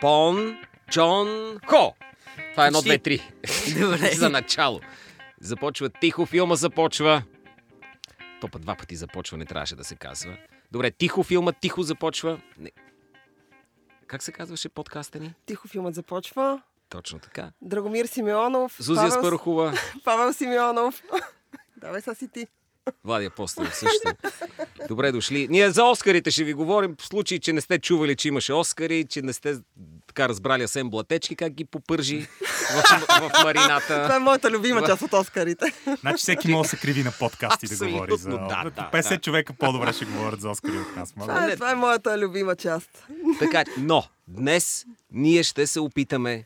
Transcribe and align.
Пон 0.00 0.58
Чон 0.90 1.58
Хо. 1.66 1.94
Това 2.50 2.64
е 2.64 2.66
едно, 2.66 2.82
две, 2.82 2.98
три. 2.98 3.30
Добре. 3.80 4.12
За 4.12 4.30
начало. 4.30 4.80
Започва 5.40 5.88
тихо, 5.88 6.26
филма 6.26 6.54
започва. 6.54 7.22
То 8.40 8.48
път 8.48 8.62
два 8.62 8.74
пъти 8.74 8.96
започва, 8.96 9.38
не 9.38 9.44
трябваше 9.44 9.76
да 9.76 9.84
се 9.84 9.96
казва. 9.96 10.36
Добре, 10.72 10.90
тихо 10.90 11.22
филма, 11.22 11.52
тихо 11.52 11.82
започва. 11.82 12.40
Не. 12.58 12.70
Как 14.06 14.22
се 14.22 14.32
казваше 14.32 14.68
подкаста 14.68 15.20
ни? 15.20 15.34
Тихо 15.46 15.68
филмът 15.68 15.94
започва. 15.94 16.62
Точно 16.88 17.18
така. 17.18 17.50
Драгомир 17.62 18.06
Симеонов. 18.06 18.76
Зузия 18.78 19.08
Павел, 19.08 19.22
Спарухова, 19.22 19.72
Павел 20.04 20.32
Симеонов. 20.32 21.02
Давай 21.76 22.00
са 22.00 22.14
си 22.14 22.28
ти. 22.28 22.46
Влади 23.04 23.26
Апостолов 23.26 23.74
също. 23.74 24.12
Добре 24.88 25.12
дошли. 25.12 25.46
Ние 25.50 25.70
за 25.70 25.84
Оскарите 25.84 26.30
ще 26.30 26.44
ви 26.44 26.52
говорим, 26.52 26.96
в 27.00 27.06
случай, 27.06 27.38
че 27.38 27.52
не 27.52 27.60
сте 27.60 27.78
чували, 27.78 28.16
че 28.16 28.28
имаше 28.28 28.52
Оскари, 28.52 29.04
че 29.08 29.22
не 29.22 29.32
сте 29.32 29.56
така 30.06 30.28
разбрали 30.28 30.62
Асен 30.62 30.90
Блатечки, 30.90 31.36
как 31.36 31.52
ги 31.52 31.64
попържи 31.64 32.26
в, 32.70 32.82
в 33.10 33.30
марината. 33.44 34.02
Това 34.02 34.16
е 34.16 34.18
моята 34.18 34.50
любима 34.50 34.86
част 34.86 35.02
от 35.02 35.12
Оскарите. 35.12 35.72
Значи 36.00 36.22
всеки 36.22 36.48
може 36.48 36.62
да 36.62 36.68
се 36.68 36.76
криви 36.76 37.02
на 37.02 37.12
подкасти 37.18 37.66
да 37.66 37.74
Абсолютно, 37.74 37.98
говори 37.98 38.16
за... 38.16 38.30
да, 38.30 38.70
да, 38.76 38.90
50 38.92 39.08
да. 39.08 39.18
човека 39.18 39.52
по-добре 39.52 39.92
ще 39.92 40.04
говорят 40.04 40.40
за 40.40 40.50
Оскари 40.50 40.78
от 40.78 40.96
нас. 40.96 41.12
Това 41.12 41.46
е, 41.46 41.54
това 41.54 41.70
е 41.70 41.74
моята 41.74 42.18
любима 42.18 42.56
част. 42.56 43.06
Така, 43.38 43.64
но 43.78 44.04
днес 44.28 44.86
ние 45.12 45.42
ще 45.42 45.66
се 45.66 45.80
опитаме, 45.80 46.44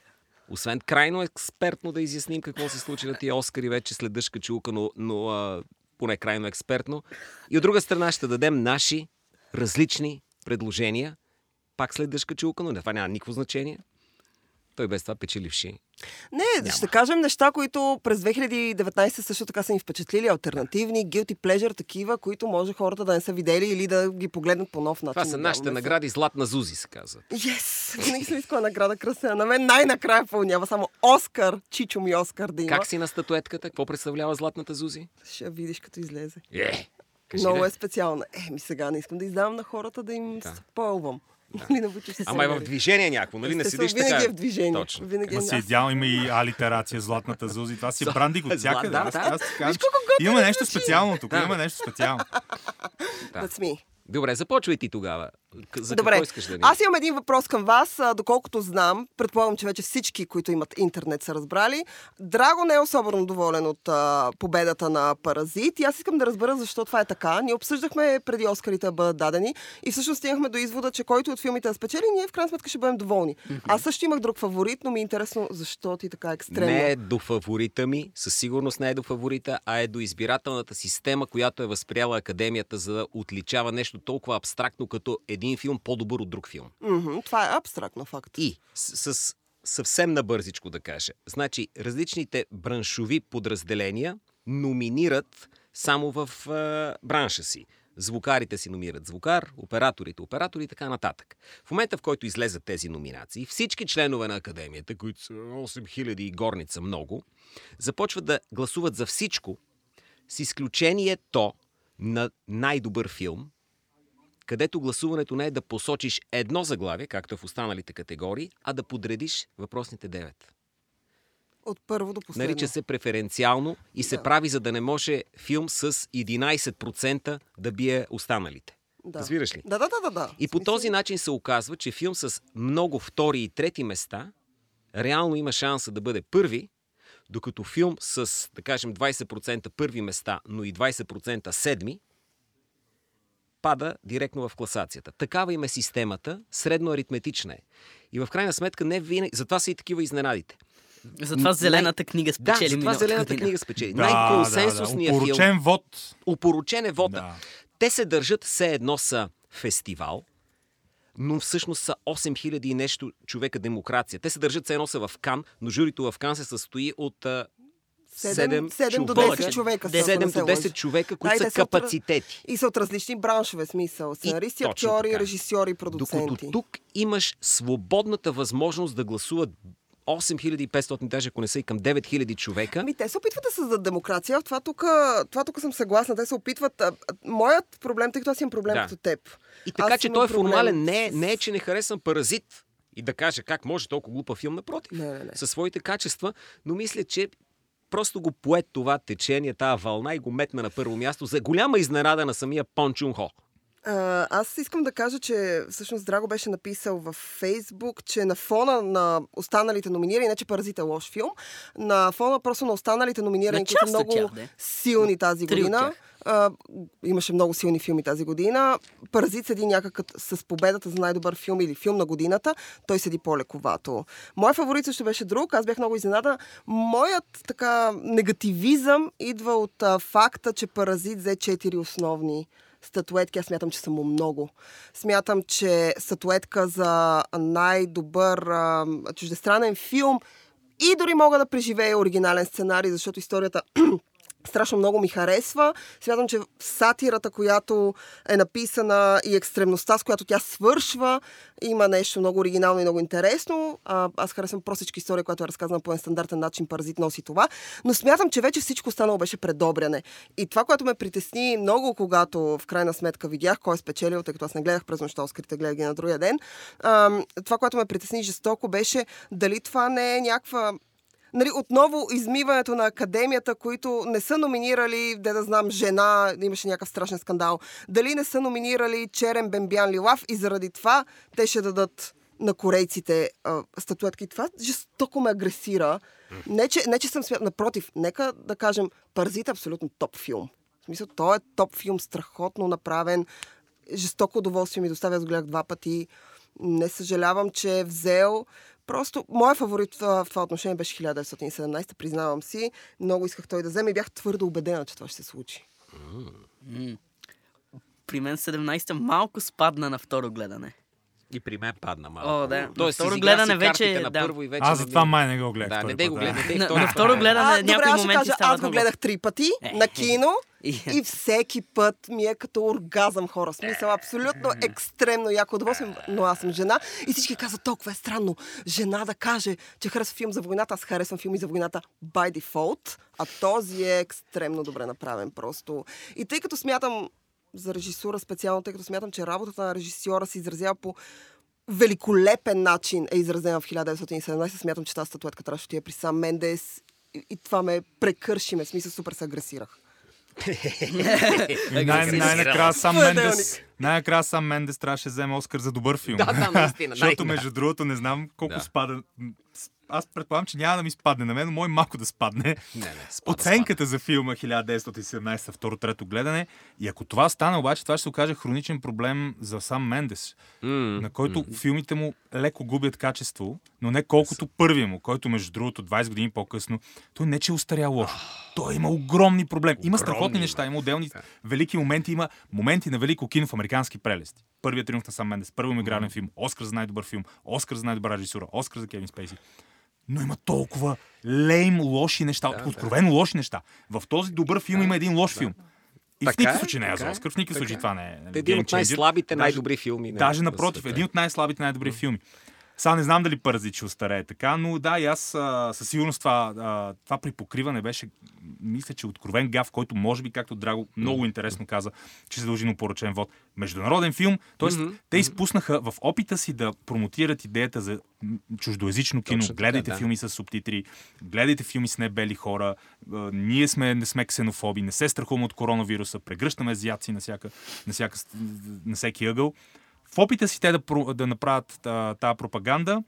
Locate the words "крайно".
0.80-1.22, 6.16-6.46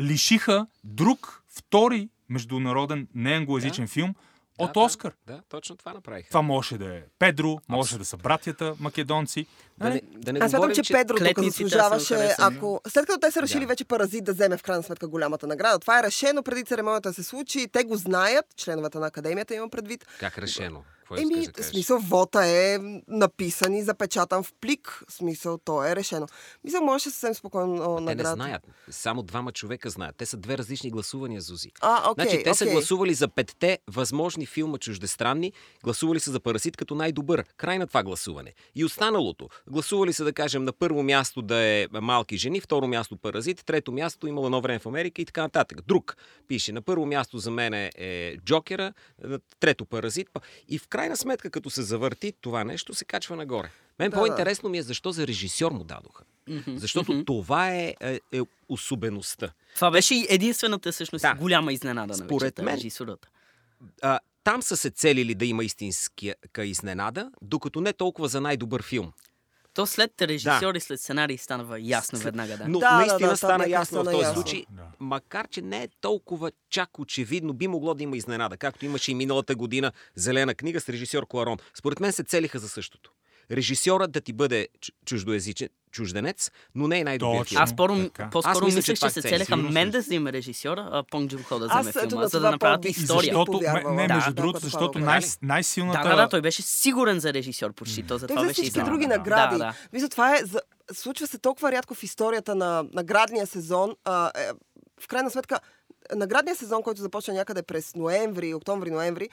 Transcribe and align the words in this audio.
лишиха 0.00 0.66
друг, 0.84 1.42
втори 1.48 2.08
международен 2.28 3.08
неанглоязичен 3.14 3.88
филм 3.88 4.14
от 4.58 4.72
да, 4.72 4.80
Оскар. 4.80 5.12
Да, 5.26 5.40
точно 5.48 5.76
това 5.76 5.92
направиха. 5.92 6.28
Това 6.28 6.42
може 6.42 6.78
да 6.78 6.96
е 6.96 7.02
Педро, 7.18 7.58
може 7.68 7.98
да 7.98 8.04
са 8.04 8.16
братята 8.16 8.74
македонци. 8.80 9.46
Да 9.78 9.84
не, 9.84 9.90
Нали? 9.90 10.02
да 10.12 10.32
не 10.32 10.38
Аз 10.38 10.50
смятам, 10.50 10.60
говорим, 10.68 10.84
че 10.84 10.92
Педро 10.92 11.16
тук 11.16 11.44
заслужаваше, 11.44 12.34
ако... 12.38 12.80
След 12.88 13.06
като 13.06 13.20
те 13.20 13.30
са 13.30 13.42
решили 13.42 13.60
Да. 13.60 13.66
вече 13.66 13.84
Паразит 13.84 14.24
да 14.24 14.32
вземе 14.32 14.56
в 14.56 14.62
крайна 14.62 14.82
сметка 14.82 15.08
голямата 15.08 15.46
награда, 15.46 15.78
това 15.78 15.98
е 15.98 16.02
решено 16.02 16.42
преди 16.42 16.64
церемонията 16.64 17.08
да 17.08 17.14
се 17.14 17.22
случи, 17.22 17.68
те 17.72 17.84
го 17.84 17.96
знаят, 17.96 18.44
членовете 18.56 18.98
на 18.98 19.06
академията 19.06 19.54
имам 19.54 19.70
предвид. 19.70 20.06
Как 20.20 20.38
решено? 20.38 20.82
Какво 21.10 21.22
Еми, 21.24 21.40
искаш 21.40 21.56
да 21.56 21.62
смисъл, 21.64 21.98
вота 21.98 22.46
е 22.46 22.78
написан 23.08 23.74
и 23.74 23.82
запечатан 23.82 24.42
в 24.42 24.52
плик. 24.60 25.02
Смисъл, 25.08 25.58
то 25.58 25.84
е 25.84 25.96
решено. 25.96 26.26
Мисля, 26.64 26.80
можеше 26.80 27.10
съвсем 27.10 27.34
спокойно 27.34 27.94
о, 27.94 28.06
Те 28.06 28.14
не 28.14 28.24
знаят. 28.24 28.62
Само 28.90 29.22
двама 29.22 29.52
човека 29.52 29.90
знаят. 29.90 30.16
Те 30.16 30.26
са 30.26 30.36
две 30.36 30.58
различни 30.58 30.90
гласувания, 30.90 31.40
Зузи. 31.40 31.72
А, 31.80 32.10
окей, 32.10 32.24
значи, 32.24 32.44
те 32.44 32.54
са 32.54 32.64
окей. 32.64 32.74
гласували 32.74 33.14
за 33.14 33.28
петте 33.28 33.78
възможни 33.86 34.46
филма 34.46 34.78
чуждестранни, 34.78 35.52
гласували 35.84 36.20
са 36.20 36.30
за 36.30 36.40
Паразит 36.40 36.76
като 36.76 36.94
най-добър. 36.94 37.44
Край 37.56 37.78
на 37.78 37.86
това 37.86 38.02
гласуване. 38.02 38.52
И 38.74 38.84
останалото. 38.84 39.48
Гласували 39.66 40.12
са, 40.12 40.24
да 40.24 40.32
кажем, 40.32 40.64
на 40.64 40.72
първо 40.72 41.02
място 41.02 41.42
да 41.42 41.56
е 41.56 41.86
Малки 41.92 42.36
жени, 42.36 42.60
второ 42.60 42.86
място 42.86 43.16
Паразит, 43.16 43.64
трето 43.66 43.92
място 43.92 44.26
имало 44.26 44.46
едно 44.46 44.60
време 44.60 44.78
в 44.78 44.86
Америка 44.86 45.22
и 45.22 45.24
така 45.24 45.42
нататък. 45.42 45.82
Друг 45.86 46.16
пише, 46.48 46.72
на 46.72 46.82
първо 46.82 47.06
място 47.06 47.38
за 47.38 47.50
мен 47.50 47.74
е 47.74 48.36
Джокера, 48.44 48.92
на 49.22 49.38
трето 49.60 49.86
Паразит. 49.86 50.28
па- 50.32 50.40
И 50.68 50.78
в 50.78 50.88
крайна 51.00 51.16
сметка, 51.16 51.50
като 51.50 51.70
се 51.70 51.82
завърти 51.82 52.32
това 52.40 52.64
нещо, 52.64 52.94
се 52.94 53.04
качва 53.04 53.36
нагоре. 53.36 53.70
Мен 53.98 54.10
Да, 54.10 54.16
по-интересно 54.16 54.68
ми 54.68 54.78
е 54.78 54.82
защо 54.82 55.12
за 55.12 55.26
режисьор 55.26 55.72
му 55.72 55.84
дадоха. 55.84 56.24
Защото 56.66 57.24
това 57.24 57.70
е, 57.70 57.94
е, 58.00 58.20
е 58.32 58.40
особеността. 58.68 59.52
Това 59.74 59.90
беше 59.90 60.14
и 60.14 60.26
единствената 60.28 60.92
всъщност 60.92 61.22
Да. 61.22 61.34
голяма 61.34 61.72
изненада 61.72 62.06
на 62.08 62.14
Според 62.16 62.40
вечерта, 62.42 62.62
мен- 62.62 62.76
режисурата. 62.76 63.28
а, 64.02 64.18
там 64.44 64.62
са 64.62 64.76
се 64.76 64.90
целили 64.90 65.34
да 65.34 65.46
има 65.46 65.64
истинска 65.64 66.34
изненада, 66.58 67.30
докато 67.42 67.80
не 67.80 67.92
толкова 67.92 68.28
за 68.28 68.40
най-добър 68.40 68.82
филм. 68.82 69.12
То 69.74 69.86
след 69.86 70.22
режисьор 70.22 70.74
и 70.74 70.80
след 70.80 71.00
сценарий 71.00 71.38
стана 71.38 71.78
ясно 71.80 72.18
След- 72.18 72.24
веднага, 72.24 72.56
да. 72.56 72.68
Но 72.68 72.78
Да, 72.78 72.96
наистина 72.96 73.28
да, 73.28 73.36
стана 73.36 73.54
това 73.54 73.70
ясно 73.70 74.00
в 74.00 74.04
този 74.04 74.16
ясно. 74.16 74.34
случай, 74.34 74.64
Да. 74.70 74.82
макар 75.00 75.48
че 75.48 75.62
не 75.62 75.82
е 75.82 75.88
толкова 76.00 76.52
чак 76.70 76.98
очевидно, 76.98 77.52
би 77.52 77.68
могло 77.68 77.94
да 77.94 78.02
има 78.02 78.16
изненада, 78.16 78.56
както 78.56 78.84
имаше 78.84 79.10
и 79.10 79.14
миналата 79.14 79.54
година 79.54 79.92
Зелена 80.14 80.54
книга 80.54 80.80
с 80.80 80.88
режисьор 80.88 81.26
Кларон. 81.26 81.58
Според 81.74 82.00
мен 82.00 82.12
се 82.12 82.24
целиха 82.24 82.58
за 82.58 82.68
същото. 82.68 83.12
Режисьорът 83.50 84.12
да 84.12 84.20
ти 84.20 84.32
бъде 84.32 84.68
чу- 84.80 84.92
чуждоязичен, 85.04 85.68
чужденец, 85.90 86.50
но 86.74 86.88
не 86.88 86.98
е 86.98 87.04
най-добрият 87.04 87.48
филм. 87.48 87.62
Аз 87.62 87.76
по- 87.76 87.88
така. 87.88 88.22
Аз 88.22 88.30
по-скоро 88.30 88.64
мисля, 88.64 88.82
че 88.82 88.94
това 88.94 89.08
че 89.08 89.12
се 89.12 89.18
е 89.18 89.22
цел. 89.22 89.30
целяха 89.30 89.44
Сигурно 89.44 89.70
Мендес 89.70 90.08
да 90.08 90.14
има 90.14 90.32
режисьора, 90.32 90.88
а 90.92 91.02
Понг 91.10 91.30
Джун 91.30 91.42
Хо 91.42 91.58
да 91.58 91.68
вземе 91.68 91.92
филма, 91.92 92.22
на 92.22 92.28
за 92.28 92.40
да 92.40 92.46
това 92.46 92.50
направят 92.50 92.84
история. 92.84 93.34
Защото, 93.34 93.60
не, 93.90 94.08
между 94.08 94.30
да, 94.30 94.34
другото, 94.34 94.60
да, 94.60 94.64
защото 94.64 94.98
най- 94.98 95.20
да. 95.20 95.26
най-силната... 95.42 96.02
Да, 96.02 96.08
да, 96.08 96.16
да, 96.16 96.28
той 96.28 96.40
беше 96.40 96.62
сигурен 96.62 97.20
за 97.20 97.32
режисьор 97.32 97.72
почти. 97.72 98.02
То 98.02 98.08
Той 98.08 98.18
затова 98.18 98.40
взе 98.40 98.48
беше 98.48 98.62
всички 98.62 98.82
други 98.82 99.06
награди. 99.06 99.58
Да, 99.58 99.58
да. 99.58 99.74
Мисля, 99.92 100.08
това 100.08 100.36
е... 100.36 100.44
За... 100.44 100.60
Случва 100.92 101.26
се 101.26 101.38
толкова 101.38 101.72
рядко 101.72 101.94
в 101.94 102.02
историята 102.02 102.54
на 102.54 102.84
наградния 102.92 103.46
сезон. 103.46 103.90
Е, 103.90 104.10
в 105.00 105.08
крайна 105.08 105.30
сметка, 105.30 105.60
наградният 106.14 106.58
сезон, 106.58 106.82
който 106.82 107.00
започна 107.00 107.34
някъде 107.34 107.62
през 107.62 107.94
ноември, 107.94 108.54
октомври-ноември, 108.54 109.28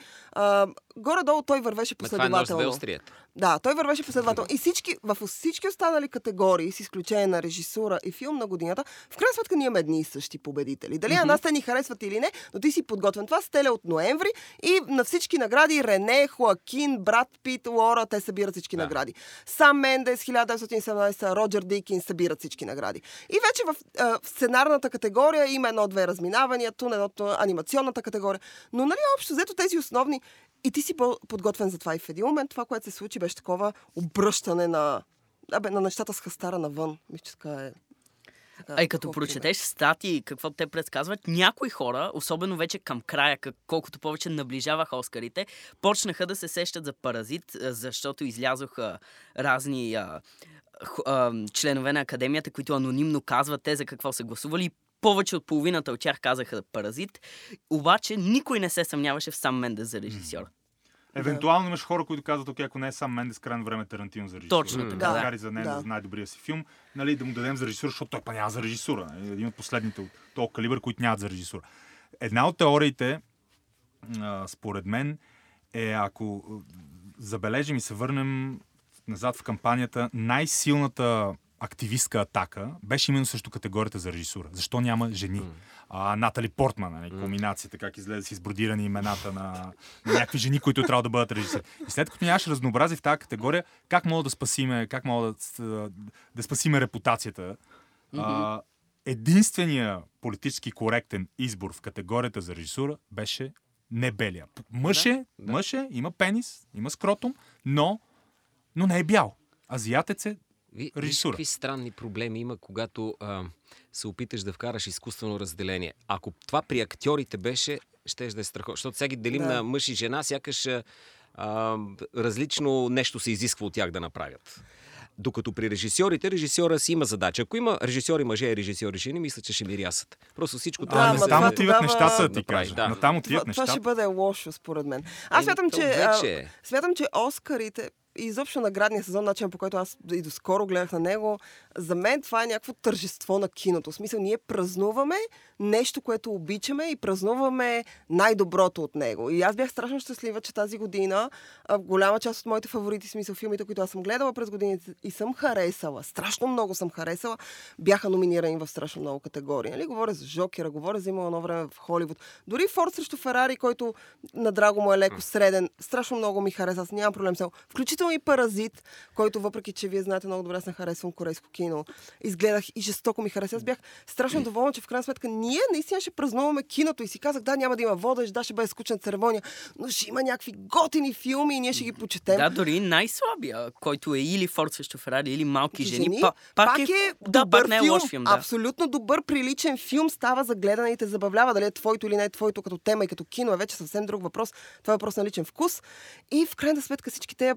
горе-долу 0.96 1.42
той 1.42 1.60
вървеше 1.60 1.94
Ма 2.02 2.08
това 2.08 2.24
е 2.24 2.30
последователно. 2.30 2.98
Да, 3.36 3.58
той 3.58 3.74
вървеше 3.74 4.02
последователно. 4.02 4.48
И 4.50 4.58
всички, 4.58 4.96
в 5.02 5.26
всички 5.26 5.68
останали 5.68 6.08
категории, 6.08 6.72
с 6.72 6.80
изключение 6.80 7.26
на 7.26 7.42
режисура 7.42 7.98
и 8.04 8.12
филм 8.12 8.36
на 8.36 8.46
годината, 8.46 8.84
в 9.10 9.16
крайна 9.16 9.32
сметка 9.34 9.56
ние 9.56 9.66
имаме 9.66 9.78
едни 9.80 10.00
и 10.00 10.04
същи 10.04 10.38
победители. 10.38 10.98
Дали 10.98 11.12
mm-hmm. 11.12 11.24
нас 11.24 11.40
те 11.40 11.52
ни 11.52 11.60
харесват 11.60 12.02
или 12.02 12.20
не, 12.20 12.32
но 12.54 12.60
ти 12.60 12.72
си 12.72 12.82
подготвен. 12.82 13.26
Това 13.26 13.40
стеля 13.40 13.72
от 13.72 13.84
ноември 13.84 14.28
и 14.62 14.80
на 14.88 15.04
всички 15.04 15.38
награди 15.38 15.84
Рене, 15.84 16.28
Хоакин, 16.28 16.98
Брат 16.98 17.28
Пит, 17.42 17.66
Лора, 17.66 18.06
те 18.06 18.20
събират 18.20 18.54
всички 18.54 18.76
Да. 18.76 18.82
награди. 18.82 19.14
Сам 19.46 19.80
Мендес, 19.80 20.24
1917, 20.24 21.36
Роджер 21.36 21.62
Дикин 21.62 22.00
събират 22.00 22.38
всички 22.38 22.64
награди. 22.64 23.02
И 23.28 23.34
вече 23.34 23.62
в, 23.66 23.74
в 24.22 24.28
сценарната 24.28 24.90
категория 24.90 25.46
има 25.46 25.68
едно-две 25.68 26.06
разминавания, 26.06 26.67
тун 26.72 26.92
едното 26.92 27.34
анимационната 27.38 28.02
категория. 28.02 28.40
Но 28.72 28.86
нали 28.86 28.98
общо 29.16 29.32
взето 29.32 29.54
тези 29.54 29.78
основни 29.78 30.20
и 30.64 30.70
ти 30.70 30.82
си 30.82 30.96
по- 30.96 31.18
подготвен 31.28 31.70
за 31.70 31.78
това. 31.78 31.94
И 31.94 31.98
в 31.98 32.08
един 32.08 32.26
момент 32.26 32.50
това, 32.50 32.64
което 32.64 32.84
се 32.84 32.90
случи, 32.90 33.18
беше 33.18 33.34
такова 33.34 33.72
обръщане 33.96 34.68
на, 34.68 35.02
абе, 35.52 35.70
на 35.70 35.80
нещата 35.80 36.12
с 36.12 36.20
хастара 36.20 36.58
навън. 36.58 36.98
Мисля, 37.10 37.24
така 37.24 37.50
е. 37.50 37.72
така, 38.56 38.74
А 38.76 38.82
и 38.82 38.88
като 38.88 39.10
прочетеш 39.10 39.56
статии, 39.56 40.22
какво 40.22 40.50
те 40.50 40.66
предсказват, 40.66 41.20
някои 41.28 41.70
хора, 41.70 42.10
особено 42.14 42.56
вече 42.56 42.78
към 42.78 43.00
края, 43.00 43.38
колкото 43.66 43.98
повече 43.98 44.30
наближаваха 44.30 44.96
Оскарите, 44.96 45.46
почнаха 45.80 46.26
да 46.26 46.36
се 46.36 46.48
сещат 46.48 46.84
за 46.84 46.92
Паразит, 46.92 47.54
а, 47.54 47.74
защото 47.74 48.24
излязоха 48.24 48.98
разни 49.38 49.94
а, 49.94 50.20
а, 51.06 51.32
членове 51.52 51.92
на 51.92 52.00
академията, 52.00 52.50
които 52.50 52.74
анонимно 52.74 53.20
казват 53.20 53.62
те 53.62 53.76
за 53.76 53.86
какво 53.86 54.12
са 54.12 54.24
гласували. 54.24 54.70
Повече 55.00 55.36
от 55.36 55.46
половината 55.46 55.92
от 55.92 56.00
тях 56.00 56.20
казаха 56.20 56.62
Паразит, 56.72 57.20
обаче 57.70 58.16
никой 58.16 58.60
не 58.60 58.68
се 58.68 58.84
съмняваше 58.84 59.30
в 59.30 59.36
сам 59.36 59.58
Мендес 59.58 59.88
за 59.88 60.02
режисьор. 60.02 60.44
Евентуално 61.14 61.66
имаш 61.66 61.84
хора, 61.84 62.04
които 62.04 62.22
казват, 62.22 62.48
окей, 62.48 62.64
ако 62.64 62.78
не 62.78 62.88
е 62.88 62.92
сам 62.92 63.12
Мендес, 63.12 63.38
крайно 63.38 63.64
време 63.64 63.82
е 63.82 63.86
Тарантино 63.86 64.28
за 64.28 64.36
режисура. 64.36 64.58
Точно 64.58 64.84
да. 64.84 64.88
така, 64.90 65.06
да. 65.06 65.14
Макар 65.14 65.32
и 65.32 65.38
за, 65.38 65.50
не, 65.50 65.62
Да. 65.62 65.80
за 65.80 65.86
най-добрия 65.86 66.26
си 66.26 66.38
филм, 66.38 66.64
нали, 66.96 67.16
да 67.16 67.24
му 67.24 67.32
дадем 67.32 67.56
за 67.56 67.66
режисура, 67.66 67.90
защото 67.90 68.10
той 68.10 68.20
па 68.20 68.32
няма 68.32 68.50
за 68.50 68.62
режисура. 68.62 69.06
Нали, 69.12 69.32
Един 69.32 69.46
от 69.46 69.54
последните 69.54 70.00
от 70.00 70.08
този 70.34 70.48
калибър, 70.52 70.80
които 70.80 71.02
нямат 71.02 71.20
за 71.20 71.30
режисура. 71.30 71.62
Една 72.20 72.48
от 72.48 72.56
теориите, 72.56 73.20
а, 74.20 74.48
според 74.48 74.86
мен, 74.86 75.18
е 75.72 75.92
ако 75.92 76.44
забележим 77.18 77.76
и 77.76 77.80
се 77.80 77.94
върнем 77.94 78.60
назад 79.08 79.36
в 79.36 79.42
кампанията, 79.42 80.10
най-силната 80.14 81.34
активистка 81.60 82.20
атака 82.20 82.70
беше 82.82 83.12
именно 83.12 83.26
също 83.26 83.50
категорията 83.50 83.98
за 83.98 84.12
режисура. 84.12 84.48
Защо 84.52 84.80
няма 84.80 85.10
жени? 85.12 85.42
А, 85.90 86.16
Натали 86.16 86.48
Портман, 86.48 86.92
нали, 86.92 87.10
кулминацията, 87.10 87.78
как 87.78 87.96
излезе 87.96 88.22
с 88.22 88.30
избродирани 88.30 88.84
имената 88.84 89.32
на, 89.32 89.72
на 90.06 90.12
някакви 90.12 90.38
жени, 90.38 90.60
които 90.60 90.82
трябва 90.82 91.02
да 91.02 91.10
бъдат 91.10 91.32
режисери. 91.32 91.62
И 91.88 91.90
след 91.90 92.10
като 92.10 92.24
нямаш 92.24 92.46
разнообразие 92.46 92.96
в 92.96 93.02
тази 93.02 93.18
категория, 93.18 93.64
как 93.88 94.04
мога 94.04 94.22
да 94.22 94.30
спасиме, 94.30 94.86
как 94.86 95.04
мога 95.04 95.34
да, 95.58 95.90
да 96.34 96.42
спасиме 96.42 96.80
репутацията? 96.80 97.56
А, 98.16 98.60
единствения 99.06 100.02
политически 100.20 100.72
коректен 100.72 101.28
избор 101.38 101.72
в 101.72 101.80
категорията 101.80 102.40
за 102.40 102.56
режисура 102.56 102.96
беше 103.10 103.52
не 103.90 104.12
белия. 104.12 104.46
Мъж 104.70 105.06
е, 105.06 105.26
да. 105.38 105.52
мъж 105.52 105.72
е, 105.72 105.88
има 105.90 106.10
пенис, 106.10 106.66
има 106.74 106.90
скротум, 106.90 107.34
но, 107.64 108.00
но 108.76 108.86
не 108.86 108.98
е 108.98 109.04
бял. 109.04 109.36
Азиатец 109.68 110.26
е 110.26 110.38
Ви, 110.72 110.92
Режисура. 110.96 111.32
какви 111.32 111.44
странни 111.44 111.90
проблеми 111.90 112.40
има, 112.40 112.56
когато 112.56 113.14
а, 113.20 113.42
се 113.92 114.08
опиташ 114.08 114.42
да 114.42 114.52
вкараш 114.52 114.86
изкуствено 114.86 115.40
разделение. 115.40 115.94
Ако 116.08 116.32
това 116.46 116.62
при 116.62 116.80
актьорите 116.80 117.36
беше, 117.36 117.78
ще 118.06 118.28
да 118.28 118.40
е 118.40 118.44
страхотно. 118.44 118.72
Защото 118.72 118.96
сега 118.96 119.08
ги 119.08 119.16
делим 119.16 119.42
Да. 119.42 119.48
на 119.48 119.62
мъж 119.62 119.88
и 119.88 119.94
жена, 119.94 120.22
сякаш 120.22 120.68
а, 121.34 121.76
различно 122.16 122.88
нещо 122.88 123.20
се 123.20 123.30
изисква 123.30 123.66
от 123.66 123.72
тях 123.72 123.90
да 123.90 124.00
направят. 124.00 124.64
Докато 125.20 125.52
при 125.52 125.70
режисьорите, 125.70 126.30
режисьора 126.30 126.78
си 126.78 126.92
има 126.92 127.04
задача. 127.04 127.42
Ако 127.42 127.56
има 127.56 127.78
режисьори 127.82 128.24
мъже 128.24 128.46
и 128.46 128.56
режисьори 128.56 128.98
жени, 128.98 129.20
мисля, 129.20 129.42
че 129.42 129.52
ще 129.52 129.64
мирясат. 129.64 130.18
Просто 130.34 130.58
всичко 130.58 130.86
Да, 130.86 130.90
трябва 130.90 131.12
да 131.12 131.18
се... 131.18 131.28
там 131.28 131.42
отиват 131.42 131.56
тогава- 131.56 131.82
нещата, 131.82 132.28
да 132.28 132.40
ти 132.40 132.46
кажа. 132.46 132.74
да. 132.74 132.88
На 132.88 132.94
там 132.94 133.00
Това, 133.00 133.18
отиват 133.18 133.42
това 133.42 133.52
ще 133.54 133.60
нещата. 133.62 133.80
бъде 133.80 134.04
лошо, 134.04 134.52
според 134.52 134.86
мен. 134.86 135.04
Аз 135.30 135.44
смятам, 135.44 135.70
че, 135.70 135.80
вече 135.80 136.34
е. 136.34 136.40
а, 136.40 136.48
смятам, 136.64 136.94
че 136.94 137.04
Оскарите 137.16 137.90
изобщо 138.18 138.60
наградния 138.60 139.04
сезон, 139.04 139.24
начин 139.24 139.50
по 139.50 139.58
който 139.58 139.76
аз 139.76 139.96
и 140.12 140.22
доскоро 140.22 140.66
гледах 140.66 140.92
на 140.92 141.00
него, 141.00 141.38
за 141.76 141.94
мен 141.94 142.22
това 142.22 142.44
е 142.44 142.46
някакво 142.46 142.72
тържество 142.72 143.38
на 143.38 143.48
киното. 143.48 143.90
В 143.90 143.94
смисъл, 143.94 144.20
ние 144.20 144.38
празнуваме 144.38 145.16
нещо, 145.60 146.00
което 146.00 146.32
обичаме 146.32 146.84
и 146.84 146.96
празнуваме 146.96 147.84
най-доброто 148.10 148.82
от 148.82 148.94
него. 148.94 149.30
И 149.30 149.42
аз 149.42 149.56
бях 149.56 149.70
страшно 149.70 150.00
щастлива, 150.00 150.40
че 150.40 150.54
тази 150.54 150.78
година 150.78 151.30
голяма 151.78 152.20
част 152.20 152.40
от 152.40 152.46
моите 152.46 152.68
фаворити, 152.68 153.08
смисъл 153.08 153.34
филмите, 153.34 153.64
които 153.64 153.82
аз 153.82 153.90
съм 153.90 154.02
гледала 154.02 154.32
през 154.32 154.50
годините 154.50 154.94
и 155.02 155.10
съм 155.10 155.34
харесала, 155.34 156.02
страшно 156.02 156.46
много 156.46 156.74
съм 156.74 156.90
харесала, 156.90 157.38
бяха 157.78 158.10
номинирани 158.10 158.56
в 158.56 158.66
страшно 158.66 159.02
много 159.02 159.20
категории. 159.20 159.70
Нали? 159.70 159.86
Говоря 159.86 160.14
за 160.14 160.26
Жокера, 160.26 160.70
говоря 160.70 161.00
за 161.00 161.10
имало 161.10 161.26
едно 161.26 161.40
време 161.40 161.68
в 161.72 161.78
Холивуд. 161.78 162.18
Дори 162.46 162.68
Форд 162.74 162.94
срещу 162.94 163.16
Ферари, 163.16 163.56
който 163.56 163.94
на 164.34 164.52
драго 164.52 164.80
му 164.80 164.92
е 164.92 164.98
леко 164.98 165.20
среден, 165.20 165.68
страшно 165.80 166.16
много 166.16 166.40
ми 166.40 166.50
хареса, 166.50 166.80
аз 166.80 166.92
нямам 166.92 167.12
проблем 167.12 167.36
с 167.36 167.40
него. 167.40 167.52
Включително 167.68 168.07
и 168.10 168.18
Паразит, 168.18 168.84
който 169.14 169.40
въпреки, 169.40 169.72
че 169.72 169.88
вие 169.88 170.02
знаете 170.02 170.26
много 170.26 170.42
добре, 170.42 170.56
аз 170.56 170.66
не 170.66 170.72
харесвам 170.72 171.12
корейско 171.12 171.48
кино, 171.50 171.84
изгледах 172.24 172.64
и 172.76 172.80
жестоко 172.80 173.22
ми 173.22 173.30
хареса. 173.30 173.56
Аз 173.56 173.64
бях 173.64 173.78
страшно 174.06 174.42
доволна, 174.42 174.72
че 174.72 174.80
в 174.80 174.86
крайна 174.86 175.02
сметка 175.02 175.28
ние 175.28 175.60
наистина 175.72 176.00
ще 176.00 176.10
празнуваме 176.10 176.62
киното 176.62 177.02
и 177.02 177.08
си 177.08 177.18
казах, 177.18 177.42
да, 177.42 177.56
няма 177.56 177.76
да 177.76 177.82
има 177.82 177.94
водещ, 177.94 178.32
да, 178.34 178.44
ще 178.44 178.54
бъде 178.54 178.68
скучна 178.68 178.98
церемония, 178.98 179.42
но 179.78 179.88
ще 179.88 180.08
има 180.08 180.22
някакви 180.22 180.52
готини 180.56 181.14
филми 181.14 181.56
и 181.56 181.60
ние 181.60 181.72
ще 181.72 181.84
ги 181.84 181.92
почетем. 181.92 182.36
Да, 182.36 182.50
дори 182.50 182.80
най-слабия, 182.80 183.70
който 183.80 184.14
е 184.14 184.20
или 184.20 184.46
Форд 184.46 184.72
срещу 184.72 184.98
Ферари, 184.98 185.32
или 185.32 185.44
Малки 185.44 185.84
жени, 185.84 186.18
па, 186.20 186.32
пак, 186.54 186.66
пак, 186.66 186.88
е, 186.88 187.12
да, 187.28 187.40
добър 187.40 187.62
пак 187.62 187.68
не 187.68 187.76
е 187.76 187.80
филм. 187.80 187.92
лош 187.92 188.08
филм. 188.08 188.24
Да. 188.24 188.30
Абсолютно 188.30 188.88
добър, 188.88 189.22
приличен 189.22 189.78
филм 189.78 190.10
става 190.10 190.44
за 190.44 190.54
гледане 190.54 190.90
и 190.90 190.96
те 190.96 191.06
забавлява. 191.06 191.54
Дали 191.54 191.64
е 191.64 191.70
твоето 191.70 192.06
или 192.06 192.16
не 192.16 192.24
е 192.24 192.28
твоето 192.28 192.62
като 192.62 192.78
тема 192.78 193.04
и 193.04 193.08
като 193.08 193.24
кино 193.24 193.52
е 193.52 193.56
вече 193.56 193.76
съвсем 193.76 194.06
друг 194.06 194.22
въпрос. 194.22 194.52
Това 194.82 194.94
е 194.94 194.96
въпрос 194.96 195.16
на 195.16 195.24
личен 195.24 195.44
вкус. 195.44 195.82
И 196.30 196.46
в 196.46 196.56
крайна 196.56 196.82
сметка 196.82 197.10
всички 197.10 197.36
те 197.36 197.54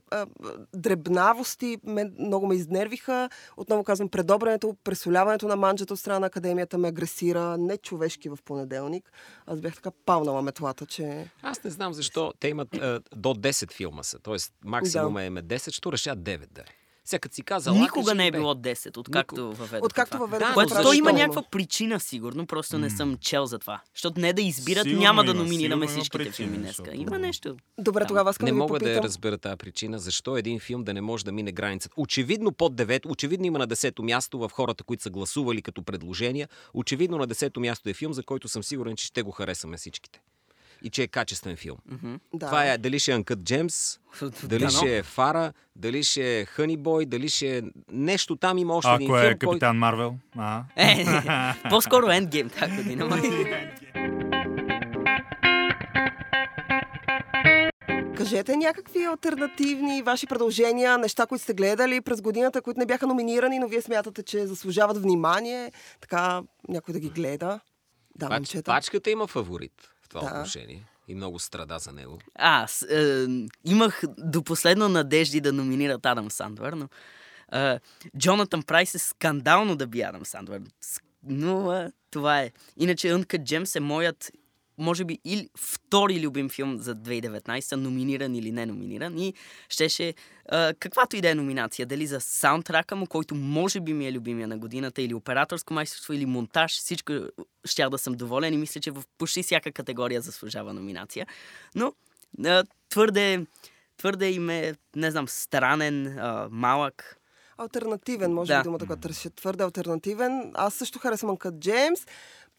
дребнавости 0.75 1.77
мен, 1.83 2.15
много 2.19 2.47
ме 2.47 2.55
изнервиха. 2.55 3.29
Отново 3.57 3.83
казвам, 3.83 4.09
предобрането, 4.09 4.75
пресоляването 4.83 5.47
на 5.47 5.55
манджата 5.55 5.93
от 5.93 5.99
страна 5.99 6.19
на 6.19 6.27
академията 6.27 6.77
ме 6.77 6.87
агресира 6.87 7.57
нечовешки 7.57 8.29
в 8.29 8.37
понеделник. 8.45 9.11
Аз 9.45 9.61
бях 9.61 9.75
така 9.75 9.91
палнала 10.05 10.41
метлата, 10.41 10.85
че... 10.85 11.29
Аз 11.41 11.63
не 11.63 11.71
знам 11.71 11.93
защо 11.93 12.33
те 12.39 12.47
имат 12.47 12.75
а, 12.75 13.01
до 13.15 13.29
10 13.29 13.71
филма 13.71 14.03
са. 14.03 14.19
Тоест 14.19 14.53
максимума 14.65 15.23
им 15.23 15.37
е 15.37 15.43
10, 15.43 15.71
що 15.71 15.91
решат 15.91 16.19
9 16.19 16.23
да 16.51 16.61
е. 16.61 16.80
Сега 17.05 17.19
като 17.19 17.35
си 17.35 17.41
казал, 17.41 17.73
Никога 17.73 18.15
не 18.15 18.27
е 18.27 18.31
било 18.31 18.53
10, 18.53 18.97
откакто 18.97 19.35
въведоха 19.47 19.85
Откакто 19.85 20.17
въведоха 20.17 20.49
Да, 20.49 20.53
Което 20.53 20.73
то 20.73 20.93
има 20.93 21.13
някаква 21.13 21.43
причина, 21.43 21.99
сигурно, 21.99 22.45
просто 22.45 22.77
не 22.77 22.89
съм 22.89 23.17
чел 23.17 23.45
за 23.45 23.59
това. 23.59 23.81
Защото 23.95 24.21
не 24.21 24.33
да 24.33 24.41
избират, 24.41 24.83
Сигурно 24.83 25.01
няма 25.01 25.23
да 25.23 25.31
има, 25.31 25.39
номинираме 25.39 25.57
сигурно 25.75 25.83
има 25.85 25.87
всичките 25.93 26.17
причина, 26.19 26.33
филми 26.47 26.57
днеска. 26.57 26.75
защото- 26.77 27.01
Има 27.01 27.19
нещо. 27.19 27.55
Добре, 27.77 28.05
тогава 28.05 28.29
искам 28.31 28.45
Не 28.45 28.51
да 28.51 28.57
мога 28.57 28.79
да 28.79 28.85
я 28.85 28.91
попитам. 28.91 29.05
разбера 29.05 29.37
тази 29.37 29.55
причина. 29.55 29.99
Защо 29.99 30.37
един 30.37 30.59
филм 30.59 30.83
да 30.83 30.93
не 30.93 31.01
може 31.01 31.25
да 31.25 31.31
мине 31.31 31.51
границата? 31.51 31.93
Очевидно 31.97 32.51
под 32.51 32.75
9, 32.75 33.05
очевидно 33.05 33.45
има 33.45 33.59
на 33.59 33.67
10-то 33.67 34.03
място 34.03 34.39
в 34.39 34.49
хората, 34.49 34.83
които 34.83 35.03
са 35.03 35.09
гласували 35.09 35.61
като 35.61 35.83
предложения. 35.83 36.49
Очевидно 36.73 37.17
на 37.17 37.27
10-то 37.27 37.59
място 37.59 37.89
е 37.89 37.93
филм, 37.93 38.13
за 38.13 38.23
който 38.23 38.47
съм 38.47 38.63
сигурен, 38.63 38.95
че 38.95 39.05
ще 39.05 39.21
го 39.21 39.31
харесаме 39.31 39.77
всичките. 39.77 40.21
И 40.83 40.89
че 40.89 41.03
е 41.03 41.07
качествен 41.07 41.55
филм. 41.55 41.77
Да. 42.33 42.45
Това 42.45 42.65
е 42.65 42.77
дали 42.77 42.99
ще 42.99 43.11
е 43.11 43.15
Uncut 43.15 43.35
Gems, 43.35 43.99
дали 44.47 44.69
ще 44.69 44.97
е 44.97 45.03
Фара, 45.03 45.53
дали 45.75 46.03
ще 46.03 46.39
е 46.39 46.45
Honey 46.45 46.77
Boy, 46.77 47.05
дали 47.05 47.29
ще 47.29 47.57
е 47.57 47.61
нещо 47.91 48.35
там 48.35 48.57
има 48.57 48.75
още 48.75 48.91
един 48.91 49.07
Ако 49.07 49.19
филм, 49.19 49.31
е 49.31 49.37
Капитан 49.37 49.77
Марвел. 49.77 50.15
А? 50.37 50.63
Е, 50.75 51.05
по-скоро 51.69 52.05
Endgame 52.05 52.59
тази 52.59 52.75
година. 52.75 53.21
Кажете 58.17 58.57
някакви 58.57 59.03
альтернативни 59.03 60.01
ваши 60.01 60.27
продължения, 60.27 60.97
неща, 60.97 61.25
които 61.25 61.43
сте 61.43 61.53
гледали 61.53 62.01
през 62.01 62.21
годината, 62.21 62.61
които 62.61 62.79
не 62.79 62.85
бяха 62.85 63.07
номинирани, 63.07 63.59
но 63.59 63.67
вие 63.67 63.81
смятате, 63.81 64.23
че 64.23 64.47
заслужават 64.47 64.97
внимание. 64.97 65.71
Така, 66.01 66.41
някой 66.69 66.93
да 66.93 66.99
ги 66.99 67.09
гледа. 67.09 67.59
Да, 68.15 68.27
Пач, 68.29 68.37
момчета. 68.37 68.63
пачката 68.71 69.11
има 69.11 69.27
фаворит 69.27 69.91
това 70.11 70.21
Да. 70.21 70.27
отношение. 70.29 70.83
И 71.07 71.15
много 71.15 71.39
страда 71.39 71.79
за 71.79 71.91
него. 71.91 72.19
Аз 72.35 72.81
е, 72.81 73.27
имах 73.65 74.01
до 74.09 74.43
последно 74.43 74.89
надежди 74.89 75.41
да 75.41 75.53
номинират 75.53 76.05
Адам 76.05 76.31
Сандвър, 76.31 76.73
но 76.73 76.89
е, 77.53 77.79
Джонатан 78.17 78.63
Прайс 78.63 78.95
е 78.95 78.99
скандално 78.99 79.75
да 79.75 79.87
би 79.87 80.01
Адам 80.01 80.25
Сандвър. 80.25 80.61
С- 80.81 80.99
Но 81.23 81.73
е, 81.73 81.91
това 82.11 82.39
е. 82.39 82.51
Иначе 82.77 83.07
Uncut 83.07 83.43
Gems 83.43 83.75
е 83.75 83.81
моят 83.81 84.31
може 84.81 85.05
би, 85.05 85.19
или 85.25 85.49
втори 85.57 86.21
любим 86.21 86.49
филм 86.49 86.77
за 86.77 86.95
2019, 86.95 87.75
номиниран 87.75 88.35
или 88.35 88.51
не 88.51 88.65
номиниран. 88.65 89.17
И 89.17 89.33
щеше, 89.69 90.13
а, 90.49 90.73
каквато 90.79 91.15
и 91.15 91.21
да 91.21 91.29
е 91.29 91.35
номинация, 91.35 91.85
дали 91.85 92.07
за 92.07 92.21
саундтрака 92.21 92.95
му, 92.95 93.07
който 93.07 93.35
може 93.35 93.79
би 93.79 93.93
ми 93.93 94.07
е 94.07 94.11
любимия 94.11 94.47
на 94.47 94.57
годината, 94.57 95.01
или 95.01 95.13
операторско 95.13 95.73
майсторство, 95.73 96.13
или 96.13 96.25
монтаж, 96.25 96.71
всичко 96.71 97.13
щях 97.65 97.89
да 97.89 97.97
съм 97.97 98.13
доволен 98.13 98.53
и 98.53 98.57
мисля, 98.57 98.81
че 98.81 98.91
в 98.91 99.03
почти 99.17 99.43
всяка 99.43 99.71
категория 99.71 100.21
заслужава 100.21 100.73
номинация. 100.73 101.27
Но 101.75 101.93
а, 102.45 102.63
твърде, 102.89 103.45
твърде 103.97 104.31
им 104.31 104.49
е, 104.49 104.73
не 104.95 105.11
знам, 105.11 105.27
странен, 105.27 106.07
а, 106.19 106.47
малък. 106.51 107.17
Альтернативен, 107.57 108.33
може 108.33 108.47
Да. 108.47 108.59
би 108.59 108.63
думата, 108.63 108.79
която 108.79 109.01
търся. 109.01 109.29
Твърде 109.29 109.63
альтернативен. 109.63 110.51
Аз 110.53 110.73
също 110.73 110.99
харесвам 110.99 111.37
Кът 111.37 111.59
Джеймс. 111.59 111.99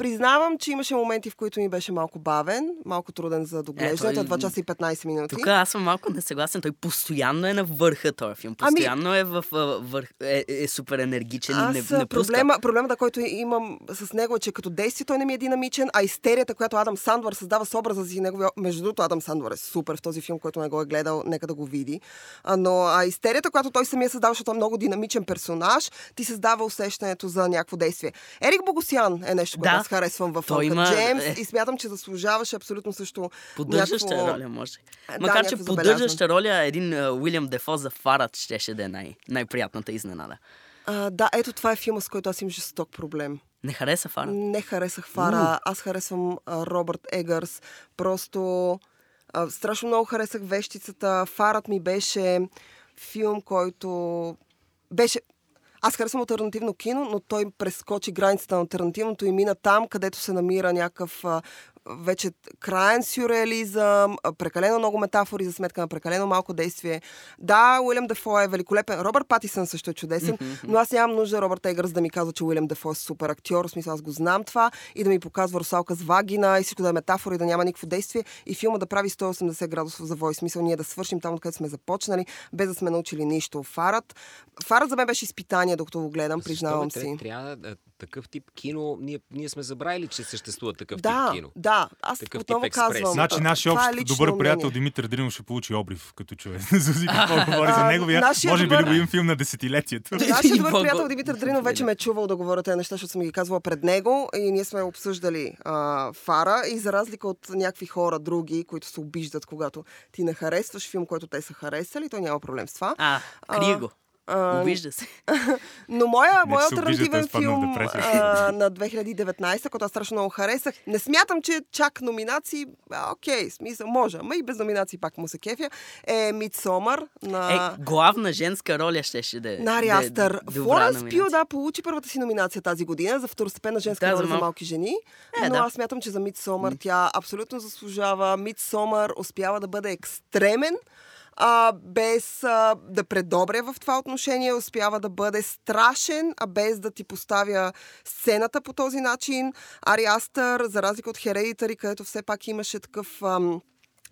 Признавам, 0.03 0.59
че 0.59 0.71
имаше 0.71 0.95
моменти, 0.95 1.31
в 1.31 1.37
които 1.37 1.61
ми 1.61 1.69
беше 1.69 1.93
малко 1.93 2.19
бавен, 2.19 2.71
малко 2.85 3.13
труден 3.13 3.45
за 3.45 3.63
доглеждане. 3.63 4.15
Той- 4.15 4.27
Той... 4.27 4.39
2 4.39 4.41
часа 4.41 4.61
и 4.61 4.65
15 4.65 5.05
минути. 5.05 5.37
Тук 5.37 5.47
аз 5.47 5.69
съм 5.69 5.83
малко 5.83 6.13
несъгласен. 6.13 6.61
Той 6.61 6.73
постоянно 6.73 7.47
е 7.47 7.55
на 7.55 7.65
върха 7.65 8.13
този 8.13 8.35
филм. 8.35 8.55
Ами- 8.61 8.75
Постоянно 8.75 9.15
е 9.15 9.25
в 9.25 9.45
върх. 9.83 10.09
Е, 10.21 10.45
е, 10.49 10.69
супер 10.69 10.99
енергичен 10.99 11.55
и 11.55 11.73
не, 11.73 11.79
Аз 11.79 11.91
не 11.91 12.07
проблема, 12.07 12.59
проблемата, 12.63 12.97
който 12.97 13.21
имам 13.21 13.79
с 13.91 14.13
него 14.13 14.37
е, 14.37 14.39
че 14.39 14.53
като 14.53 14.71
действие 14.71 15.05
той 15.05 15.19
не 15.19 15.25
ми 15.25 15.35
е 15.35 15.39
динамичен, 15.39 15.89
а 15.93 16.03
истерията, 16.03 16.55
която 16.55 16.77
Адам 16.77 16.97
Сандвар 16.97 17.33
създава 17.33 17.67
с 17.67 17.75
образа 17.75 18.07
си 18.07 18.21
неговия... 18.21 18.49
Между 18.57 18.83
другото, 18.83 19.03
Адам 19.03 19.21
Сандвар 19.23 19.51
е 19.51 19.57
супер 19.57 19.97
в 19.97 20.03
този 20.03 20.21
филм, 20.21 20.39
който 20.39 20.61
не 20.61 20.69
го 20.69 20.81
е 20.81 20.87
гледал, 20.87 21.23
нека 21.27 21.47
да 21.47 21.55
го 21.55 21.65
види. 21.65 22.01
А, 22.45 22.57
но 22.57 22.83
а, 22.83 23.05
истерията, 23.05 23.51
която 23.51 23.71
той 23.71 23.87
самия 23.87 24.11
създава, 24.11 24.31
защото 24.33 24.51
е 24.51 24.55
много 24.55 24.77
динамичен 24.79 25.25
персонаж, 25.25 25.91
ти 26.15 26.25
създава 26.25 26.65
усещането 26.65 27.29
за 27.29 27.49
някакво 27.49 27.77
действие. 27.77 28.13
Ерик 28.41 28.61
Богосян 28.67 29.21
е 29.27 29.35
нещо, 29.35 29.59
което 29.59 29.73
Да. 29.73 29.81
аз 29.81 29.89
харесвам 29.93 30.33
в 30.33 30.45
Той 30.49 30.67
има- 30.67 30.87
Джеймс 30.87 31.25
е. 31.25 31.35
и 31.39 31.45
смятам, 31.45 31.79
че 31.79 31.89
заслужаваше 31.89 32.57
абсолютно 32.57 32.93
също 32.93 33.31
Поддържаща 33.57 34.07
някакво- 34.07 34.35
роля, 34.35 34.49
може. 34.49 34.73
Да, 35.11 35.17
Макар, 35.21 35.47
че 35.47 35.57
поддържаща 35.57 36.29
роля 36.29 36.55
един 36.57 36.95
а, 36.95 37.11
Уилям 37.13 37.47
Дефо 37.47 37.77
за 37.77 37.91
Фарат 37.93 38.37
щеше 38.37 38.75
да 38.75 38.85
е 38.85 38.89
най- 38.89 39.15
най-приятната 39.29 39.93
изненада. 39.93 40.39
А, 40.87 41.11
да, 41.11 41.29
ето 41.33 41.53
това 41.53 41.73
е 41.73 41.77
филма, 41.77 42.01
с 42.01 42.09
който 42.09 42.31
аз 42.31 42.41
имам 42.41 42.51
жесток 42.51 42.91
проблем. 42.91 43.39
Не 43.65 43.73
хареса 43.73 44.09
Фарат? 44.09 44.35
Не 44.35 44.61
харесах 44.63 45.07
Фара. 45.07 45.59
Аз 45.65 45.81
харесвам 45.81 46.39
а, 46.47 46.67
Робърт 46.67 47.01
Егърс. 47.13 47.63
Просто 47.97 48.81
а, 49.33 49.51
страшно 49.51 49.89
много 49.89 50.05
харесах 50.05 50.41
вещицата. 50.45 51.27
Фарът 51.27 51.69
ми 51.69 51.81
беше 51.81 52.41
филм, 52.99 53.41
който 53.41 54.37
беше... 54.91 55.21
Аз 55.85 55.97
харесвам 55.97 56.21
альтернативно 56.21 56.75
кино, 56.75 57.09
но 57.11 57.21
той 57.21 57.45
прескочи 57.59 58.13
границата 58.13 58.55
на 58.55 58.61
альтернативното 58.61 59.27
и 59.27 59.33
мина 59.33 59.55
там, 59.55 59.89
където 59.89 60.19
се 60.19 60.33
намира 60.33 60.73
някакъв 60.73 61.25
вече 61.89 62.31
краен 62.61 63.03
сюрреализъм, 63.03 64.17
прекалено 64.35 64.79
много 64.79 64.99
метафори 64.99 65.45
за 65.45 65.53
сметка 65.53 65.81
на 65.81 65.89
прекалено 65.89 66.27
малко 66.27 66.53
действие. 66.55 67.03
Да, 67.39 67.81
Уилям 67.81 68.07
Дефо 68.07 68.41
е 68.41 68.49
великолепен. 68.49 69.01
Робърт 69.01 69.27
Патисън 69.29 69.67
също 69.67 69.91
е 69.91 69.95
чудесен, 69.95 70.39
но 70.65 70.79
аз 70.79 70.91
нямам 70.93 71.17
нужда 71.17 71.43
Робърт 71.43 71.67
Егърс 71.67 71.93
да 71.93 72.01
ми 72.01 72.11
казва, 72.11 72.33
че 72.33 72.45
Уилям 72.45 72.67
Дефо 72.67 72.91
е 72.91 72.97
супер 72.97 73.29
актьор. 73.29 73.65
В 73.65 73.71
смисъл, 73.71 73.93
аз 73.93 74.03
го 74.03 74.11
знам 74.11 74.45
това 74.45 74.71
и 74.95 75.05
да 75.05 75.11
ми 75.11 75.19
показва 75.21 75.61
русалка 75.61 75.95
с 75.95 76.03
вагина 76.03 76.59
и 76.59 76.65
всичко 76.65 76.83
да 76.83 76.89
е 76.89 76.93
метафора 76.93 77.35
и 77.35 77.39
да 77.39 77.47
няма 77.47 77.65
никакво 77.65 77.87
действие 77.87 78.25
и 78.47 78.55
филма 78.55 78.79
да 78.79 78.87
прави 78.87 79.11
180 79.11 79.69
градусов 79.69 80.07
завой. 80.07 80.35
Смисъл, 80.35 80.63
ние 80.63 80.77
да 80.77 80.85
свършим 80.85 81.21
там, 81.21 81.35
откъдето 81.35 81.57
сме 81.57 81.69
започнали, 81.69 82.27
без 82.53 82.69
да 82.69 82.75
сме 82.75 82.91
научили 82.91 83.25
нищо. 83.25 83.63
Фарът. 83.65 84.15
Фарът 84.65 84.89
за 84.89 84.97
мен 84.97 85.07
беше 85.07 85.25
изпитание, 85.25 85.77
докато 85.77 86.01
го 86.01 86.11
гледам, 86.11 86.41
признавам 86.41 86.91
си. 86.91 86.99
тря- 86.99 87.19
Трябва 87.19 87.57
такъв 87.99 88.29
тип 88.29 88.51
кино. 88.53 88.97
Ние, 89.01 89.19
ние 89.31 89.49
сме 89.49 89.63
забравили, 89.63 90.09
че 90.09 90.25
съществува 90.25 90.73
такъв 90.75 91.01
Да, 91.01 91.27
тип 91.27 91.35
кино. 91.35 91.51
да. 91.57 91.72
Аз 92.03 92.19
Такъв 92.19 92.41
отново 92.41 92.65
експрес. 92.65 92.93
казвам. 92.93 93.13
Значи 93.13 93.41
нашия 93.41 93.71
е 93.71 93.73
общ 93.73 93.89
лично 93.95 94.05
добър 94.07 94.39
приятел 94.39 94.59
мнение. 94.59 94.73
Димитър 94.73 95.07
Дринов 95.07 95.33
ще 95.33 95.43
получи 95.43 95.75
обрив, 95.75 96.13
като 96.17 96.35
чуе 96.35 96.59
Зузи 96.73 97.07
какво 97.07 97.35
говори 97.47 97.73
за 97.73 97.85
неговия, 97.85 98.21
нашия 98.21 98.51
може 98.51 98.63
би 98.63 98.69
добър- 98.69 98.87
любим 98.87 99.07
филм 99.07 99.27
на 99.27 99.37
десетилетието. 99.37 100.15
Нашия 100.29 100.57
добър 100.57 100.73
приятел 100.73 101.09
Димитър 101.09 101.35
Дринов 101.35 101.65
вече 101.65 101.85
ме 101.85 101.93
е 101.93 101.97
чувал 101.97 102.27
да 102.27 102.37
говоря 102.37 102.63
тези 102.63 102.77
неща, 102.77 102.95
защото 102.95 103.13
съм 103.13 103.23
ги 103.23 103.33
казвала 103.33 103.61
пред 103.61 103.83
него 103.85 104.29
и 104.37 104.51
ние 104.51 104.65
сме 104.65 104.83
обсъждали 104.83 105.55
а, 105.61 105.73
Фара 106.15 106.63
и 106.69 106.79
за 106.79 106.93
разлика 106.93 107.29
от 107.29 107.49
някакви 107.51 107.87
хора 107.87 108.19
други, 108.19 108.65
които 108.65 108.87
се 108.87 109.01
обиждат, 109.01 109.47
когато 109.47 109.85
ти 110.13 110.25
не 110.25 110.35
харесваш 110.35 110.91
филм, 110.91 111.07
който 111.07 111.27
те 111.27 111.43
са 111.43 111.55
харесали, 111.55 112.09
той 112.09 112.21
няма 112.21 112.41
проблем 112.41 112.69
с 112.69 112.75
това. 112.75 112.95
А, 112.99 113.21
крие 113.51 113.73
А, 113.73 113.79
го. 113.79 113.91
А, 114.27 114.61
Обижда 114.61 114.93
се. 114.93 115.07
Но 115.89 116.07
моя, 116.07 116.43
моя 116.47 116.67
альтернативен 116.73 117.29
филм 117.29 117.75
а, 117.79 118.53
на 118.53 118.71
2019, 118.71 119.69
който 119.71 119.85
аз 119.85 119.91
страшно 119.91 120.15
много 120.15 120.29
харесах, 120.31 120.75
не 120.87 120.99
смятам, 120.99 121.43
че 121.43 121.61
чак 121.73 122.01
номинации, 122.01 122.67
а, 122.91 123.13
окей, 123.13 123.51
смисъл, 123.51 123.87
може, 123.87 124.19
ама 124.21 124.37
и 124.37 124.43
без 124.43 124.59
номинации 124.59 124.99
пак 124.99 125.19
му 125.19 125.29
се 125.29 125.39
кефя, 125.39 125.71
е 126.07 126.33
Мидсомър 126.33 127.07
на... 127.23 127.75
Е, 127.79 127.83
главна 127.83 128.33
женска 128.33 128.79
роля 128.79 129.03
щеше 129.03 129.41
да 129.41 129.55
е. 129.55 129.57
Нари 129.59 129.89
е 129.89 129.91
Астър. 129.91 130.41
Флоренс. 130.53 131.05
Пио, 131.11 131.25
да, 131.31 131.45
получи 131.45 131.83
първата 131.83 132.09
си 132.09 132.19
номинация 132.19 132.63
тази 132.63 132.85
година 132.85 133.21
за 133.21 133.29
второстепенна 133.29 133.81
женска 133.81 134.07
Да, 134.07 134.13
роля 134.13 134.17
за 134.17 134.23
за, 134.23 134.29
малко. 134.29 134.45
малки 134.45 134.65
жени. 134.65 134.95
Е, 135.45 135.49
но 135.49 135.55
да. 135.55 135.59
аз 135.61 135.73
смятам, 135.73 136.01
че 136.01 136.11
за 136.11 136.21
Мидсомър 136.21 136.77
тя 136.81 137.11
абсолютно 137.15 137.61
заслужава. 137.61 138.37
Мидсомър 138.37 139.13
успява 139.17 139.61
да 139.61 139.69
бъде 139.69 139.91
екстремен, 139.91 140.77
а, 141.37 141.73
без 141.73 142.45
а, 142.45 142.75
да 142.89 143.05
предобря 143.05 143.63
в 143.63 143.75
това 143.81 143.99
отношение, 143.99 144.55
успява 144.55 145.01
да 145.01 145.09
бъде 145.09 145.43
страшен, 145.43 146.35
а 146.41 146.47
без 146.47 146.81
да 146.81 146.91
ти 146.91 147.05
поставя 147.05 147.73
сцената 148.05 148.61
по 148.61 148.73
този 148.73 149.01
начин. 149.01 149.53
Ари 149.87 150.05
Астър, 150.05 150.65
за 150.65 150.83
разлика 150.83 151.11
от 151.11 151.19
Hereditary, 151.19 151.77
където 151.77 152.05
все 152.05 152.23
пак 152.23 152.49
имаше 152.49 152.81
такъв... 152.81 153.23
Ам, 153.23 153.61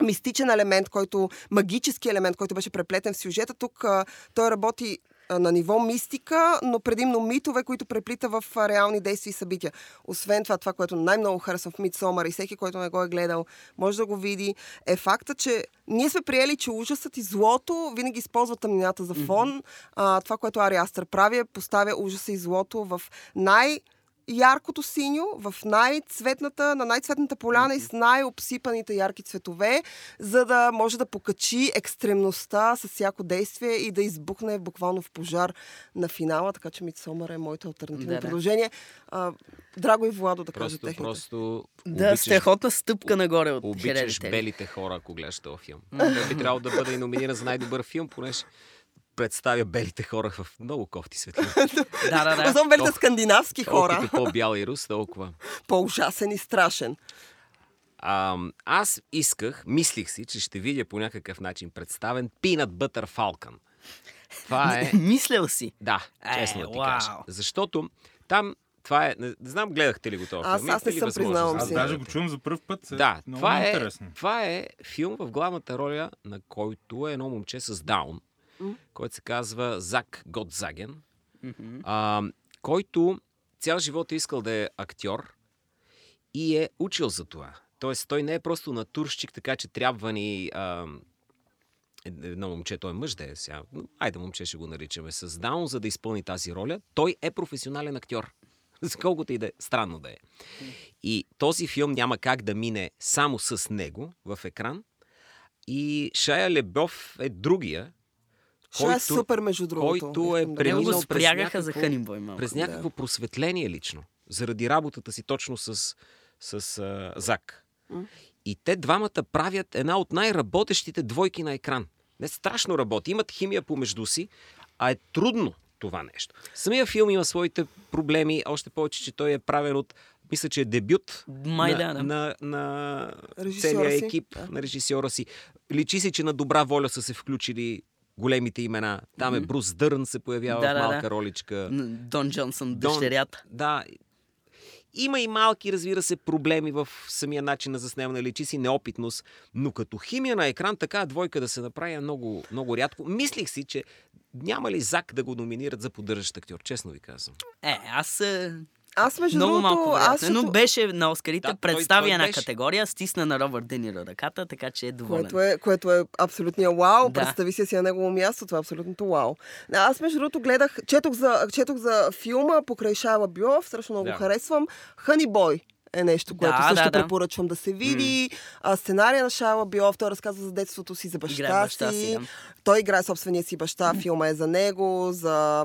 мистичен 0.02 0.50
елемент, 0.50 0.88
който, 0.88 1.28
магически 1.50 2.08
елемент, 2.08 2.36
който 2.36 2.54
беше 2.54 2.70
преплетен 2.70 3.14
в 3.14 3.16
сюжета. 3.16 3.54
Тук 3.54 3.84
а, 3.84 4.04
той 4.34 4.50
работи 4.50 4.98
на 5.38 5.52
ниво 5.52 5.80
мистика, 5.80 6.60
но 6.62 6.80
предимно 6.80 7.20
митове, 7.20 7.62
които 7.62 7.86
преплита 7.86 8.28
в 8.28 8.44
реални 8.56 9.00
действия 9.00 9.30
и 9.30 9.34
събития. 9.34 9.72
Освен 10.04 10.44
това, 10.44 10.58
това, 10.58 10.72
което 10.72 10.96
най-много 10.96 11.38
харесвам 11.38 11.72
в 11.72 11.78
Мидсомър 11.78 12.26
и 12.26 12.32
всеки, 12.32 12.56
който 12.56 12.78
не 12.78 12.88
го 12.88 13.02
е 13.02 13.08
гледал, 13.08 13.44
може 13.78 13.96
да 13.96 14.06
го 14.06 14.16
види, 14.16 14.54
е 14.86 14.96
факта, 14.96 15.34
че 15.34 15.64
ние 15.88 16.10
сме 16.10 16.22
приели, 16.22 16.56
че 16.56 16.70
ужасът 16.70 17.16
и 17.16 17.22
злото 17.22 17.92
винаги 17.96 18.18
използва 18.18 18.56
тъмнината 18.56 19.04
за 19.04 19.14
фон. 19.14 19.62
А, 19.96 20.20
това, 20.20 20.36
което 20.36 20.60
Ари 20.60 20.76
Астър 20.76 21.06
прави, 21.06 21.38
е 21.38 21.44
поставя 21.44 21.94
ужаса 21.96 22.32
и 22.32 22.36
злото 22.36 22.84
в 22.84 23.02
най- 23.36 23.80
яркото 24.30 24.82
синьо, 24.82 25.24
в 25.36 25.54
най-цветната, 25.64 26.74
на 26.74 26.84
най-цветната 26.84 27.36
поляна 27.36 27.74
и 27.74 27.80
с 27.80 27.92
най-обсипаните 27.92 28.94
ярки 28.94 29.22
цветове, 29.22 29.82
за 30.18 30.44
да 30.44 30.70
може 30.72 30.98
да 30.98 31.06
покачи 31.06 31.72
екстремността 31.74 32.76
с 32.76 32.88
всяко 32.88 33.22
действие 33.22 33.72
и 33.72 33.90
да 33.90 34.02
избухне 34.02 34.58
буквално 34.58 35.02
в 35.02 35.10
пожар 35.10 35.54
на 35.94 36.08
финала, 36.08 36.52
така 36.52 36.70
че 36.70 36.84
Мидсомър 36.84 37.28
е 37.28 37.38
моето 37.38 37.68
альтернативно 37.68 38.14
Да, 38.14 38.20
предложение. 38.20 38.70
А, 39.08 39.32
Драго 39.76 40.06
и 40.06 40.10
Владо 40.10 40.44
да 40.44 40.52
Просто, 40.52 40.78
техните. 40.78 41.02
просто 41.02 41.64
Да, 41.86 42.04
обичаш, 42.04 42.20
страхотна 42.20 42.70
стъпка 42.70 43.16
нагоре 43.16 43.50
от 43.50 43.64
обичаш 43.64 44.20
белите 44.20 44.66
хора, 44.66 44.94
ако 44.94 45.14
гледаш 45.14 45.40
този 45.40 45.64
филм. 45.64 45.80
Той 45.98 46.28
би 46.28 46.38
трябвало 46.38 46.60
да 46.60 46.70
бъде 46.70 46.92
и 46.92 46.96
номиниран 46.96 47.36
за 47.36 47.44
най-добър 47.44 47.82
филм, 47.82 48.08
понеже 48.08 48.44
представя 49.20 49.64
белите 49.64 50.02
хора 50.02 50.30
в 50.30 50.60
много 50.60 50.86
кофти 50.86 51.18
светлини. 51.18 51.48
Да, 52.10 52.24
да, 52.24 52.36
да. 52.36 52.50
Особено 52.50 52.68
белите 52.68 52.92
скандинавски 52.92 53.64
хора. 53.64 54.08
По-бял 54.12 54.54
и 54.54 54.66
рус, 54.66 54.86
толкова. 54.86 55.32
По-ужасен 55.66 56.30
и 56.30 56.38
страшен. 56.38 56.96
А, 57.98 58.36
аз 58.64 59.02
исках, 59.12 59.64
мислих 59.66 60.10
си, 60.10 60.24
че 60.24 60.40
ще 60.40 60.58
видя 60.58 60.84
по 60.84 60.98
някакъв 60.98 61.40
начин 61.40 61.70
представен 61.70 62.30
Peanut 62.42 62.66
Butter 62.66 63.06
Falcon. 63.08 63.54
Това 64.44 64.78
е... 64.78 64.90
Мислял 64.96 65.48
си. 65.48 65.72
Да, 65.80 66.06
Е, 66.24 66.34
честно 66.34 66.60
да 66.60 66.66
ти 66.66 66.78
вау. 66.78 66.86
кажа. 66.86 67.10
Защото 67.28 67.90
там 68.28 68.54
това 68.82 69.06
е... 69.06 69.14
Не, 69.18 69.26
не 69.28 69.50
знам, 69.50 69.70
гледахте 69.70 70.10
ли 70.10 70.16
го 70.16 70.26
това 70.26 70.42
Аз- 70.44 70.60
филм? 70.60 70.70
аз 70.70 70.84
не 70.84 70.92
съм, 70.92 71.10
признавам 71.14 71.56
да 71.56 71.62
Аз 71.62 71.68
си. 71.68 71.74
даже 71.74 71.96
го 71.96 72.04
чувам 72.04 72.28
за 72.28 72.38
първ 72.38 72.58
път. 72.60 72.80
Да, 72.92 73.22
Много 73.26 73.40
това 73.40 73.58
е, 73.58 73.66
интересно. 73.66 74.06
това 74.14 74.44
е 74.44 74.66
филм 74.84 75.16
в 75.16 75.30
главната 75.30 75.78
роля, 75.78 76.10
на 76.24 76.40
който 76.40 77.08
е 77.08 77.12
едно 77.12 77.28
момче 77.28 77.60
с 77.60 77.82
Даун, 77.82 78.20
който 78.94 79.14
се 79.14 79.20
казва 79.20 79.80
Зак 79.80 80.22
Готзаген, 80.26 81.02
а, 81.82 82.22
който 82.62 83.20
цял 83.60 83.78
живот 83.78 84.12
е 84.12 84.14
искал 84.14 84.42
да 84.42 84.50
е 84.50 84.68
актьор 84.76 85.34
и 86.34 86.56
е 86.56 86.70
учил 86.78 87.08
за 87.08 87.24
това. 87.24 87.54
Тоест, 87.78 88.08
той 88.08 88.22
не 88.22 88.34
е 88.34 88.40
просто 88.40 88.72
натурщик, 88.72 89.32
така 89.32 89.56
че 89.56 89.68
трябва 89.68 90.12
ни 90.12 90.50
а, 90.54 90.86
едно 92.04 92.48
момче, 92.48 92.78
той 92.78 92.90
е 92.90 92.94
мъж 92.94 93.14
да 93.14 93.30
е 93.30 93.36
сега, 93.36 93.62
но 93.72 93.84
айде 93.98 94.18
момче 94.18 94.44
ще 94.44 94.56
го 94.56 94.66
наричаме, 94.66 95.12
с 95.12 95.38
Даун, 95.38 95.66
за 95.66 95.80
да 95.80 95.88
изпълни 95.88 96.22
тази 96.22 96.54
роля. 96.54 96.80
Той 96.94 97.16
е 97.22 97.30
професионален 97.30 97.96
актьор. 97.96 98.32
За 98.82 98.98
колкото 98.98 99.32
и 99.32 99.38
да 99.38 99.46
е 99.46 99.52
странно 99.58 99.98
да 99.98 100.10
е. 100.10 100.16
И 101.02 101.24
този 101.38 101.66
филм 101.66 101.92
няма 101.92 102.18
как 102.18 102.42
да 102.42 102.54
мине 102.54 102.90
само 103.00 103.38
с 103.38 103.70
него 103.70 104.12
в 104.24 104.38
екран. 104.44 104.84
И 105.66 106.10
Шая 106.14 106.50
Лебов 106.50 107.16
е 107.20 107.28
другия, 107.28 107.92
Е 108.74 108.82
който- 108.84 109.00
супер, 109.00 109.38
между 109.40 109.66
другото. 109.66 109.88
който 109.88 110.36
е 110.36 110.46
да 110.46 110.54
преминал 110.54 110.82
го 110.82 110.90
през 110.90 111.00
спрягаха 111.00 111.62
за 111.62 111.68
някакво- 111.68 111.80
Хънинбой 111.80 112.20
малко. 112.20 112.38
през 112.38 112.54
някакво 112.54 112.90
просветление 112.90 113.70
лично, 113.70 114.02
заради 114.28 114.70
работата 114.70 115.12
си 115.12 115.22
точно 115.22 115.56
с, 115.56 115.96
с 116.40 116.78
а, 116.78 117.12
Зак. 117.16 117.64
И 118.44 118.56
те 118.64 118.76
двамата 118.76 119.22
правят 119.32 119.74
една 119.74 119.98
от 119.98 120.12
най-работещите 120.12 121.02
двойки 121.02 121.42
на 121.42 121.52
екран. 121.52 121.86
Не 122.20 122.28
страшно 122.28 122.78
работи. 122.78 123.10
Имат 123.10 123.32
химия 123.32 123.62
помежду 123.62 124.06
си, 124.06 124.28
а 124.78 124.90
е 124.90 124.96
трудно 125.12 125.54
това 125.78 126.02
нещо. 126.02 126.34
Самия 126.54 126.86
филм 126.86 127.10
има 127.10 127.24
своите 127.24 127.64
проблеми, 127.90 128.42
още 128.46 128.70
повече, 128.70 129.04
че 129.04 129.12
той 129.12 129.32
е 129.32 129.38
правен 129.38 129.76
от 129.76 129.94
мисля, 130.30 130.48
че 130.48 130.60
е 130.60 130.64
дебют 130.64 131.24
Май 131.46 131.72
на, 131.72 131.78
да, 131.78 131.94
да. 131.94 132.02
на, 132.02 132.34
на 132.40 133.12
целия 133.60 133.98
си, 133.98 134.04
екип, 134.04 134.24
да. 134.34 134.46
на 134.50 134.62
режисьора 134.62 135.10
си. 135.10 135.26
Личи 135.72 136.00
си, 136.00 136.12
че 136.12 136.22
на 136.22 136.32
добра 136.32 136.64
воля 136.64 136.88
са 136.88 137.02
се 137.02 137.14
включили 137.14 137.82
големите 138.18 138.62
имена. 138.62 139.00
Там 139.18 139.34
е 139.34 139.40
Брус 139.40 139.74
Дърн 139.74 140.06
се 140.06 140.18
появява 140.18 140.60
Да, 140.60 140.74
в 140.74 140.78
малка 140.78 141.02
да. 141.02 141.10
роличка. 141.10 141.68
Дон 141.72 142.30
Джонсън, 142.30 142.68
Дон- 142.68 142.78
дъщерята. 142.78 143.42
Да. 143.50 143.84
Има 144.94 145.20
и 145.20 145.28
малки, 145.28 145.72
разбира 145.72 146.02
се, 146.02 146.16
проблеми 146.16 146.72
в 146.72 146.88
самия 147.08 147.42
начин 147.42 147.72
на 147.72 147.78
заснемане. 147.78 148.22
Личи 148.22 148.44
си 148.44 148.58
неопитност, 148.58 149.24
но 149.54 149.72
като 149.72 149.98
химия 149.98 150.36
на 150.36 150.46
екран, 150.46 150.76
така 150.76 151.06
двойка 151.06 151.40
да 151.40 151.48
се 151.48 151.60
направи 151.60 151.92
е 151.92 152.00
много, 152.00 152.44
много 152.52 152.76
рядко. 152.76 153.04
Мислих 153.04 153.50
си, 153.50 153.64
че 153.64 153.84
няма 154.34 154.70
ли 154.70 154.80
Зак 154.80 155.14
да 155.14 155.24
го 155.24 155.34
номинират 155.34 155.82
за 155.82 155.90
поддържащ 155.90 156.36
актьор, 156.36 156.62
честно 156.62 156.90
ви 156.90 157.00
казвам. 157.00 157.36
Е, 157.62 157.78
аз 157.92 158.20
е, 158.20 158.54
Аз 158.96 159.20
между 159.20 159.36
много 159.36 159.52
другото, 159.52 159.74
малко 159.74 159.92
аз 159.92 160.22
но 160.22 160.42
беше 160.42 160.86
на 160.86 161.10
Оскарите, 161.10 161.40
Да, 161.42 161.48
той- 161.50 161.58
представи 161.60 162.04
той 162.04 162.12
една 162.12 162.26
беше. 162.26 162.40
категория, 162.40 162.86
стисна 162.86 163.26
на 163.26 163.40
Робърт 163.40 163.66
Дениро 163.66 164.06
ръката, 164.06 164.46
така 164.46 164.70
че 164.70 164.86
е 164.86 164.92
доволен. 164.92 165.22
Което 165.22 165.40
е, 165.42 165.58
което 165.58 165.92
е 165.92 166.04
абсолютния 166.18 166.70
вау. 166.70 167.08
Да. 167.08 167.20
Представи 167.20 167.52
си 167.52 167.66
си 167.66 167.76
на 167.76 167.82
негово 167.82 168.10
място. 168.10 168.46
Това 168.46 168.58
е 168.58 168.60
абсолютното 168.60 169.06
вау. 169.06 169.34
Аз, 169.74 170.00
между 170.00 170.18
другото, 170.18 170.40
гледах, 170.40 170.76
четох 170.86 171.14
за, 171.14 171.46
четох 171.52 171.76
за 171.76 172.08
филма 172.12 172.62
покрай 172.62 172.94
Шайла 172.94 173.28
Бюов. 173.28 173.66
Страшно 173.66 173.92
много 173.92 174.06
Да. 174.06 174.12
го 174.12 174.18
харесвам. 174.18 174.66
Хъни 174.96 175.26
Бой 175.26 175.60
е 175.92 176.04
нещо, 176.04 176.36
което 176.36 176.56
Да, 176.56 176.68
също 176.68 176.84
да, 176.84 176.90
да. 176.90 177.02
препоръчвам 177.02 177.46
да 177.46 177.56
се 177.56 177.72
види. 177.72 178.30
А, 178.60 178.76
сценария 178.76 179.24
на 179.24 179.30
Шайла 179.30 179.66
Бюов, 179.66 179.98
той 179.98 180.10
разказва 180.10 180.44
за 180.44 180.52
детството 180.52 180.94
си, 180.94 181.08
за 181.08 181.18
баща, 181.18 181.42
Играе 181.42 181.62
баща 181.62 181.92
си, 181.92 182.16
да. 182.20 182.26
Той 182.64 182.80
играе 182.80 183.02
собствения 183.02 183.42
си 183.42 183.56
баща, 183.56 183.94
филма 183.94 184.28
е 184.28 184.34
за 184.34 184.46
него, 184.46 185.08
за... 185.12 185.64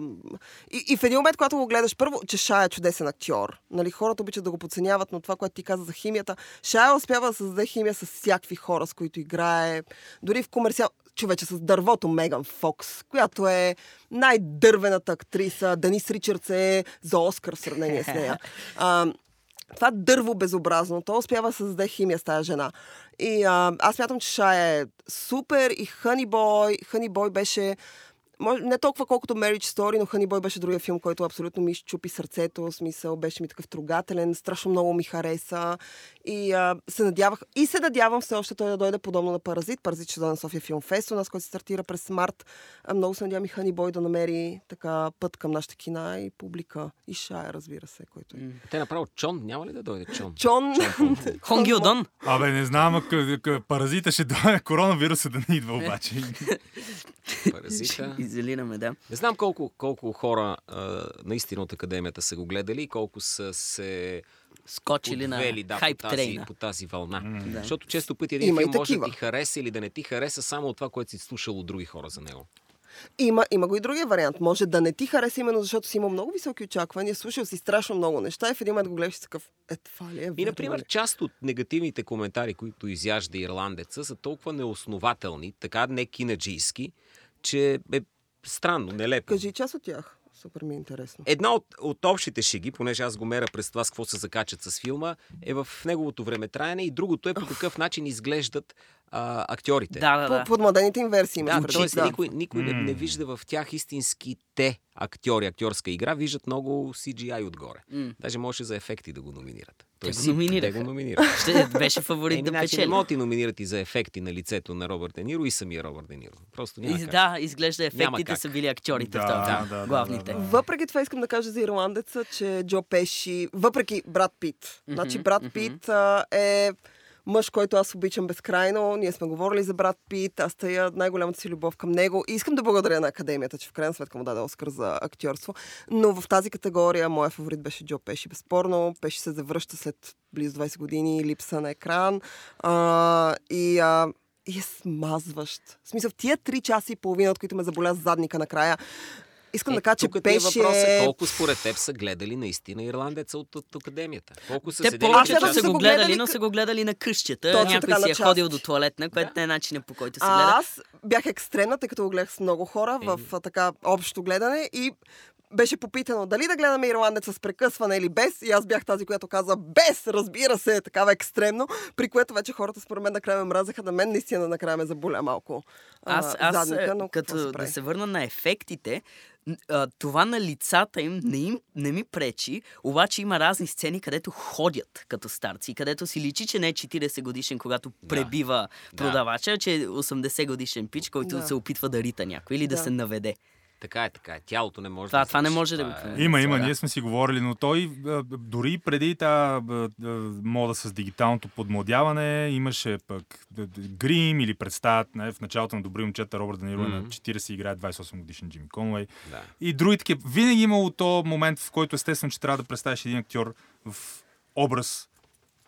И, 0.71 0.83
и 0.87 0.97
в 0.97 1.03
един 1.03 1.17
момент, 1.17 1.37
когато 1.37 1.57
го 1.57 1.67
гледаш, 1.67 1.95
първо, 1.95 2.21
че 2.27 2.37
Шая 2.37 2.65
е 2.65 2.69
чудесен 2.69 3.07
актьор. 3.07 3.59
Нали, 3.71 3.91
хората 3.91 4.23
обичат 4.23 4.43
да 4.43 4.51
го 4.51 4.57
подценяват, 4.57 5.11
но 5.11 5.19
това, 5.19 5.35
което 5.35 5.55
ти 5.55 5.63
каза 5.63 5.83
за 5.83 5.93
химията, 5.93 6.35
Шая 6.63 6.95
успява 6.95 7.27
да 7.27 7.33
създаде 7.33 7.65
химия 7.65 7.93
с 7.93 8.05
всякакви 8.05 8.55
хора, 8.55 8.87
с 8.87 8.93
които 8.93 9.19
играе. 9.19 9.81
Дори 10.23 10.43
в 10.43 10.49
комерциал... 10.49 10.89
Човече 11.15 11.45
с 11.45 11.59
дървото 11.59 12.07
Меган 12.07 12.43
Фокс, 12.43 13.03
която 13.03 13.47
е 13.47 13.75
най-дървената 14.11 15.11
актриса. 15.11 15.75
Денис 15.75 16.11
Ричардс 16.11 16.49
е 16.49 16.85
за 17.01 17.19
Оскар 17.19 17.55
в 17.55 17.59
сравнение 17.59 18.03
с 18.03 18.07
нея. 18.07 18.37
А, 18.77 19.13
това 19.75 19.91
дърво 19.91 20.35
безобразно, 20.35 21.01
то 21.01 21.17
успява 21.17 21.49
да 21.49 21.53
създаде 21.53 21.87
химия 21.87 22.19
с 22.19 22.23
тази 22.23 22.45
жена. 22.45 22.71
И 23.19 23.43
а, 23.43 23.71
аз 23.79 23.99
мятам, 23.99 24.19
че 24.19 24.27
Шая 24.27 24.81
е 24.81 24.85
супер 25.09 25.71
и 25.71 25.85
Хъни 25.85 26.25
Бой. 26.25 26.77
Хъни 26.85 27.09
Бой 27.09 27.29
беше 27.29 27.75
може, 28.39 28.63
не 28.63 28.77
толкова 28.77 29.05
колкото 29.05 29.33
Marriage 29.33 29.63
Story, 29.63 29.99
но 29.99 30.05
Хъни 30.05 30.27
Бой 30.27 30.41
беше 30.41 30.59
другия 30.59 30.79
филм, 30.79 30.99
който 30.99 31.23
абсолютно 31.23 31.63
ми 31.63 31.73
щупи 31.73 32.09
сърцето. 32.09 32.63
В 32.63 32.71
смисъл, 32.71 33.15
беше 33.15 33.43
ми 33.43 33.47
такъв 33.47 33.67
трогателен, 33.67 34.35
страшно 34.35 34.71
много 34.71 34.93
ми 34.93 35.03
хареса. 35.03 35.77
И 36.25 36.53
а, 36.53 36.75
се 36.89 37.03
надявах, 37.03 37.41
и 37.55 37.65
се 37.65 37.79
надявам 37.79 38.21
все 38.21 38.35
още 38.35 38.55
той 38.55 38.69
да 38.69 38.77
дойде 38.77 38.97
подобно 38.97 39.31
на 39.31 39.39
Паразит. 39.39 39.81
Паразит 39.83 40.09
ще 40.11 40.19
дойде 40.19 40.29
на 40.29 40.37
София 40.37 40.61
Филм 40.61 40.81
Фест, 40.81 41.11
у 41.11 41.15
нас, 41.15 41.29
който 41.29 41.43
се 41.43 41.47
стартира 41.47 41.83
през 41.83 42.09
март. 42.09 42.45
А, 42.83 42.93
много 42.93 43.13
се 43.13 43.23
надявам 43.23 43.45
и 43.45 43.47
Хъни 43.47 43.71
Бой 43.71 43.91
да 43.91 44.01
намери 44.01 44.59
така 44.67 45.11
път 45.19 45.37
към 45.37 45.51
нашите 45.51 45.75
кина 45.75 46.19
и 46.19 46.31
публика. 46.37 46.91
И 47.07 47.13
Шая, 47.13 47.53
разбира 47.53 47.87
се, 47.87 48.03
който 48.13 48.37
е. 48.37 48.39
Те 48.71 48.79
направо 48.79 49.07
Чон, 49.15 49.41
няма 49.43 49.65
ли 49.67 49.73
да 49.73 49.83
дойде 49.83 50.05
Чон? 50.05 50.33
Чон, 50.35 50.73
Хон 51.41 51.63
Гилдон. 51.63 52.05
Абе, 52.25 52.51
не 52.51 52.65
знам, 52.65 53.03
паразита 53.67 54.11
ще 54.11 54.23
дойде, 54.23 54.59
коронавируса 54.63 55.29
да 55.29 55.39
не 55.49 55.55
идва 55.55 55.73
обаче. 55.73 56.15
Паразита. 57.51 58.15
Изолираме, 58.25 58.77
да. 58.77 58.95
Не 59.09 59.15
знам 59.15 59.35
колко, 59.35 59.71
колко 59.77 60.11
хора 60.11 60.57
а, 60.67 61.07
наистина 61.25 61.61
от 61.61 61.73
академията 61.73 62.21
са 62.21 62.35
го 62.35 62.45
гледали 62.45 62.81
и 62.81 62.87
колко 62.87 63.19
са 63.19 63.53
се 63.53 64.21
Скочили 64.65 65.27
на 65.27 65.35
подвели 65.35 65.63
да, 65.63 65.75
хайп 65.75 65.97
по, 65.97 66.01
тази, 66.01 66.15
трейна. 66.15 66.45
по 66.45 66.53
тази 66.53 66.85
вълна. 66.85 67.21
Да. 67.45 67.59
Защото 67.59 67.87
често 67.87 68.15
пъти 68.15 68.35
един 68.35 68.49
Има 68.49 68.61
и 68.61 68.63
филм 68.63 68.73
може 68.75 68.97
да 68.97 69.05
ти 69.05 69.11
хареса 69.11 69.59
или 69.59 69.71
да 69.71 69.81
не 69.81 69.89
ти 69.89 70.03
хареса 70.03 70.41
само 70.41 70.67
от 70.67 70.77
това, 70.77 70.89
което 70.89 71.11
си 71.11 71.17
слушал 71.17 71.59
от 71.59 71.65
други 71.65 71.85
хора 71.85 72.09
за 72.09 72.21
него. 72.21 72.45
Има, 73.17 73.45
има 73.51 73.67
го 73.67 73.75
и 73.75 73.79
другия 73.79 74.07
вариант. 74.07 74.39
Може 74.39 74.65
да 74.65 74.81
не 74.81 74.91
ти 74.91 75.07
хареса 75.07 75.41
именно 75.41 75.61
защото 75.61 75.87
си 75.87 75.97
имал 75.97 76.09
много 76.09 76.31
високи 76.31 76.63
очаквания, 76.63 77.15
слушал 77.15 77.45
си 77.45 77.57
страшно 77.57 77.95
много 77.95 78.21
неща 78.21 78.51
и 78.51 78.53
в 78.53 78.61
един 78.61 78.73
момент 78.73 78.89
го 78.89 78.95
гледаш 78.95 79.17
и 79.17 79.21
такъв, 79.21 79.49
е, 79.71 79.75
това 79.75 80.13
ли 80.13 80.19
е 80.19 80.23
И, 80.23 80.29
верно 80.29 80.45
например, 80.45 80.79
ли? 80.79 80.83
част 80.87 81.21
от 81.21 81.31
негативните 81.41 82.03
коментари, 82.03 82.53
които 82.53 82.87
изяжда 82.87 83.37
ирландеца, 83.37 84.05
са 84.05 84.15
толкова 84.15 84.53
неоснователни, 84.53 85.53
така 85.59 85.87
не 85.87 86.05
кинаджийски, 86.05 86.91
че 87.41 87.79
е 87.93 88.01
странно, 88.45 88.91
нелепо. 88.91 89.25
Кажи 89.25 89.51
част 89.51 89.73
от 89.73 89.83
тях. 89.83 90.17
Супер 90.33 90.63
ми 90.63 90.73
е 90.73 90.77
интересно. 90.77 91.23
Една 91.27 91.53
от, 91.53 91.65
от 91.81 92.05
общите 92.05 92.41
шеги, 92.41 92.71
понеже 92.71 93.03
аз 93.03 93.17
го 93.17 93.25
меря 93.25 93.45
през 93.53 93.69
това 93.69 93.83
с 93.83 93.89
какво 93.89 94.05
се 94.05 94.17
закачат 94.17 94.61
с 94.61 94.79
филма, 94.79 95.15
е 95.41 95.53
в 95.53 95.67
неговото 95.85 96.23
времетраене 96.23 96.83
и 96.83 96.91
другото 96.91 97.29
е 97.29 97.33
по 97.33 97.45
какъв 97.45 97.77
начин 97.77 98.05
изглеждат 98.05 98.75
а, 99.11 99.45
актьорите. 99.53 99.99
Да, 99.99 100.17
да, 100.17 100.27
По, 100.27 100.33
да. 100.33 100.43
под 100.43 100.59
младените 100.59 100.99
им 100.99 101.09
версии 101.09 101.43
Да, 101.43 101.61
предвид, 101.61 101.91
т.е. 101.93 102.05
никой, 102.05 102.29
никой 102.29 102.63
не, 102.63 102.73
не 102.73 102.91
М. 102.91 102.97
вижда 102.97 103.37
в 103.37 103.39
тях 103.47 103.73
истинските 103.73 104.79
актьори, 104.95 105.45
актьорска 105.45 105.91
игра, 105.91 106.13
виждат 106.13 106.47
много 106.47 106.93
CGI 106.93 107.47
отгоре. 107.47 107.83
М. 107.91 108.13
Даже 108.19 108.37
може 108.37 108.63
за 108.63 108.75
ефекти 108.75 109.13
да 109.13 109.21
го 109.21 109.31
номинират. 109.31 109.85
Той 110.05 110.11
го 110.11 110.17
си- 110.17 110.27
номинираха. 110.27 110.73
Те 110.73 110.79
го 110.79 110.85
номинираха. 110.85 111.37
Ще 111.41 111.67
беше 111.69 112.01
фаворит 112.01 112.45
да 112.45 112.49
значи 112.49 112.61
не 112.65 112.67
печели. 112.67 112.87
могат 112.87 113.03
да 113.03 113.07
ти 113.07 113.17
номинират 113.17 113.59
и 113.59 113.65
за 113.65 113.79
ефекти 113.79 114.21
на 114.21 114.33
лицето 114.33 114.73
на 114.73 114.89
Робърт 114.89 115.13
Де 115.15 115.23
Ниро 115.23 115.45
и 115.45 115.51
самия 115.51 115.83
Робърт 115.83 116.07
Де 116.07 116.15
Ниро. 116.15 116.31
Просто 116.51 116.81
няма 116.81 116.97
И, 116.97 117.01
как. 117.01 117.09
да, 117.09 117.37
изглежда 117.39 117.85
ефектите 117.85 118.35
са 118.35 118.49
били 118.49 118.67
актьорите 118.67 119.17
в 119.17 119.21
Да, 119.21 119.27
да, 119.39 119.57
филм. 119.57 119.69
да, 119.69 119.75
да, 119.75 119.87
главните. 119.87 120.23
да, 120.25 120.33
да. 120.33 120.45
Въпреки 120.45 120.87
това 120.87 121.01
искам 121.01 121.21
да 121.21 121.27
кажа 121.27 121.51
за 121.51 121.61
ирландеца, 121.61 122.25
че 122.27 122.63
Джо 122.63 122.81
Пеши, 122.81 123.47
въпреки 123.53 124.01
Брат 124.07 124.31
Пит, 124.39 124.81
значи 124.87 125.19
Брат 125.19 125.43
Пит 125.53 125.89
а, 125.89 126.25
е 126.31 126.71
мъж, 127.25 127.49
който 127.49 127.77
аз 127.77 127.95
обичам 127.95 128.27
безкрайно. 128.27 128.95
Ние 128.95 129.11
сме 129.11 129.27
говорили 129.27 129.63
за 129.63 129.73
Брат 129.73 129.97
Пит, 130.09 130.39
аз 130.39 130.55
тая 130.55 130.91
най-голямата 130.93 131.41
си 131.41 131.49
любов 131.49 131.77
към 131.77 131.91
него. 131.91 132.23
И 132.27 132.33
искам 132.33 132.55
да 132.55 132.63
благодаря 132.63 132.99
на 132.99 133.07
академията, 133.07 133.57
че 133.57 133.69
в 133.69 133.71
крайна 133.71 133.93
сметка 133.93 134.17
му 134.17 134.23
даде 134.23 134.41
Оскар 134.41 134.69
за 134.69 134.99
актьорство. 135.01 135.53
Но 135.91 136.21
в 136.21 136.27
тази 136.27 136.49
категория 136.49 137.09
моя 137.09 137.29
фаворит 137.29 137.61
беше 137.61 137.85
Джо 137.85 137.99
Пеши, 137.99 138.29
безспорно. 138.29 138.93
Пеши 139.01 139.19
се 139.19 139.31
завръща 139.31 139.77
след 139.77 140.15
близо 140.33 140.59
20 140.59 140.77
години, 140.77 141.25
липса 141.25 141.61
на 141.61 141.69
екран. 141.69 142.21
А, 142.59 143.35
и 143.49 143.79
а, 143.79 144.07
и 144.47 144.59
е 144.59 144.61
смазващ. 144.61 145.61
В 145.83 145.89
смисъл, 145.89 146.09
в 146.09 146.15
тия 146.15 146.37
три 146.37 146.61
часа 146.61 146.93
и 146.93 146.95
половина, 146.95 147.31
от 147.31 147.39
които 147.39 147.55
ме 147.55 147.63
заболя 147.63 147.93
задника 147.93 148.39
накрая, 148.39 148.77
искам 149.55 149.75
да 149.75 149.81
кажа, 149.81 149.95
че 149.95 150.05
Е, 150.05 150.17
е 150.17 150.21
беше... 150.21 150.59
въпросът, 150.59 151.03
колко 151.03 151.25
според 151.25 151.63
теб 151.63 151.77
са 151.77 151.93
гледали 151.93 152.35
наистина 152.35 152.83
ирландеца 152.83 153.37
от, 153.37 153.55
от 153.55 153.75
академията? 153.75 154.33
Колко 154.47 154.71
са 154.71 154.83
Те 154.83 154.87
Аз 154.87 154.99
повечето 154.99 155.53
са 155.53 155.61
го 155.61 155.73
гледали, 155.77 156.15
но 156.15 156.27
са 156.27 156.39
го 156.39 156.49
гледали 156.49 156.83
на 156.83 156.95
къщата. 156.95 157.51
Точно 157.51 157.73
Някой 157.73 157.89
така, 157.89 157.95
си 157.95 158.01
на 158.01 158.09
е 158.09 158.27
ходил 158.27 158.49
до 158.49 158.59
туалетна, 158.59 159.09
което 159.09 159.31
не 159.35 159.43
е 159.43 159.47
начинът 159.47 159.85
по 159.85 159.93
който 159.93 160.19
се 160.19 160.25
А, 160.25 160.35
гледа. 160.35 160.57
аз 160.57 160.81
бях 161.05 161.25
екстремна, 161.25 161.77
тъй 161.77 161.89
като 161.89 162.03
го 162.03 162.09
гледах 162.09 162.31
с 162.31 162.39
много 162.39 162.65
хора 162.65 162.99
в 163.03 163.19
а, 163.31 163.39
така 163.39 163.71
общо 163.83 164.23
гледане 164.23 164.69
и 164.73 164.91
беше 165.53 165.77
попитано 165.77 166.25
дали 166.25 166.47
да 166.47 166.55
гледаме 166.55 166.87
ирландеца 166.87 167.33
с 167.33 167.39
прекъсване 167.39 167.97
или 167.97 168.09
без. 168.09 168.41
И 168.41 168.51
аз 168.51 168.65
бях 168.65 168.85
тази, 168.85 169.05
която 169.05 169.27
каза 169.27 169.55
без, 169.55 170.07
разбира 170.07 170.57
се, 170.57 170.81
такава 170.81 171.11
екстремно, 171.11 171.67
при 171.95 172.09
което 172.09 172.33
вече 172.33 172.53
хората 172.53 172.79
според 172.79 173.03
мен 173.03 173.13
накрая 173.13 173.37
ме 173.37 173.43
мразеха. 173.43 173.83
На 173.83 173.91
мен 173.91 174.09
наистина 174.09 174.47
накрая 174.47 174.77
ме 174.77 174.85
заболя 174.85 175.21
малко 175.21 175.63
а, 176.05 176.19
Аз, 176.19 176.35
аз 176.39 176.67
задника, 176.67 176.95
но 176.95 177.09
като 177.09 177.39
се 177.39 177.51
да 177.51 177.67
се 177.67 177.81
върна 177.81 178.07
на 178.07 178.23
ефектите, 178.23 179.01
а, 179.69 179.87
това 179.99 180.25
на 180.25 180.41
лицата 180.41 181.01
им 181.01 181.21
не, 181.23 181.37
им 181.37 181.59
не 181.75 181.91
ми 181.91 182.03
пречи, 182.03 182.61
обаче 182.83 183.21
има 183.21 183.39
разни 183.39 183.67
сцени, 183.67 184.01
където 184.01 184.31
ходят 184.31 185.05
като 185.07 185.29
старци, 185.29 185.73
където 185.75 186.07
си 186.07 186.21
личи, 186.21 186.47
че 186.47 186.59
не 186.59 186.67
е 186.67 186.73
40 186.73 187.21
годишен, 187.21 187.59
когато 187.59 187.91
пребива 188.07 188.67
Да. 188.93 188.97
продавача, 188.97 189.57
че 189.57 189.73
е 189.73 189.87
80 189.87 190.47
годишен 190.47 190.87
пич, 190.87 191.09
който 191.09 191.35
Да. 191.35 191.47
се 191.47 191.53
опитва 191.53 191.89
да 191.89 192.03
рита 192.03 192.25
някой 192.25 192.57
или 192.57 192.67
да, 192.67 192.75
Да. 192.75 192.83
се 192.83 192.89
наведе. 192.89 193.35
Така 193.85 194.05
е, 194.05 194.09
така 194.09 194.33
е. 194.33 194.39
Тялото 194.41 194.81
не 194.81 194.89
може 194.89 195.09
Това- 195.09 195.19
да 195.19 195.25
това 195.25 195.41
не 195.41 195.49
може 195.49 195.77
да 195.77 195.83
го 195.83 195.89
е- 195.89 195.95
променя. 195.95 196.23
Има, 196.23 196.41
има, 196.41 196.57
да. 196.57 196.63
ние 196.63 196.75
сме 196.75 196.89
си 196.89 197.01
говорили, 197.01 197.41
но 197.41 197.55
той 197.55 197.91
дори 198.29 198.77
преди 198.77 199.15
тази 199.15 199.65
мода 200.43 200.75
с 200.75 200.93
дигиталното 200.93 201.47
подмладяване 201.47 202.49
имаше 202.49 202.97
пък 203.07 203.45
грим 203.79 204.39
или 204.39 204.53
представят 204.53 205.15
не, 205.15 205.31
в 205.31 205.41
началото 205.41 205.75
на 205.75 205.81
Добри 205.81 206.01
момчета 206.01 206.39
Робърт 206.39 206.59
Данило 206.59 206.83
mm-hmm. 206.83 206.89
на 206.89 206.99
Мгм. 206.99 207.07
40 207.07 207.53
играе 207.53 207.75
28 207.75 208.17
годишен 208.17 208.49
Джимми 208.49 208.69
Конвей 208.69 209.07
Да. 209.31 209.41
и 209.61 209.73
други 209.73 209.97
такива. 209.97 210.21
Винаги 210.27 210.61
имало 210.61 210.89
то 210.89 211.23
момент, 211.25 211.59
в 211.59 211.71
който 211.71 211.95
естествено, 211.95 212.31
че 212.31 212.39
трябва 212.39 212.57
да 212.57 212.63
представиш 212.63 213.05
един 213.05 213.17
актьор 213.17 213.53
в 213.85 213.95
образ 214.55 215.09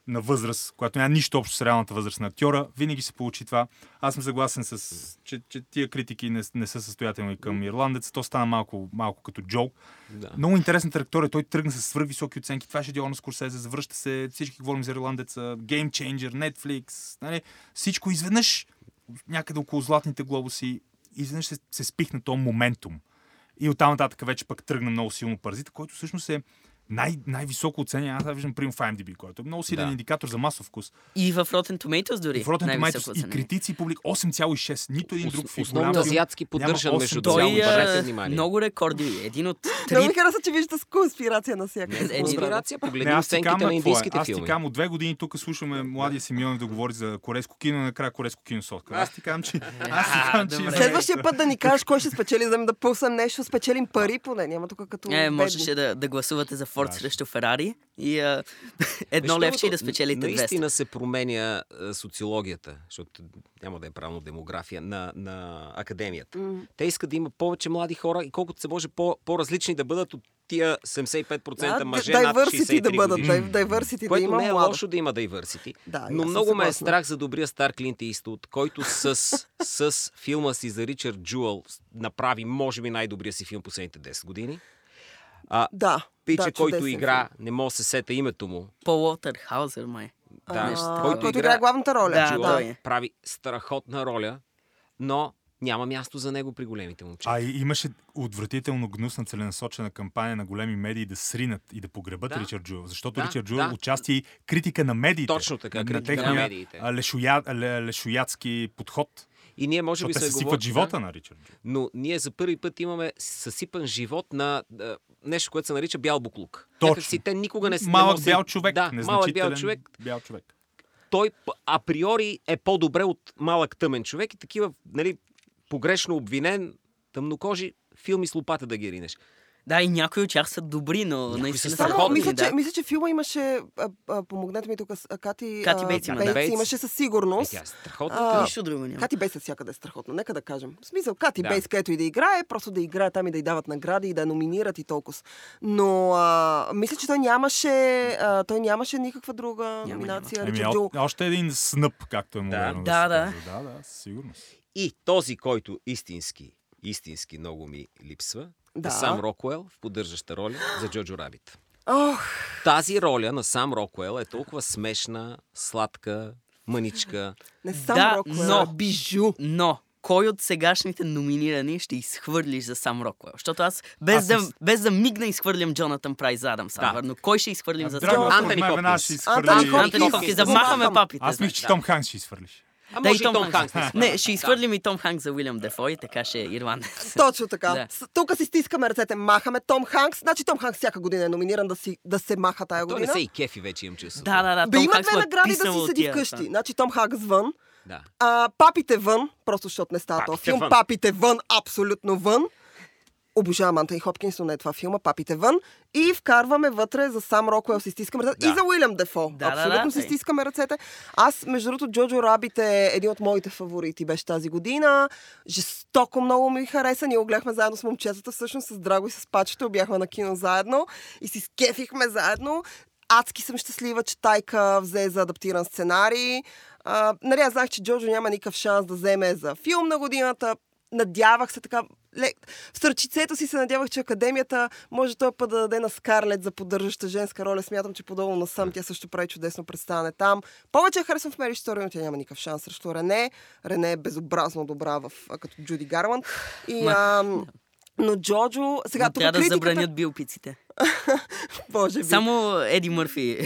на 0.07 0.21
възраст, 0.21 0.73
която 0.77 0.99
няма 0.99 1.09
нищо 1.09 1.37
общо 1.37 1.55
с 1.55 1.61
реалната 1.61 1.93
възраст 1.93 2.19
на 2.19 2.27
актьора, 2.27 2.67
винаги 2.77 3.01
се 3.01 3.13
получи 3.13 3.45
това. 3.45 3.67
Аз 4.01 4.13
съм 4.13 4.23
съгласен 4.23 4.63
с, 4.63 5.17
че, 5.23 5.41
че 5.49 5.61
тия 5.61 5.89
критики 5.89 6.29
не, 6.29 6.41
не 6.55 6.67
са 6.67 6.81
състоятелни 6.81 7.37
към 7.37 7.63
ирландец. 7.63 8.11
То 8.11 8.23
стана 8.23 8.45
малко, 8.45 8.89
малко 8.93 9.23
като 9.23 9.41
джок. 9.41 9.73
Да. 10.09 10.29
Много 10.37 10.57
интересен 10.57 10.91
трактор 10.91 11.23
е. 11.23 11.29
Той 11.29 11.43
тръгна 11.43 11.71
с 11.71 11.81
свръхвисоки 11.81 12.39
оценки. 12.39 12.67
Това 12.67 12.83
ще 12.83 12.91
дяло 12.91 13.09
на 13.09 13.15
Скорсезе. 13.15 13.57
Завръща 13.57 13.95
се. 13.95 14.29
Всички 14.31 14.57
говорим 14.57 14.83
за 14.83 14.91
ирландеца. 14.91 15.39
Game 15.41 15.89
Changer, 15.89 16.31
Netflix. 16.31 17.17
Нали? 17.21 17.41
Всичко 17.73 18.11
изведнъж 18.11 18.67
някъде 19.27 19.59
около 19.59 19.81
златните 19.81 20.23
глобуси 20.23 20.81
изведнъж 21.15 21.45
се, 21.45 21.57
се 21.71 21.83
спихна 21.83 22.21
този 22.21 22.41
моментум. 22.41 22.99
И 23.59 23.69
оттам 23.69 23.91
нататък 23.91 24.25
вече 24.25 24.45
пък 24.45 24.63
тръгна 24.63 24.89
много 24.89 25.11
силно 25.11 25.37
паразита, 25.37 25.71
който 25.71 25.95
всъщност 25.95 26.29
е 26.29 26.41
най- 26.89 27.17
най-високо 27.27 27.81
оценен. 27.81 28.15
Аз 28.17 28.23
виждам 28.25 28.53
пример 28.53 28.73
в 28.73 28.77
IMDb, 28.77 29.15
който 29.15 29.41
е 29.41 29.45
много 29.45 29.63
силен 29.63 29.85
Да. 29.85 29.91
индикатор 29.91 30.27
за 30.27 30.37
масов 30.37 30.65
вкус. 30.65 30.91
И 31.15 31.31
в 31.31 31.45
Rotten 31.45 31.77
Tomatoes 31.77 32.19
дори. 32.19 32.39
И 32.39 32.43
в 32.43 32.47
Rotten 32.47 32.79
Tomatoes 32.79 33.19
и 33.19 33.29
критици 33.29 33.71
и 33.71 33.75
публик 33.75 33.99
8,6. 33.99 34.89
Нито 34.89 35.15
един 35.15 35.29
друг 35.29 35.49
филм. 35.49 35.61
Основно 35.61 35.99
азиатски 35.99 36.45
поддържан, 36.45 36.93
8 36.93 36.99
между 36.99 37.21
цяло. 37.21 37.35
Той 37.37 37.97
е 37.97 38.01
внимание. 38.01 38.33
много 38.33 38.61
рекорди. 38.61 39.19
Един 39.23 39.47
от 39.47 39.57
Много 39.91 40.01
три... 40.01 40.07
ми 40.07 40.13
хареса, 40.13 40.37
че 40.43 40.51
виждате 40.51 40.77
с 40.77 40.85
конспирация 40.85 41.57
на 41.57 41.63
Не, 41.63 41.67
всяка. 41.67 42.19
Конспирация, 42.19 42.75
Не, 42.75 42.79
погледни 42.81 43.13
оценките 43.13 43.49
кам 43.49 43.59
на 43.61 43.73
е. 43.73 43.75
индийските 43.75 44.17
Аз 44.17 44.25
ти 44.25 44.33
филми. 44.33 44.47
кам 44.47 44.65
от 44.65 44.73
две 44.73 44.87
години 44.87 45.15
тук 45.15 45.37
слушаме 45.37 45.83
младия 45.83 46.21
Симеонов 46.21 46.57
да 46.57 46.67
говори 46.67 46.93
за 46.93 47.17
корейско 47.21 47.57
кино, 47.57 47.79
накрая 47.79 48.11
корейско 48.11 48.43
кино 48.43 48.61
с 48.61 48.71
Оскар. 48.71 48.95
Аз 48.95 49.13
ти 49.13 49.21
казвам, 49.21 49.43
че... 49.43 49.57
Аз 49.81 50.05
ти 50.05 50.19
казвам, 50.31 50.71
че... 50.71 50.77
Следващия 50.77 51.23
път 51.23 51.37
да 51.37 51.45
ни 51.45 51.57
кажеш 51.57 51.83
кой 51.83 51.99
ще 51.99 52.09
спечели, 52.09 52.43
за 52.43 52.49
да 52.49 52.65
да 52.65 52.73
пусам 52.73 53.15
нещо, 53.15 53.43
спечелим 53.43 53.87
пари 53.87 54.19
поне. 54.19 54.47
Няма 54.47 54.67
тук 54.67 54.81
като 54.81 55.07
Е, 55.07 55.11
бедни. 55.13 55.29
можеше 55.29 55.75
да 55.75 56.07
гласувате 56.07 56.55
за 56.55 56.65
Форд 56.77 56.93
срещу 56.93 57.25
Ферари 57.25 57.75
и 57.97 58.19
а, 58.19 58.43
едно 59.11 59.35
Виж, 59.35 59.41
левче 59.41 59.67
и 59.67 59.69
да 59.69 59.77
спечелите 59.77 60.27
200. 60.27 60.35
Наистина 60.35 60.69
се 60.69 60.85
променя 60.85 61.63
а, 61.71 61.93
социологията, 61.93 62.77
защото 62.89 63.21
няма 63.63 63.79
да 63.79 63.87
е 63.87 63.91
правилно 63.91 64.19
демография 64.19 64.81
на, 64.81 65.11
на 65.15 65.67
академията. 65.75 66.37
М. 66.37 66.61
Те 66.77 66.85
искат 66.85 67.09
да 67.09 67.15
има 67.15 67.29
повече 67.29 67.69
млади 67.69 67.93
хора 67.93 68.23
и 68.23 68.31
колкото 68.31 68.61
се 68.61 68.67
може 68.67 68.87
по, 68.87 69.17
по-различни 69.25 69.75
да 69.75 69.85
бъдат 69.85 70.13
от 70.13 70.21
тия 70.47 70.77
75% 70.77 71.77
Да, 71.77 71.85
мъже 71.85 72.11
над 72.13 72.35
diversity 72.35 72.61
63 72.61 72.81
да 72.81 72.91
бъдат, 72.91 73.09
годишни. 73.19 73.41
дай- 73.41 73.65
diversity 73.65 74.09
да 74.09 74.19
има 74.19 74.37
не 74.37 74.47
е 74.47 74.51
млада. 74.51 74.67
лошо 74.67 74.87
да 74.87 74.97
има 74.97 75.13
diversity. 75.13 75.73
Да, 75.87 76.07
но 76.11 76.25
много 76.25 76.55
ме 76.55 76.67
е 76.67 76.73
страх 76.73 77.05
за 77.05 77.17
добрия 77.17 77.47
стар 77.47 77.73
Клинт 77.73 78.01
Иствуд, 78.01 78.47
който 78.47 78.83
с, 78.83 79.15
с 79.63 80.11
филма 80.15 80.53
си 80.53 80.69
за 80.69 80.87
Ричард 80.87 81.17
Джуел 81.17 81.63
направи, 81.95 82.45
може 82.45 82.81
би, 82.81 82.89
най-добрия 82.89 83.33
си 83.33 83.45
филм 83.45 83.61
последните 83.61 83.99
10 83.99 84.25
години. 84.25 84.59
А, 85.47 85.67
Да. 85.73 86.05
Пича, 86.25 86.43
да, 86.43 86.51
който 86.51 86.75
чудесен 86.75 86.93
игра, 86.93 87.29
не 87.39 87.51
мога 87.51 87.67
да 87.67 87.71
се 87.71 87.83
сета 87.83 88.13
името 88.13 88.47
му. 88.47 88.69
Пол 88.85 89.03
Уотър 89.03 89.33
Хаузер, 89.37 89.85
май. 89.85 90.09
Да, 90.49 90.73
А, 90.77 91.01
който 91.01 91.19
който 91.19 91.27
играе- 91.29 91.39
играе 91.41 91.57
главната 91.57 91.95
роля. 91.95 92.37
Да, 92.37 92.63
е. 92.63 92.75
прави 92.83 93.11
страхотна 93.23 94.05
роля, 94.05 94.39
но 94.99 95.33
няма 95.61 95.85
място 95.85 96.17
за 96.17 96.31
него 96.31 96.53
при 96.53 96.65
големите 96.65 97.05
момчета. 97.05 97.29
А 97.29 97.39
и 97.39 97.51
имаше 97.51 97.89
отвратително 98.15 98.89
гнусна 98.89 99.25
целенасочена 99.25 99.89
кампания 99.89 100.35
на 100.35 100.45
големи 100.45 100.75
медии 100.75 101.05
да 101.05 101.15
сринат 101.15 101.61
и 101.73 101.81
да 101.81 101.87
погребат 101.87 102.29
Да. 102.29 102.39
Ричард 102.39 102.63
Джуел. 102.63 102.85
Защото 102.85 103.15
Да, 103.15 103.27
Ричард 103.27 103.45
Джуел 103.45 103.67
да. 103.67 103.73
участие 103.73 104.15
и 104.15 104.23
критика 104.45 104.83
на 104.83 104.93
медиите. 104.93 105.27
Точно 105.27 105.57
така, 105.57 105.77
на, 105.77 105.83
на 105.83 105.87
критика 105.87 106.11
на 106.11 106.17
техния, 106.17 106.33
медиите. 106.33 106.81
Лешоя, 106.83 107.43
ле, 107.47 107.81
лешояцки 107.81 108.69
подход. 108.75 109.27
И 109.57 109.67
ние 109.67 109.81
може 109.81 110.05
би 110.05 110.13
се 110.13 110.19
съсипват 110.19 110.43
говори- 110.53 110.61
живота 110.61 110.89
да, 110.89 110.99
на 110.99 111.13
Ричард 111.13 111.37
Джуел. 111.39 111.57
но 111.63 111.89
ние 111.93 112.19
за 112.19 112.31
първи 112.31 112.57
път 112.57 112.79
имаме 112.79 113.13
съсипан 113.17 113.85
живот 113.85 114.33
на 114.33 114.63
нещо, 115.27 115.51
което 115.51 115.67
се 115.67 115.73
нарича 115.73 115.97
бял 115.97 116.19
буклук. 116.19 116.67
Точно. 116.79 116.89
Някакси 116.89 117.19
те 117.19 117.33
никога 117.33 117.69
не 117.69 117.79
са... 117.79 117.89
Малък 117.89 118.17
не 118.17 118.23
бял 118.23 118.43
човек. 118.43 118.75
Да, 118.75 118.91
малък 118.93 119.33
бял 119.33 119.53
човек. 119.53 119.89
Бял 119.99 120.19
човек. 120.19 120.43
той 121.09 121.31
априори 121.65 122.39
е 122.47 122.57
по-добре 122.57 123.03
от 123.03 123.33
малък 123.39 123.77
тъмен 123.77 124.03
човек 124.03 124.33
и 124.33 124.37
такива, 124.37 124.71
нали, 124.93 125.17
погрешно 125.69 126.15
обвинен, 126.15 126.77
тъмнокожи 127.13 127.73
филми 127.95 128.27
с 128.27 128.35
лопата 128.35 128.67
да 128.67 128.77
ги 128.77 128.91
ринеш. 128.91 129.17
Да, 129.67 129.81
и 129.81 129.87
някои 129.89 130.23
от 130.23 130.29
тях 130.29 130.49
са 130.49 130.61
добри, 130.61 131.05
но 131.05 131.21
Някои 131.21 131.41
наистина 131.41 131.69
са 131.69 131.75
страхотни, 131.75 132.13
мисля, 132.13 132.33
да. 132.33 132.45
че, 132.45 132.51
мисля, 132.51 132.71
че 132.71 132.83
филма 132.83 133.09
имаше, 133.09 133.39
а, 133.77 133.89
а, 134.07 134.23
помогнете 134.23 134.69
ми 134.69 134.77
тук, 134.77 134.89
а, 135.09 135.17
Кати, 135.17 135.61
Кати 135.63 135.85
Бейтс 135.85 136.07
има, 136.07 136.17
да. 136.17 136.33
Бейтс 136.33 136.53
имаше 136.53 136.77
със 136.77 136.93
Е, 136.93 136.95
сигурност. 136.95 137.51
тя 137.51 137.59
е 137.59 137.65
страхотна. 137.65 138.17
А, 138.19 138.41
Нищо 138.41 138.63
друго 138.63 138.79
няма. 138.79 138.97
Кати 138.97 139.17
Бейс 139.17 139.31
всякъде 139.33 139.71
е 139.71 139.73
страхотно, 139.73 140.13
нека 140.13 140.33
да 140.33 140.41
кажем. 140.41 140.71
В 140.81 140.85
смисъл, 140.85 141.15
Кати 141.15 141.41
Да. 141.41 141.49
да. 141.49 141.55
Бейс, 141.55 141.67
където 141.67 141.91
и 141.91 141.97
да 141.97 142.03
играе, 142.03 142.43
просто 142.43 142.71
да 142.71 142.81
играе 142.81 143.11
там 143.11 143.27
и 143.27 143.31
да 143.31 143.37
й 143.37 143.43
дават 143.43 143.67
награди 143.67 144.09
и 144.09 144.13
да 144.13 144.21
я 144.21 144.27
номинират 144.27 144.77
и 144.77 144.83
толкова. 144.83 145.17
Но 145.61 146.13
а, 146.13 146.27
мисля, 146.73 146.97
че 146.97 147.07
той 147.07 147.19
нямаше, 147.19 147.67
а, 148.11 148.43
той 148.43 148.59
нямаше 148.59 148.97
никаква 148.97 149.33
друга 149.33 149.83
номинация. 149.87 150.41
Еми, 150.41 150.51
Ричард 150.51 150.67
о- 150.67 150.73
Джул. 150.73 150.89
още 150.95 151.25
един 151.25 151.51
снъп, 151.51 151.93
както 152.05 152.37
е 152.37 152.41
модерно 152.41 152.83
да, 152.83 153.07
Да, 153.07 153.15
да. 153.15 153.33
Да, 153.47 153.63
да, 153.63 153.83
със 153.83 153.97
сигурност. 153.97 154.43
И 154.75 154.93
този, 155.05 155.37
който 155.37 155.79
истински, 155.87 156.51
истински 156.83 157.37
много 157.37 157.67
ми 157.67 157.87
липсва, 158.03 158.49
Да. 158.77 158.91
Сам 158.91 159.19
Рокуел 159.19 159.65
в 159.69 159.79
поддържаща 159.79 160.37
роля 160.37 160.55
за 160.81 160.87
Джоджо 160.89 161.17
Рабит. 161.17 161.57
Ох, 161.87 162.23
Тази 162.63 163.01
роля 163.01 163.31
на 163.31 163.43
Сам 163.43 163.73
Рокуел 163.73 164.19
е 164.19 164.25
толкова 164.25 164.61
смешна, 164.61 165.37
сладка, 165.53 166.33
мъничка. 166.67 167.33
не 167.65 167.73
съм 167.73 167.95
Да, 167.95 168.15
Рокуел, 168.17 168.35
но- 168.37 168.55
а 168.55 168.65
бижу. 168.67 169.33
Но, 169.39 169.79
кой 170.01 170.27
от 170.27 170.41
сегашните 170.41 171.03
номинирани 171.03 171.79
ще 171.79 171.95
изхвърлиш 171.95 172.65
за 172.65 172.75
сам 172.75 173.01
Роквел? 173.01 173.31
Защото 173.33 173.63
аз 173.63 173.83
без, 174.01 174.15
Аз 174.17 174.27
да, 174.27 174.39
с- 174.39 174.53
без 174.61 174.81
да 174.81 174.91
мигна 174.91 175.25
изхвърлям 175.25 175.73
Джонатан 175.73 176.15
Прайс 176.15 176.39
за 176.39 176.51
Адам 176.51 176.69
Сандър, 176.69 177.03
но 177.03 177.15
кой 177.15 177.39
ще 177.39 177.51
изхвърлим 177.51 177.89
за 177.89 177.99
Драго, 177.99 178.15
сам 178.15 178.31
Антони 178.33 178.53
Роквел? 178.53 178.77
Антони 178.77 178.87
Хопкинс. 178.89 179.27
Антони 179.27 179.57
Хопкинс. 179.61 179.83
Антони 179.85 180.11
Хопкинс, 180.11 180.35
да 180.35 180.45
Го 180.45 180.51
махаме 180.51 180.77
махам. 180.77 180.93
папите. 180.93 181.19
Аз 181.21 181.39
мисля, 181.39 181.53
че 181.53 181.61
да. 181.61 181.67
Том 181.67 181.81
Ханкс 181.81 182.07
ще 182.07 182.17
изхвърлиш. 182.17 182.63
А 182.89 183.01
Да, 183.01 183.09
може 183.09 183.15
и 183.15 183.23
Том 183.23 183.33
Ханкс. 183.35 183.51
да 183.51 183.57
Ханкс. 183.59 183.73
изпада. 183.87 183.91
Не, 184.01 184.17
ще 184.17 184.27
Да. 184.27 184.33
изхвърлим 184.33 184.73
и 184.73 184.79
Том 184.79 184.97
Ханкс 184.97 185.23
за 185.23 185.31
Уилям 185.31 185.57
Дефо 185.57 185.87
и 185.87 185.97
така 185.97 186.23
ще 186.23 186.39
е 186.39 186.43
ирландец. 186.43 187.13
Точно 187.17 187.47
така. 187.47 187.69
Да. 187.69 187.87
Тук 188.13 188.35
си 188.35 188.45
стискаме 188.45 188.89
ръцете, 188.89 189.15
махаме 189.15 189.59
Том 189.59 189.85
Ханкс. 189.85 190.19
Значи 190.19 190.43
Том 190.43 190.57
Ханкс 190.57 190.77
всяка 190.77 190.99
година 190.99 191.23
е 191.23 191.29
номиниран 191.29 191.67
да, 191.67 191.75
си, 191.75 191.97
да 192.05 192.19
се 192.19 192.35
маха 192.37 192.65
тая 192.65 192.81
Той 192.81 192.87
не 192.89 192.93
година. 192.95 193.13
се 193.13 193.19
и 193.19 193.27
кефи 193.27 193.61
вече 193.61 193.85
имам 193.85 193.97
чувство. 193.97 194.23
Да, 194.23 194.43
да, 194.43 194.55
да. 194.55 194.67
Бе, 194.67 194.77
Том 194.77 194.83
има 194.83 194.93
Ханкс 194.93 195.09
две 195.09 195.17
награди 195.17 195.49
да 195.55 195.71
си 195.73 195.85
седи 195.87 196.09
вкъщи. 196.09 196.43
Значи 196.43 196.73
Том 196.73 196.91
Ханкс 196.91 197.17
вън, 197.17 197.53
Да. 197.85 197.99
а, 198.19 198.49
папите 198.57 198.97
вън, 198.97 199.29
просто 199.45 199.67
защото 199.67 199.93
не 199.93 199.99
става 199.99 200.25
този 200.25 200.41
филм. 200.41 200.59
вън. 200.59 200.69
Папите 200.69 201.11
вън, 201.11 201.37
абсолютно 201.51 202.17
вън. 202.17 202.45
Обожавам 203.39 203.77
Антони 203.77 203.99
Хопкинс, 203.99 204.39
но 204.39 204.45
не 204.45 204.53
е 204.53 204.57
това 204.57 204.73
филма, 204.73 204.99
папите 204.99 205.35
вън. 205.35 205.55
И 205.93 206.13
вкарваме 206.13 206.69
вътре 206.69 207.09
за 207.09 207.21
сам 207.21 207.49
Рокуел 207.49 207.79
си 207.79 207.91
стискаме 207.91 208.23
ръцете. 208.23 208.45
Да. 208.45 208.51
И 208.51 208.55
за 208.55 208.63
Уилям 208.63 208.95
Дефо. 208.95 209.29
Да, 209.33 209.49
да, 209.49 209.61
Абсолютно 209.61 209.85
да. 209.85 209.91
си 209.91 209.99
Ей. 209.99 210.05
стискаме 210.05 210.45
ръцете. 210.45 210.77
Аз, 211.17 211.45
между 211.45 211.69
другото, 211.69 211.91
Джоджо 211.91 212.23
Рабит 212.23 212.57
е 212.57 212.91
един 212.93 213.09
от 213.09 213.19
моите 213.19 213.49
фаворити. 213.49 214.05
Беше 214.05 214.25
тази 214.25 214.49
година. 214.49 215.09
Жестоко 215.49 216.21
много 216.21 216.49
ми 216.49 216.65
хареса. 216.65 217.07
Ние 217.07 217.17
го 217.17 217.25
гледахме 217.25 217.53
заедно 217.53 217.77
с 217.77 217.83
момчетата, 217.83 218.31
всъщност 218.31 218.67
с 218.67 218.79
Драго 218.79 219.07
и 219.07 219.11
с 219.11 219.27
Пачето. 219.31 219.69
Бяхме 219.69 219.97
на 219.97 220.07
кино 220.07 220.35
заедно 220.35 220.87
и 221.21 221.27
си 221.27 221.39
скефихме 221.39 222.07
заедно. 222.07 222.63
Адски 223.09 223.41
съм 223.41 223.57
щастлива, 223.57 224.03
че 224.03 224.21
Тайка 224.21 224.79
взе 224.81 225.09
за 225.09 225.21
адаптиран 225.21 225.65
сценарий. 225.65 226.41
А, 226.83 227.13
нали, 227.23 227.41
аз 227.41 227.53
знаех, 227.53 227.69
че 227.69 227.83
Джоджо 227.83 228.07
няма 228.07 228.29
никакъв 228.29 228.55
шанс 228.55 228.85
да 228.85 228.93
вземе 228.93 229.35
за 229.35 229.55
филм 229.55 229.87
на 229.87 229.99
годината. 229.99 230.55
Надявах 230.91 231.51
се 231.51 231.61
така. 231.61 231.81
Ле... 232.17 232.31
В 232.73 232.79
сърчицето 232.79 233.35
си 233.35 233.47
се 233.47 233.57
надявах, 233.57 233.89
че 233.89 233.99
Академията 233.99 234.69
може 234.91 235.15
този 235.15 235.35
път 235.37 235.49
да 235.49 235.59
даде 235.59 235.79
на 235.79 235.89
Скарлет 235.89 236.43
за 236.43 236.51
поддържаща 236.51 237.07
женска 237.07 237.45
роля. 237.45 237.63
Смятам, 237.63 237.93
че 237.93 238.03
подобно 238.03 238.35
на 238.35 238.47
Съм, 238.47 238.71
тя 238.71 238.83
също 238.83 239.07
прави 239.07 239.27
чудесно 239.27 239.63
представяне 239.63 240.11
там. 240.11 240.41
Повече 240.71 241.03
харесвам 241.03 241.31
в 241.31 241.37
Мери 241.37 241.55
Стори, 241.55 241.83
но 241.83 241.89
тя 241.89 241.99
няма 241.99 242.17
никакъв 242.17 242.37
шанс 242.37 242.63
срещу 242.63 242.95
Рене. 242.95 243.31
Рене 243.65 243.91
е 243.91 243.97
безобразно 243.97 244.65
добра 244.65 244.99
в, 244.99 245.11
като 245.39 245.61
Джуди 245.61 245.85
Гарланд. 245.85 246.25
И, 246.67 246.73
Ма- 246.73 246.93
а, 246.97 247.23
но 247.97 248.15
Джоджо... 248.15 248.81
Сега, 248.87 249.05
Но 249.05 249.11
тук 249.11 249.19
трябва 249.21 249.31
да 249.31 249.39
критиката... 249.39 249.55
забранят 249.55 249.95
биопиците. 249.95 250.55
Може 251.73 251.99
би. 251.99 252.05
Само 252.05 252.59
Еди 252.59 252.89
Мърфи 252.89 253.37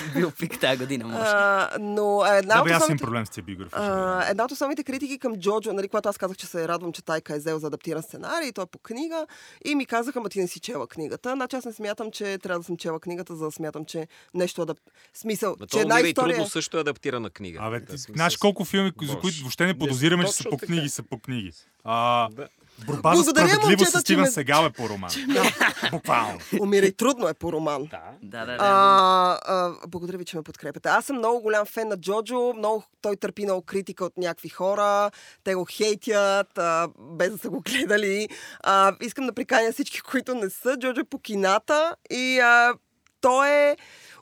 биопик 0.16 0.60
тази 0.60 0.78
година 0.78 1.06
може. 1.08 1.24
А, 1.24 1.68
но 1.80 2.24
една 2.26 2.54
Да, 2.54 2.60
от 2.60 2.70
основните... 2.70 3.04
проблем 3.04 3.26
с 3.26 3.30
тия 3.30 3.44
биографични. 3.44 3.78
А, 3.82 4.26
една 4.30 4.44
от 4.44 4.50
основните 4.50 4.84
критики 4.84 5.18
към 5.18 5.36
Джоджо, 5.36 5.72
нали, 5.72 5.88
когато 5.88 6.08
аз 6.08 6.18
казах, 6.18 6.36
че 6.36 6.46
се 6.46 6.68
радвам, 6.68 6.92
че 6.92 7.02
Тайка 7.04 7.34
е 7.34 7.38
взел 7.38 7.58
за 7.58 7.66
адаптиран 7.66 8.02
сценарий, 8.02 8.52
той 8.52 8.64
е 8.64 8.66
по 8.66 8.78
книга, 8.78 9.26
и 9.64 9.74
ми 9.74 9.86
казаха, 9.86 10.20
ма 10.20 10.28
ти 10.28 10.40
не 10.40 10.48
си 10.48 10.60
чела 10.60 10.86
книгата. 10.86 11.32
Значи 11.34 11.56
аз 11.56 11.64
не 11.64 11.72
смятам, 11.72 12.10
че 12.10 12.38
трябва 12.38 12.58
да 12.60 12.64
съм 12.64 12.76
чела 12.76 13.00
книгата, 13.00 13.36
за 13.36 13.44
да 13.44 13.50
смятам, 13.50 13.84
че 13.84 14.06
нещо 14.34 14.66
да... 14.66 14.74
Смисъл, 15.14 15.56
Ма 15.60 15.66
че 15.66 15.78
една 15.80 16.00
история... 16.00 16.36
трудно 16.36 16.48
също 16.50 16.76
е 16.76 16.80
адаптирана 16.80 17.30
книга. 17.30 17.58
Абе, 17.62 17.80
Да, 17.80 17.86
ти 17.86 17.96
знаеш 17.96 18.36
колко 18.36 18.64
филми, 18.64 18.92
за 19.02 19.06
Боже. 19.06 19.18
които 19.20 19.36
въобще 19.40 19.66
не 19.66 19.72
Не, 19.72 19.78
подозираме, 19.78 20.24
че 20.24 20.32
са 20.32 20.44
по 20.50 20.56
книги, 20.58 20.88
са 20.88 21.02
по 21.02 21.18
книги. 21.18 21.52
А, 21.84 22.28
Да. 22.30 22.48
Борба 22.86 23.14
за 23.14 23.22
справедливост 23.24 23.92
с 23.92 24.00
Стивен 24.00 24.20
ме- 24.20 24.30
Сегал 24.30 24.64
е 24.64 24.70
по 24.70 24.88
роман. 24.88 25.10
Буквално. 25.90 26.38
Умира 26.60 26.86
и 26.86 26.92
трудно 26.92 27.28
е 27.28 27.34
по 27.34 27.52
роман. 27.52 27.84
Да. 27.84 28.00
Да, 28.22 28.38
да, 28.40 28.46
да. 28.46 28.56
А, 28.60 29.38
а, 29.46 29.72
благодаря 29.88 30.18
ви, 30.18 30.24
че 30.24 30.36
ме 30.36 30.42
подкрепяте. 30.42 30.88
Аз 30.88 31.04
съм 31.04 31.16
много 31.16 31.40
голям 31.40 31.66
фен 31.66 31.88
на 31.88 31.96
Джоджо. 31.96 32.52
Много, 32.52 32.84
той 33.02 33.16
търпи 33.16 33.44
много 33.44 33.62
критика 33.62 34.04
от 34.04 34.16
някакви 34.16 34.48
хора. 34.48 35.10
Те 35.44 35.54
го 35.54 35.66
хейтят, 35.66 36.58
а, 36.58 36.88
без 36.98 37.30
да 37.30 37.38
са 37.38 37.50
го 37.50 37.60
гледали. 37.62 38.28
А, 38.60 38.92
искам 39.00 39.26
да 39.26 39.32
приканя 39.32 39.72
всички, 39.72 40.00
които 40.00 40.34
не 40.34 40.50
са. 40.50 40.76
Джоджо 40.76 41.00
е 41.00 41.04
по 41.04 41.18
кината 41.18 41.96
и 42.10 42.38
а, 42.38 42.74
той 43.20 43.48
е 43.50 43.76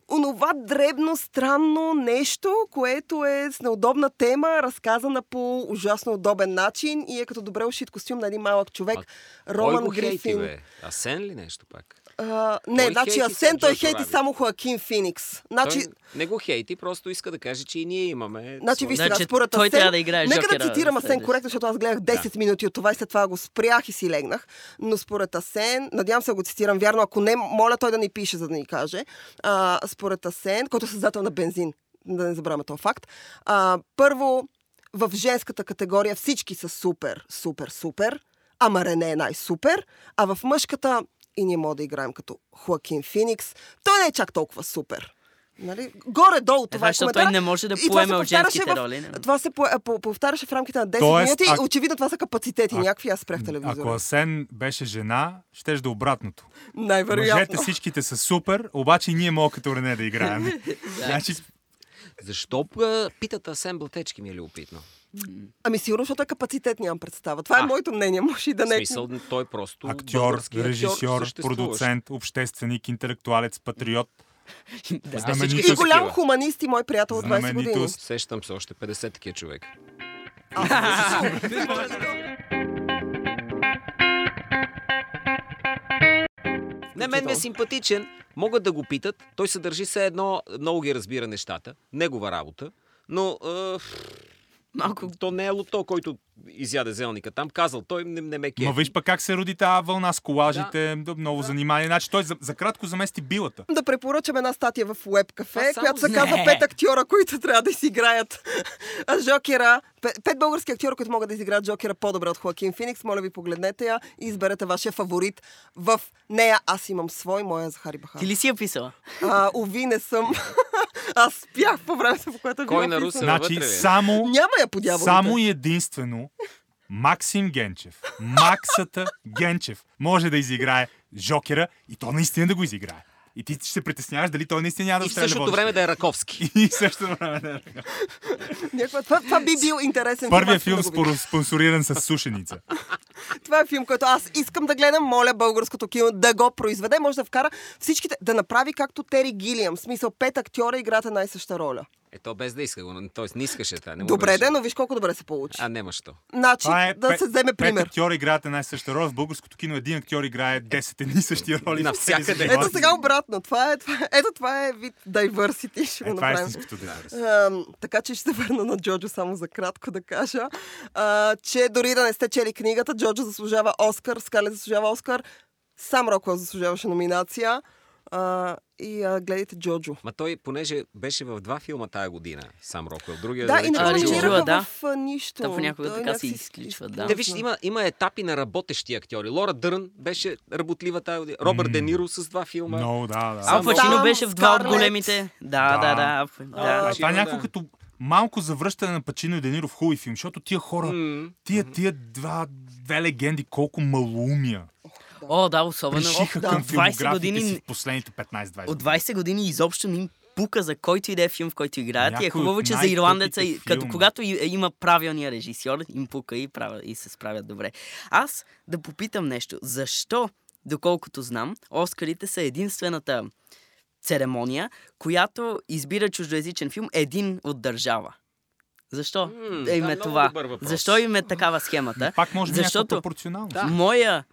онова 0.08 0.52
дребно, 0.54 1.16
странно 1.16 1.94
нещо, 1.94 2.54
което 2.70 3.24
е 3.24 3.48
с 3.52 3.60
неудобна 3.60 4.10
тема, 4.10 4.48
разказана 4.62 5.22
по 5.22 5.66
ужасно 5.68 6.12
удобен 6.12 6.54
начин 6.54 7.04
и 7.08 7.20
е 7.20 7.26
като 7.26 7.42
добре 7.42 7.64
ушит 7.64 7.90
костюм 7.90 8.18
на 8.18 8.26
един 8.26 8.40
малък 8.40 8.72
човек. 8.72 8.98
Роман 9.48 9.74
Кой 9.74 9.84
го 9.84 9.90
хейти, 9.90 10.08
Грифин. 10.08 10.38
бе? 10.38 10.58
Асен 10.82 11.22
ли 11.22 11.34
нещо 11.34 11.66
пак? 11.68 11.94
Не, 12.22 12.84
Кой 12.84 12.92
значи 12.92 13.20
Асен 13.20 13.58
той 13.58 13.70
Джоджо 13.70 13.86
хейти 13.86 14.04
само 14.04 14.32
Хоакин 14.32 14.78
Феникс. 14.78 15.42
Значи, 15.52 15.84
Той 15.84 15.92
не 16.14 16.26
го 16.26 16.38
хейти, 16.38 16.76
просто 16.76 17.10
иска 17.10 17.30
да 17.30 17.38
каже, 17.38 17.64
че 17.64 17.78
и 17.78 17.86
ние 17.86 18.04
имаме... 18.04 18.58
Значи, 18.62 18.78
своя- 18.78 18.88
виж 18.88 18.98
сега, 18.98 19.06
Значи, 19.06 19.24
според 19.24 19.50
той 19.50 19.66
Асен, 19.66 19.70
трябва 19.78 19.90
да 19.90 19.98
играе 19.98 20.26
Нека 20.26 20.42
Жокера 20.42 20.58
да 20.58 20.68
цитирам 20.68 20.96
Асен 20.96 21.08
следващ. 21.08 21.26
коректно, 21.26 21.46
защото 21.48 21.66
аз 21.66 21.78
гледах 21.78 21.98
10 21.98 22.36
минути 22.36 22.66
от 22.66 22.74
това 22.74 22.92
и 22.92 22.94
след 22.94 23.08
това 23.08 23.28
го 23.28 23.36
спрях 23.36 23.88
и 23.88 23.92
си 23.92 24.10
легнах. 24.10 24.46
Но 24.78 24.96
според 24.96 25.34
Асен, 25.34 25.88
надявам 25.92 26.22
се 26.22 26.30
да 26.30 26.34
го 26.34 26.42
цитирам 26.42 26.78
вярно, 26.78 27.02
ако 27.02 27.20
не, 27.20 27.36
моля 27.36 27.76
той 27.76 27.90
да 27.90 27.98
ни 27.98 28.08
пише, 28.08 28.36
за 28.36 28.48
да 28.48 28.54
ни 28.54 28.66
каже. 28.66 29.04
А, 29.42 29.80
според 29.86 30.26
Асен, 30.26 30.66
който 30.66 30.86
е 30.86 30.88
създател 30.88 31.22
на 31.22 31.30
бензин, 31.30 31.72
да 32.06 32.24
не 32.24 32.34
забравяме 32.34 32.64
този 32.64 32.82
факт. 32.82 33.06
А, 33.44 33.78
първо, 33.96 34.48
в 34.92 35.10
женската 35.14 35.64
категория 35.64 36.14
всички 36.14 36.54
са 36.54 36.68
супер, 36.68 37.26
супер, 37.30 37.68
супер. 37.68 38.20
Ама 38.58 38.84
Рене 38.84 39.10
е 39.10 39.16
най-супер. 39.16 39.86
А 40.16 40.34
в 40.34 40.38
мъжката 40.44 41.02
и 41.38 41.44
ние 41.44 41.56
може 41.56 41.76
да 41.76 41.82
играем 41.82 42.12
като 42.12 42.38
Хоакин 42.54 43.02
Феникс. 43.02 43.54
Той 43.84 43.98
не 44.00 44.06
е 44.06 44.12
чак 44.12 44.32
толкова 44.32 44.62
супер. 44.62 45.14
Нали? 45.60 45.92
Горе-долу 46.06 46.58
това 46.58 46.68
Това, 46.70 46.88
е 46.88 46.90
защото 46.90 47.12
той 47.12 47.32
не 47.32 47.40
може 47.40 47.68
да 47.68 47.74
поеме 47.88 48.16
от 48.16 48.26
женските 48.26 48.64
в- 48.66 48.76
роли. 48.76 49.00
не? 49.00 49.12
Това 49.12 49.38
се 49.38 49.50
по, 49.50 49.64
по, 49.84 50.00
повтаряше 50.00 50.46
в 50.46 50.52
рамките 50.52 50.78
на 50.78 50.86
10 50.86 50.98
Тоест, 50.98 51.24
минути. 51.24 51.44
ако- 51.48 51.64
Очевидно 51.64 51.96
това 51.96 52.08
са 52.08 52.18
капацитети. 52.18 52.74
А- 52.74 52.78
някакви 52.78 53.08
аз 53.08 53.20
спрях 53.20 53.44
телевизора. 53.44 53.76
Ако 53.78 53.88
Асен 53.88 54.48
беше 54.52 54.84
жена, 54.84 55.34
щеше 55.52 55.82
да 55.82 55.88
е 55.88 55.92
обратното. 55.92 56.46
Най-вероятно. 56.74 57.34
Мъжете 57.36 57.56
всичките 57.56 58.02
са 58.02 58.16
супер, 58.16 58.70
обаче 58.72 59.12
ние 59.12 59.30
мога 59.30 59.50
като 59.50 59.76
Рене 59.76 59.96
да 59.96 60.04
играем. 60.04 60.52
значи, 60.96 61.34
Защо 62.22 62.68
а, 62.76 63.10
питат 63.20 63.48
Асен 63.48 63.78
Блатечки 63.78 64.22
ми 64.22 64.30
е 64.30 64.34
любопитно? 64.34 64.78
Ами 65.64 65.78
сигурно, 65.78 66.04
защото 66.04 66.22
е 66.22 66.26
капацитет, 66.26 66.80
нямам 66.80 66.98
представа. 66.98 67.42
Това 67.42 67.58
е 67.58 67.62
А. 67.62 67.66
моето 67.66 67.92
мнение. 67.92 68.20
Може 68.20 68.50
и 68.50 68.54
да 68.54 68.66
не 68.66 68.74
е. 68.74 68.78
смисъл, 68.78 69.08
той 69.30 69.44
просто 69.44 69.88
актьор, 69.88 70.40
режисьор, 70.54 71.34
продуцент, 71.34 72.10
общественик, 72.10 72.88
интелектуалец, 72.88 73.60
патриот. 73.60 74.08
Да. 74.90 75.18
Знаменитост. 75.18 75.68
И 75.68 75.74
голям 75.74 76.08
хуманист 76.08 76.62
и 76.62 76.66
мой 76.66 76.84
приятел 76.84 77.18
от 77.18 77.24
20 77.24 77.54
години. 77.54 77.88
Сещам 77.88 78.44
се 78.44 78.52
още 78.52 78.74
50 78.74 79.14
такива 79.14 79.34
човек. 79.34 79.66
Не, 86.96 87.08
мен 87.08 87.26
ми 87.26 87.32
е 87.32 87.36
симпатичен. 87.36 88.06
Могат 88.36 88.62
да 88.62 88.72
го 88.72 88.84
питат. 88.84 89.22
Той 89.36 89.48
се 89.48 89.58
държи 89.58 89.84
все 89.84 90.06
едно, 90.06 90.42
много 90.60 90.80
ги 90.80 90.94
разбира 90.94 91.26
нещата. 91.26 91.74
Негова 91.92 92.30
работа. 92.30 92.70
Но 93.08 93.38
е, 93.46 93.76
Малко 94.74 95.10
то 95.18 95.30
не 95.30 95.46
е 95.46 95.50
лото, 95.50 95.84
който 95.84 96.16
изяде 96.48 96.92
зелника 96.92 97.30
там. 97.30 97.50
Казал, 97.50 97.82
той 97.82 98.04
не, 98.04 98.20
не 98.20 98.38
ме 98.38 98.50
кефи. 98.50 98.66
Ма 98.66 98.72
виж 98.72 98.92
пък 98.92 99.04
как 99.04 99.20
се 99.20 99.36
роди 99.36 99.54
тази 99.54 99.86
вълна 99.86 100.12
с 100.12 100.20
колажите, 100.20 100.96
да. 100.96 101.14
много 101.14 101.42
занимание. 101.42 101.86
Значи 101.86 102.10
той 102.10 102.22
за, 102.22 102.36
за 102.40 102.54
кратко 102.54 102.86
замести 102.86 103.20
билата. 103.20 103.64
Да 103.70 103.82
препоръчам 103.82 104.36
една 104.36 104.52
статия 104.52 104.86
в 104.86 104.94
Web 104.94 105.32
Cafe, 105.32 105.72
само 105.72 105.84
която 105.84 106.00
се 106.00 106.12
казва 106.12 106.36
Не. 106.36 106.44
пет 106.44 106.62
актьора, 106.62 107.04
които 107.04 107.40
трябва 107.40 107.62
да 107.62 107.70
изиграят 107.70 108.48
Жокера. 109.20 109.80
Пет, 110.02 110.20
пет 110.24 110.38
български 110.38 110.72
актьора, 110.72 110.96
които 110.96 111.12
могат 111.12 111.28
да 111.28 111.34
изиграят 111.34 111.66
Жокера 111.66 111.94
по-добре 111.94 112.28
от 112.28 112.38
Хоакин 112.38 112.72
Феникс. 112.72 113.04
Моля 113.04 113.20
ви, 113.20 113.30
погледнете 113.30 113.84
я 113.84 114.00
и 114.20 114.26
изберете 114.26 114.64
вашия 114.64 114.92
фаворит. 114.92 115.42
В 115.76 116.00
нея 116.30 116.60
аз 116.66 116.88
имам 116.88 117.10
свой, 117.10 117.42
моя 117.42 117.70
Захари 117.70 117.98
Бахар. 117.98 118.18
Ти 118.18 118.26
ли 118.26 118.36
си 118.36 118.46
я 118.46 118.54
писала? 118.54 118.92
А, 119.22 119.50
уви, 119.54 119.86
не 119.86 119.98
съм. 119.98 120.32
аз 121.14 121.34
спях 121.34 121.80
по 121.86 121.96
времето, 121.96 122.32
по 122.32 122.38
което 122.38 122.66
Кой 122.66 122.86
била 122.86 123.00
на. 123.00 123.06
Русе? 123.06 123.18
Значи 123.18 123.54
вътре, 123.54 123.68
само, 123.68 124.12
Няма 124.12 124.48
я 124.60 124.68
по 124.68 124.80
дяволите. 124.80 125.04
само 125.04 125.38
и 125.38 125.48
единствено 125.48 126.30
Максим 126.90 127.50
Генчев, 127.50 128.00
Максата 128.20 129.06
Генчев, 129.38 129.84
може 130.00 130.30
да 130.30 130.38
изиграе 130.38 130.86
Жокера 131.16 131.68
и 131.88 131.96
то 131.96 132.12
наистина 132.12 132.46
да 132.46 132.54
го 132.54 132.64
изиграе. 132.64 133.04
И 133.38 133.42
ти 133.42 133.54
ще 133.54 133.66
се 133.66 133.80
притесняваш 133.80 134.30
дали 134.30 134.46
той 134.46 134.62
наистина 134.62 134.86
няма 134.86 135.00
да 135.00 135.06
И 135.06 135.08
в 135.08 135.12
стреля 135.12 135.28
същото 135.28 135.52
време 135.52 135.72
да 135.72 135.82
е 135.82 135.88
Раковски. 135.88 136.50
И 136.56 136.68
в 136.68 136.74
същото 136.74 137.16
време 137.16 137.40
да 137.40 137.50
е. 137.50 137.60
Някаква... 138.72 139.02
Това, 139.02 139.20
това 139.20 139.40
би 139.40 139.52
бил 139.60 139.76
интересен 139.82 140.30
Първият 140.30 140.62
филм 140.62 140.82
споро- 140.82 141.26
спонсориран 141.28 141.84
с 141.84 142.00
сушеница. 142.00 142.58
Това 143.44 143.60
е 143.60 143.66
филм, 143.66 143.86
който 143.86 144.06
аз 144.06 144.30
искам 144.36 144.66
да 144.66 144.74
гледам. 144.74 145.04
Моля 145.04 145.34
българското 145.34 145.88
кино 145.88 146.10
да 146.12 146.34
го 146.34 146.50
произведе. 146.50 146.98
Може 147.00 147.16
да 147.16 147.24
вкара 147.24 147.50
всичките, 147.80 148.16
да 148.22 148.34
направи 148.34 148.72
както 148.72 149.02
Тери 149.02 149.32
Гилиам. 149.32 149.76
В 149.76 149.80
смисъл, 149.80 150.10
пет 150.10 150.38
актьора 150.38 150.78
играят 150.78 151.04
една 151.04 151.22
и 151.22 151.28
съща 151.28 151.58
роля. 151.58 151.84
Ето 152.12 152.34
без 152.34 152.54
да 152.54 152.62
иска 152.62 152.84
го. 152.84 153.08
Тоест 153.14 153.36
не 153.36 153.44
искаше 153.44 153.76
това. 153.76 153.96
Не 153.96 154.04
Добре, 154.04 154.26
беше. 154.26 154.38
де, 154.38 154.50
но 154.50 154.60
виж 154.60 154.74
колко 154.74 154.94
добре 154.94 155.14
се 155.14 155.24
получи. 155.24 155.58
А, 155.60 155.68
нема 155.68 155.92
що. 155.92 156.12
Значи, 156.32 156.62
Това 156.62 156.84
е 156.84 156.94
да 156.94 157.08
пет- 157.08 157.18
се 157.18 157.26
вземе 157.26 157.44
Пет 157.46 157.56
пример. 157.58 157.82
актьори 157.82 158.14
играят 158.14 158.44
една 158.44 158.58
и 158.58 158.64
съща 158.64 158.94
роля. 158.94 159.08
В 159.08 159.14
българското 159.14 159.56
кино 159.56 159.74
един 159.74 159.96
актьор 159.96 160.24
играе 160.24 160.60
10 160.60 161.00
едни 161.00 161.14
и 161.16 161.22
същи 161.22 161.58
роли. 161.58 161.82
Навсякъде. 161.82 162.44
Ето 162.44 162.68
сега 162.68 162.94
обратно. 162.94 163.40
Това 163.40 163.72
е, 163.72 163.76
това 163.76 163.94
е, 163.94 164.08
ето 164.12 164.28
това 164.34 164.66
е 164.66 164.72
вид 164.72 164.94
diversity. 165.08 165.58
Ще 165.86 166.04
го 166.04 166.10
Е, 166.10 166.14
това 166.14 166.28
е 166.28 166.32
направим. 166.32 166.48
истинското 166.48 166.76
да. 166.76 167.46
Ам, 167.46 167.64
така 167.80 168.02
че 168.02 168.14
ще 168.14 168.22
се 168.24 168.32
върна 168.34 168.64
на 168.64 168.76
Джоджо 168.76 169.08
само 169.08 169.36
за 169.36 169.48
кратко 169.48 169.90
да 169.90 170.00
кажа, 170.02 170.48
а, 170.94 171.36
че 171.36 171.68
дори 171.70 171.94
да 171.94 172.04
не 172.04 172.12
сте 172.12 172.28
чели 172.28 172.52
книгата, 172.52 172.94
Джоджо 172.94 173.22
заслужава 173.22 173.74
Оскар, 173.80 174.16
Скалет 174.18 174.52
заслужава 174.52 174.90
Оскар, 174.90 175.22
сам 175.78 176.08
Роквел 176.08 176.36
заслужаваше 176.36 176.88
номинация 176.88 177.62
а, 178.10 178.56
и 178.78 179.02
а, 179.02 179.20
гледайте 179.20 179.56
Джоджо. 179.56 179.96
Ма 180.04 180.12
той, 180.12 180.36
понеже 180.36 180.82
беше 180.94 181.24
в 181.24 181.40
два 181.40 181.60
филма 181.60 181.86
тая 181.86 182.10
година, 182.10 182.42
сам 182.62 182.86
Роквел. 182.88 183.16
Другия 183.22 183.46
Да, 183.46 183.60
да 183.60 183.66
и 183.66 183.70
не 183.70 183.78
номинираха 183.78 184.44
да. 184.44 184.62
в 184.62 184.84
а, 184.84 184.96
нищо. 184.96 185.42
Та 185.42 185.54
понякога 185.54 185.88
Той 185.88 185.98
така 185.98 186.14
се 186.14 186.26
изключва, 186.26 186.88
да. 186.88 187.06
Те 187.06 187.14
виж, 187.14 187.28
има, 187.36 187.56
има 187.62 187.84
етапи 187.84 188.22
на 188.22 188.36
работещи 188.36 188.94
актьори. 188.94 189.28
Лора 189.28 189.54
Дърн 189.54 189.90
беше 189.98 190.36
работлива 190.52 191.00
тази 191.00 191.18
година. 191.18 191.36
Робърт 191.42 191.72
Де 191.72 191.80
Ниро 191.82 192.08
с 192.08 192.28
два 192.28 192.44
филма. 192.44 192.76
Много, 192.76 193.06
да, 193.06 193.34
да. 193.34 193.38
Ал 193.38 193.44
Само- 193.44 193.64
Пачино 193.64 194.02
беше 194.02 194.26
в 194.26 194.34
два 194.34 194.56
от 194.56 194.66
големите. 194.66 195.30
Да, 195.42 195.78
да, 195.78 195.88
Да. 195.88 195.94
да. 195.94 196.26
А, 196.52 196.84
да. 196.84 196.94
Това 196.94 197.08
е 197.08 197.12
да. 197.12 197.18
някакво 197.18 197.40
като 197.40 197.64
малко 198.00 198.40
завръщане 198.40 198.92
на 198.92 199.00
Пачино 199.00 199.36
и 199.36 199.40
Дениро 199.40 199.68
в 199.68 199.72
хубави 199.74 199.96
филм, 199.96 200.12
защото 200.12 200.40
тия 200.40 200.58
хора, 200.58 200.92
тия, 201.44 201.64
тия 201.64 201.92
два, 201.92 202.46
две 202.84 203.02
легенди, 203.02 203.44
колко 203.44 203.80
малоумия 203.80 204.62
О, 205.22 205.48
да, 205.48 205.62
особено. 205.62 206.02
да. 206.34 206.40
към 206.40 206.62
20 206.62 206.64
филмографите 206.64 207.08
години- 207.08 207.40
си 207.40 207.56
в 207.56 207.66
последните 207.66 208.10
15-20 208.10 208.68
От 208.68 208.82
20 208.82 209.14
години 209.14 209.48
изобщо 209.48 209.88
не 209.88 209.96
им 209.96 210.08
пука 210.36 210.62
за 210.62 210.76
който 210.76 211.10
и 211.10 211.14
да 211.14 211.22
е 211.22 211.28
филм, 211.28 211.50
в 211.50 211.54
който 211.54 211.80
играят. 211.80 212.20
И 212.22 212.26
е 212.26 212.30
хубаво, 212.30 212.62
че 212.62 212.74
за 212.74 212.86
ирландеца, 212.86 213.42
като 213.66 213.86
когато 213.88 214.22
и- 214.22 214.38
има 214.42 214.70
правилния 214.70 215.30
режисьор, 215.30 215.78
им 215.94 216.06
пука 216.06 216.36
и, 216.36 216.48
правят, 216.48 216.82
и 216.84 216.94
се 216.94 217.08
справят 217.08 217.46
добре. 217.46 217.72
Аз 218.10 218.44
да 218.68 218.78
попитам 218.78 219.28
нещо. 219.28 219.58
Защо, 219.62 220.28
доколкото 220.64 221.22
знам, 221.22 221.54
Оскарите 221.70 222.26
са 222.26 222.42
единствената 222.42 223.24
церемония, 224.02 224.70
която 224.98 225.60
избира 225.68 226.08
чуждоязичен 226.08 226.70
филм 226.70 226.88
един 226.92 227.40
от 227.44 227.60
държава? 227.60 228.14
Защо 228.92 229.22
е 229.22 229.48
им 229.54 229.64
да, 229.64 229.72
е 229.74 229.80
много 229.80 230.02
това? 230.02 230.32
Защо 230.62 230.98
им 230.98 231.16
е 231.16 231.22
такава 231.22 231.60
схемата? 231.60 232.12
Пак 232.16 232.34
може 232.34 232.52
би 232.52 232.56
някаква 232.56 232.68
Защото 232.68 232.94
пропорционално. 232.96 233.48
Да. 233.48 233.64
Моя, 233.64 234.24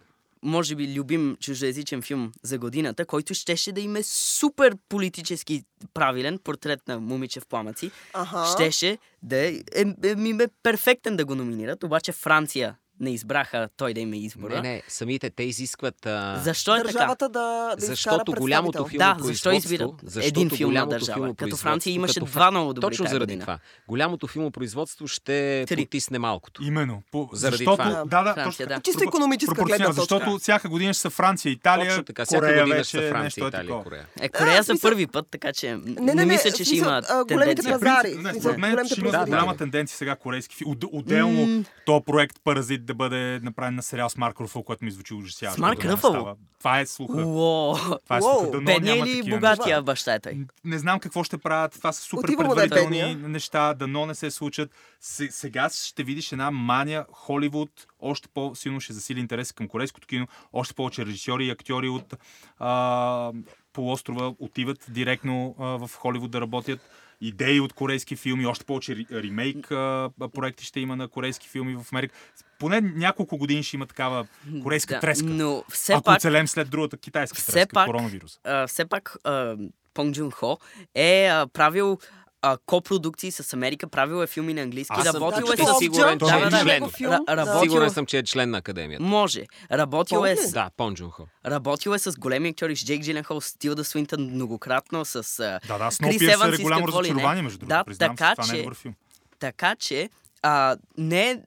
може 0.42 0.74
би, 0.74 0.94
любим 0.94 1.36
чуждоязичен 1.40 2.02
филм 2.02 2.32
за 2.42 2.58
годината, 2.58 3.06
който 3.06 3.34
щеше 3.34 3.72
да 3.72 3.80
им 3.80 3.96
е 3.96 4.02
супер 4.02 4.76
политически 4.88 5.62
правилен, 5.94 6.38
портрет 6.44 6.88
на 6.88 7.00
момиче 7.00 7.40
в 7.40 7.46
пламъци, 7.46 7.90
Аха. 8.12 8.52
щеше 8.54 8.98
да 9.22 9.36
е, 9.36 9.62
е, 9.74 9.84
е, 10.04 10.14
ми 10.14 10.30
е 10.30 10.48
перфектен 10.62 11.16
да 11.16 11.24
го 11.24 11.34
номинират, 11.34 11.82
обаче 11.82 12.12
Франция 12.12 12.76
не 13.00 13.10
избраха 13.10 13.68
той 13.76 13.94
да 13.94 14.00
им 14.00 14.12
е 14.12 14.16
избора. 14.16 14.54
Не, 14.54 14.68
не, 14.68 14.82
самите 14.88 15.30
те 15.30 15.42
изискват... 15.42 16.06
А... 16.06 16.40
Защо 16.42 16.76
е 16.76 16.78
така? 16.78 16.92
Държавата 16.92 17.28
да, 17.28 17.38
да 17.40 17.74
изкара 17.78 17.86
Защото 17.86 18.32
голямото 18.32 18.84
представител. 18.84 19.14
филм 19.14 19.18
Да, 19.18 19.24
защо 19.32 19.52
избират 19.52 19.90
един 20.22 20.50
филм 20.50 20.72
на 20.72 20.86
държава? 20.86 21.34
Като 21.34 21.56
Франция 21.56 21.92
имаше 21.92 22.20
два 22.20 22.50
много 22.50 22.72
добри 22.72 22.86
Точно 22.86 23.06
заради 23.06 23.20
година. 23.32 23.40
това. 23.40 23.58
Голямото 23.88 24.26
филмопроизводство 24.26 25.08
ще 25.08 25.64
Три. 25.68 25.84
потисне 25.84 26.18
малкото. 26.18 26.64
Именно. 26.64 27.02
По, 27.12 27.28
Заради 27.32 27.56
защото, 27.56 27.82
това. 27.82 28.04
Да, 28.04 28.22
да, 28.22 28.34
Франция, 28.34 28.44
точно 28.44 28.62
да. 28.64 28.68
така. 28.68 28.80
Чисто 28.80 29.04
икономическа 29.04 29.54
Пропорционално, 29.54 29.94
гледна 29.94 30.02
точка. 30.02 30.16
Защото 30.18 30.38
всяка 30.38 30.68
година 30.68 30.92
ще 30.92 31.00
са 31.00 31.10
Франция, 31.10 31.52
Италия, 31.52 31.88
Точно 31.88 32.04
така. 32.04 32.24
Всяка 32.24 32.40
Корея 32.46 32.62
година 32.64 32.84
ще 32.84 32.90
са 32.98 33.08
Франция, 33.08 33.22
нещо 33.22 33.44
е 33.44 33.48
Италия. 33.48 33.82
Корея. 33.82 34.06
Е, 34.20 34.28
Корея 34.28 34.62
за 34.62 34.74
първи 34.82 35.06
път, 35.06 35.26
така 35.30 35.52
че 35.52 35.76
не, 35.84 36.24
мисля, 36.24 36.52
че 36.52 36.64
ще 36.64 36.76
има 36.76 37.02
големите 37.28 37.62
пазари. 37.62 38.16
Според 38.40 38.58
мен 38.58 38.86
ще 38.86 39.00
има 39.00 39.24
голяма 39.26 39.52
Да. 39.52 39.58
тенденция 39.58 39.96
сега 39.96 40.16
корейски 40.16 40.56
филм. 40.56 40.76
Отделно 40.92 41.64
то 41.86 42.00
проект 42.00 42.36
Паразит 42.44 42.85
да 42.86 42.94
бъде 42.94 43.40
направен 43.42 43.74
на 43.74 43.82
сериал 43.82 44.08
с 44.08 44.16
Марк 44.16 44.40
Руфъл, 44.40 44.62
което 44.62 44.84
ми 44.84 44.90
звучи 44.90 45.14
ужасяващо. 45.14 45.56
С 45.56 45.60
Марк 45.60 45.82
да 45.82 45.92
Руфъл? 45.92 46.36
Това 46.58 46.80
е 46.80 46.86
слуха. 46.86 47.16
Уо! 47.18 47.74
Това 47.98 48.16
е 48.16 48.22
слуха. 48.22 48.50
Дано 48.50 48.64
Бедния 48.64 48.94
няма 48.94 49.08
или 49.08 49.18
такива 49.18 49.36
богатия 49.36 49.82
баща 49.82 50.14
е 50.14 50.20
той? 50.20 50.38
Не 50.64 50.78
знам 50.78 51.00
какво 51.00 51.24
ще 51.24 51.38
правят. 51.38 51.72
Това 51.72 51.92
са 51.92 52.02
супер 52.02 52.24
Отива 52.24 52.42
да 52.44 52.64
е 52.64 52.68
предварителни 52.68 53.14
неща, 53.16 53.74
дано 53.74 54.06
не 54.06 54.14
се 54.14 54.30
случат. 54.30 54.70
Се- 55.00 55.28
Сега 55.30 55.68
ще 55.70 56.02
видиш 56.02 56.32
една 56.32 56.50
мания. 56.50 57.06
Холивуд 57.12 57.70
още 58.00 58.28
по-силно 58.28 58.80
ще 58.80 58.92
засили 58.92 59.20
интерес 59.20 59.52
към 59.52 59.68
корейското 59.68 60.06
кино. 60.06 60.26
Още 60.52 60.74
повече 60.74 61.06
режисьори 61.06 61.46
и 61.46 61.50
актьори 61.50 61.88
от 61.88 62.14
а, 62.58 63.32
полуострова 63.72 64.34
отиват 64.38 64.86
директно 64.88 65.56
а, 65.58 65.64
в 65.64 65.90
Холивуд 65.90 66.30
да 66.30 66.40
работят. 66.40 66.80
Идеи 67.20 67.60
от 67.60 67.72
корейски 67.72 68.16
филми, 68.16 68.46
още 68.46 68.64
повече 68.64 69.06
ремейк 69.12 69.70
а, 69.70 70.10
проекти 70.34 70.64
ще 70.64 70.80
има 70.80 70.96
на 70.96 71.08
корейски 71.08 71.48
филми 71.48 71.74
в 71.74 71.92
Америка. 71.92 72.14
Поне 72.58 72.80
няколко 72.82 73.36
години 73.36 73.62
ще 73.62 73.76
има 73.76 73.86
такава 73.86 74.26
корейска 74.62 74.94
Да, 74.94 75.00
треска. 75.00 75.26
Но 75.26 75.64
все 75.68 75.92
Ако 75.92 76.02
пак, 76.02 76.16
оцелем 76.16 76.48
след 76.48 76.70
другата 76.70 76.96
китайска 76.96 77.38
все 77.38 77.52
треска, 77.52 77.72
пак- 77.74 77.86
коронавирус. 77.86 78.38
а, 78.44 78.66
все 78.66 78.84
пак 78.84 79.16
а, 79.24 79.56
Понг 79.94 80.14
Джун 80.14 80.30
Хо 80.30 80.58
е 80.94 81.26
а, 81.26 81.46
правил 81.46 81.98
а, 82.42 82.58
копродукции 82.66 83.30
с 83.30 83.52
Америка, 83.52 83.88
правил 83.88 84.22
е 84.22 84.26
филми 84.26 84.54
на 84.54 84.62
английски, 84.62 84.92
Аз 84.92 85.04
съм 85.04 85.14
работил 85.14 85.42
е 85.42 85.46
почти 85.46 85.66
с... 85.66 85.78
сигурен, 85.78 86.18
да, 86.18 86.26
да, 86.26 86.36
е 86.38 86.50
да, 86.50 86.62
член. 86.62 86.82
Ра- 86.82 87.28
работил- 87.28 87.60
Сигурен 87.62 87.90
съм, 87.90 88.06
че 88.06 88.18
е 88.18 88.22
член 88.22 88.50
на 88.50 88.58
академията. 88.58 89.02
Може. 89.04 89.44
Работил 89.72 90.24
е, 90.24 90.36
с, 90.36 90.52
Да, 90.52 90.70
Пон 90.76 90.94
Джун 90.94 91.10
Хо. 91.10 91.26
работил 91.46 91.90
е 91.90 91.98
с 91.98 92.12
големи 92.12 92.48
актьори, 92.48 92.76
с 92.76 92.84
Джейк 92.84 93.02
Джиленхол, 93.02 93.40
с 93.40 93.54
Тилда 93.54 93.84
Свинтън 93.84 94.20
многократно, 94.22 95.04
с... 95.04 95.14
А, 95.14 95.60
Да, 95.68 95.78
да, 95.78 95.90
Еванс 96.22 96.58
е 96.58 96.62
голямо 96.62 96.88
разочарование, 96.88 97.42
между 97.42 97.58
другото. 97.58 97.68
Да, 97.70 97.84
Признавам 97.84 98.16
така 98.16 98.28
се, 98.28 98.34
това 98.36 98.46
не 98.46 98.52
е 98.52 98.56
че- 98.56 98.62
добър 98.62 98.76
филм. 98.76 98.94
Така 99.38 99.74
че, 99.76 100.10
а, 100.42 100.76
не 100.98 101.30
е 101.30 101.38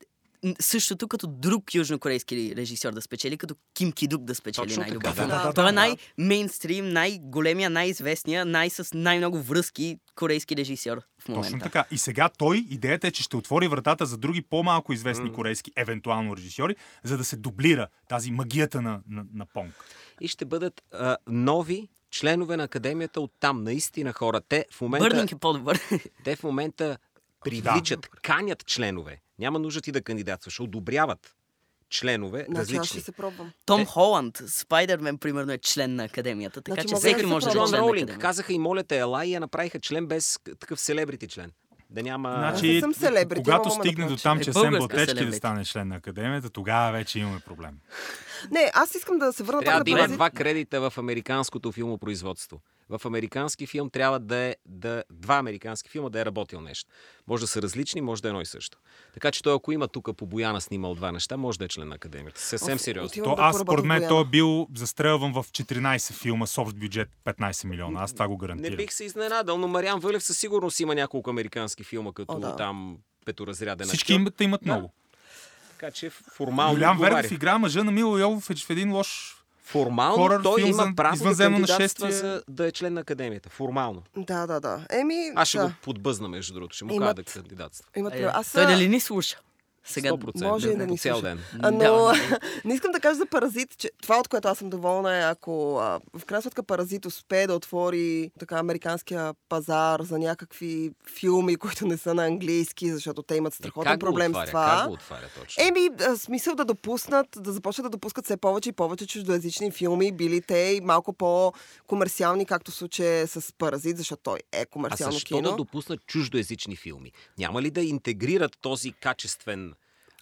същото 0.60 1.08
като 1.08 1.28
друг 1.28 1.74
южнокорейски 1.76 2.54
режисьор 2.56 2.94
да 2.94 3.02
спечели, 3.02 3.38
като 3.38 3.56
Ким 3.74 3.92
Кидук 3.92 4.24
да 4.24 4.36
спечели 4.36 4.78
най-добър 4.78 5.14
филм. 5.14 5.28
да. 5.28 5.44
Да, 5.44 5.54
Той 5.54 5.64
да, 5.64 5.70
е 5.70 5.72
да. 5.72 5.72
най-мейнстрим, 5.72 6.90
най-големия, 6.90 7.70
най-известния, 7.70 8.46
най- 8.46 8.70
с 8.70 8.90
най-много 8.94 9.42
връзки 9.42 9.98
корейски 10.16 10.58
режисьор 10.58 11.02
в 11.22 11.28
момента. 11.28 11.48
Точно 11.48 11.60
така. 11.60 11.86
И 11.92 11.98
сега 11.98 12.30
той, 12.38 12.66
идеята 12.70 13.08
е, 13.08 13.12
че 13.12 13.24
ще 13.24 13.38
отвори 13.38 13.68
вратата 13.68 14.06
за 14.06 14.18
други 14.18 14.42
по-малко 14.42 14.94
известни 14.94 15.34
корейски, 15.34 15.72
евентуално 15.76 16.38
режисьори, 16.38 16.76
за 17.04 17.18
да 17.18 17.24
се 17.24 17.36
дублира 17.36 17.88
тази 18.10 18.32
магията 18.32 18.82
на, 18.82 19.02
на, 19.10 19.26
на 19.34 19.46
Понг. 19.54 19.74
И 20.22 20.28
ще 20.28 20.46
бъдат 20.46 20.82
а, 20.92 21.18
нови 21.28 21.90
членове 22.12 22.58
на 22.58 22.64
академията 22.64 23.22
от 23.22 23.32
там. 23.40 23.64
Наистина 23.64 24.14
хора. 24.14 24.42
Те 24.50 24.66
в 24.72 24.82
момента, 24.82 25.10
Бърнинг 25.10 25.32
е 25.32 25.36
по-добър. 25.36 25.80
те 26.24 26.36
в 26.36 26.44
момента 26.44 26.98
привличат, 27.44 28.08
канят 28.22 28.66
членове. 28.66 29.22
Няма 29.40 29.60
нужда 29.60 29.82
ти 29.82 29.92
да 29.92 30.02
кандидатстваш. 30.02 30.60
Одобряват 30.60 31.36
членове 31.90 32.46
Значи 32.50 32.62
аз 32.62 32.68
ще 32.68 32.78
различни. 32.78 33.02
се 33.02 33.12
пробвам. 33.12 33.52
Том 33.66 33.80
Те- 33.80 33.86
Холанд, 33.86 34.42
Спайдермен, 34.48 35.18
примерно, 35.18 35.52
е 35.52 35.58
член 35.58 35.96
на 35.96 36.04
академията. 36.04 36.62
Така 36.62 36.82
Значи 36.82 36.90
че 36.90 36.96
всеки 36.96 37.20
се 37.20 37.26
може 37.26 37.46
да 37.46 37.52
е. 37.52 37.54
Джон 37.54 37.74
Роулинг 37.74 38.18
казаха 38.18 38.54
и 38.54 38.60
моля 38.60 38.84
те, 38.84 38.98
ела 38.98 39.26
и 39.26 39.34
я 39.34 39.40
направиха 39.40 39.80
член 39.80 40.08
без 40.08 40.40
такъв 40.60 40.80
селебрити 40.80 41.28
член. 41.28 41.52
Да 41.90 42.04
няма... 42.04 42.30
Аз 42.30 42.60
Значи, 42.60 42.74
не 42.74 42.80
съм 42.80 42.94
селебрити, 42.94 43.44
когато 43.44 43.70
мога 43.70 43.82
да 43.84 43.88
стигне 43.88 44.06
до 44.08 44.18
там, 44.18 44.38
Е, 44.38 44.42
че 44.42 44.54
Сем 44.54 44.62
българска 44.62 44.98
Ботечки 44.98 45.26
да 45.26 45.34
стане 45.34 45.66
член 45.66 45.88
на 45.88 45.96
академията, 45.96 46.50
тогава 46.50 46.92
вече 46.92 47.20
имаме 47.20 47.40
проблем. 47.40 47.80
Не, 48.52 48.72
аз 48.74 48.96
искам 48.96 49.20
да 49.20 49.34
се 49.34 49.44
върна 49.44 49.62
Трябва 49.62 49.84
да 49.84 49.90
има 49.90 50.08
два 50.08 50.30
кредита 50.30 50.90
в 50.90 50.98
американското 50.98 51.72
филмопроизводство. 51.72 52.62
В 52.90 53.02
американски 53.06 53.68
филм 53.68 53.90
трябва 53.90 54.20
да 54.20 54.36
е 54.36 54.56
да, 54.66 55.04
два 55.12 55.36
американски 55.36 55.90
филма 55.90 56.10
да 56.10 56.22
е 56.22 56.26
работил 56.26 56.62
нещо. 56.62 56.92
Може 57.28 57.42
да 57.42 57.48
са 57.48 57.62
различни, 57.62 58.02
може 58.02 58.22
да 58.22 58.28
е 58.28 58.30
едно 58.30 58.42
и 58.42 58.46
също. 58.46 58.78
Така 59.14 59.32
че 59.32 59.44
той, 59.44 59.56
ако 59.56 59.72
има 59.72 59.88
тук 59.88 60.18
по 60.18 60.26
Бояна 60.26 60.62
снимал 60.62 60.96
два 60.96 61.12
неща, 61.12 61.38
може 61.38 61.60
да 61.60 61.66
е 61.66 61.68
член 61.68 61.88
на 61.88 61.96
академията. 61.96 62.42
Съвсем 62.42 62.80
сериозно. 62.80 63.24
То 63.24 63.36
да 63.36 63.42
аз, 63.42 63.60
според 63.60 63.86
мен, 63.86 64.06
той 64.08 64.22
е 64.22 64.26
бил 64.26 64.68
застрелван 64.76 65.34
в 65.34 65.44
14 65.44 66.14
филма 66.14 66.46
с 66.46 66.58
общ 66.58 66.76
бюджет 66.76 67.10
15 67.26 67.68
милиона. 67.68 68.04
Аз 68.04 68.14
това 68.14 68.28
го 68.28 68.34
Не 68.34 68.38
гарантирам. 68.38 68.78
бих 68.78 68.94
се 68.94 69.04
изненадал, 69.04 69.58
но 69.58 69.68
Мариан 69.68 70.00
Вълев 70.00 70.24
със 70.24 70.38
сигурност 70.38 70.80
има 70.80 70.96
няколко 70.96 71.30
американски 71.30 71.84
филма, 71.84 72.14
като 72.14 72.34
О, 72.34 72.40
да. 72.40 72.56
там 72.56 72.98
петоразряден 73.26 73.88
Всички 73.88 74.14
имат, 74.14 74.42
имат 74.42 74.62
Да. 74.64 74.72
много. 74.74 74.94
Така 75.72 75.92
че 75.92 76.10
формално 76.10 76.74
отговаря. 76.74 77.16
Вердев 77.16 77.32
играе 77.32 77.58
мъжа 77.58 77.84
на 77.84 77.92
Мило 77.92 78.18
Йовов 78.18 78.50
е 78.50 78.56
в 78.56 78.70
един 78.70 78.92
лош... 78.94 79.36
Формално 79.70 80.15
хорър 80.15 80.43
той 80.43 80.61
филм 80.61 80.70
има 80.72 80.93
право 80.95 81.17
да 81.17 81.24
кандидатства 81.24 81.49
нашествие. 81.76 82.11
за 82.11 82.43
да 82.47 82.67
е 82.67 82.72
член 82.72 82.93
на 82.93 83.01
академията. 83.01 83.49
Формално. 83.49 84.03
Да, 84.17 84.47
да, 84.47 84.59
да. 84.59 84.86
Еми, 84.91 85.32
Аз 85.36 85.47
ще 85.47 85.57
да. 85.57 85.65
го 85.65 85.72
подбъзна, 85.84 86.28
между 86.30 86.53
другото. 86.53 86.76
Ще 86.76 86.86
му 86.86 86.93
Имат- 86.93 87.01
кажа 87.01 87.13
да 87.15 87.24
кандидатства. 87.24 87.86
Имат 87.95 88.15
Е. 88.15 88.24
Аз 88.24 88.51
Той 88.51 88.65
дали 88.65 88.88
ни 88.88 88.99
слуша? 88.99 89.38
Сега 89.90 90.10
100%. 90.12 90.44
може 90.44 90.70
и 90.70 90.76
да 90.76 90.88
ни 90.88 90.98
цял 90.98 91.22
ден. 91.22 91.40
А, 91.60 91.72
но 91.72 91.78
Да. 91.80 92.40
не 92.66 92.74
искам 92.74 92.92
да 92.92 93.00
кажа 93.00 93.16
за 93.16 93.26
Паразит, 93.26 93.78
че 93.78 93.92
това, 94.02 94.20
от 94.20 94.28
което 94.28 94.48
аз 94.48 94.58
съм 94.58 94.70
доволна 94.70 95.18
е, 95.18 95.22
ако 95.22 95.78
а, 95.78 96.00
в 96.18 96.26
крайна 96.26 96.42
сметка 96.42 96.64
Паразит 96.64 97.06
успее 97.06 97.48
да 97.48 97.54
отвори 97.54 98.32
така 98.40 98.58
американския 98.58 99.34
пазар 99.50 100.02
за 100.02 100.20
някакви 100.20 100.92
филми, 101.20 101.56
които 101.56 101.88
не 101.88 101.98
са 101.98 102.14
на 102.14 102.26
английски, 102.26 102.92
защото 102.92 103.24
те 103.24 103.36
имат 103.36 103.54
страхотен 103.54 103.92
как 103.92 104.00
проблем 104.00 104.32
отваря? 104.32 104.48
с 104.48 104.50
това. 104.50 104.76
Как 104.80 104.88
го 104.88 104.94
отваря 104.94 105.28
точно? 105.40 105.64
Еми, 105.64 105.90
а, 106.02 106.16
смисъл 106.18 106.56
да 106.56 106.66
допуснат, 106.66 107.28
да 107.38 107.52
започнат 107.52 107.86
да 107.86 107.90
допускат 107.90 108.26
все 108.26 108.38
повече 108.38 108.70
и 108.70 108.74
повече 108.74 109.08
чуждоязични 109.08 109.72
филми, 109.72 110.12
били 110.12 110.42
те 110.42 110.58
и 110.58 110.82
малко 110.82 111.14
по-комерциални, 111.14 112.46
както 112.46 112.72
в 112.72 112.76
случая 112.76 113.28
с 113.28 113.54
Паразит, 113.58 113.98
защото 113.98 114.22
той 114.24 114.40
е 114.52 114.62
А 114.62 114.66
комерциално 114.66 115.14
защо 115.14 115.36
кино. 115.36 115.50
да 115.50 115.56
допуснат 115.56 116.06
чуждоязични 116.06 116.76
филми? 116.76 117.12
Няма 117.38 117.62
ли 117.62 117.72
да 117.72 117.82
интегрират 117.82 118.52
този 118.62 118.92
качествен 118.92 119.74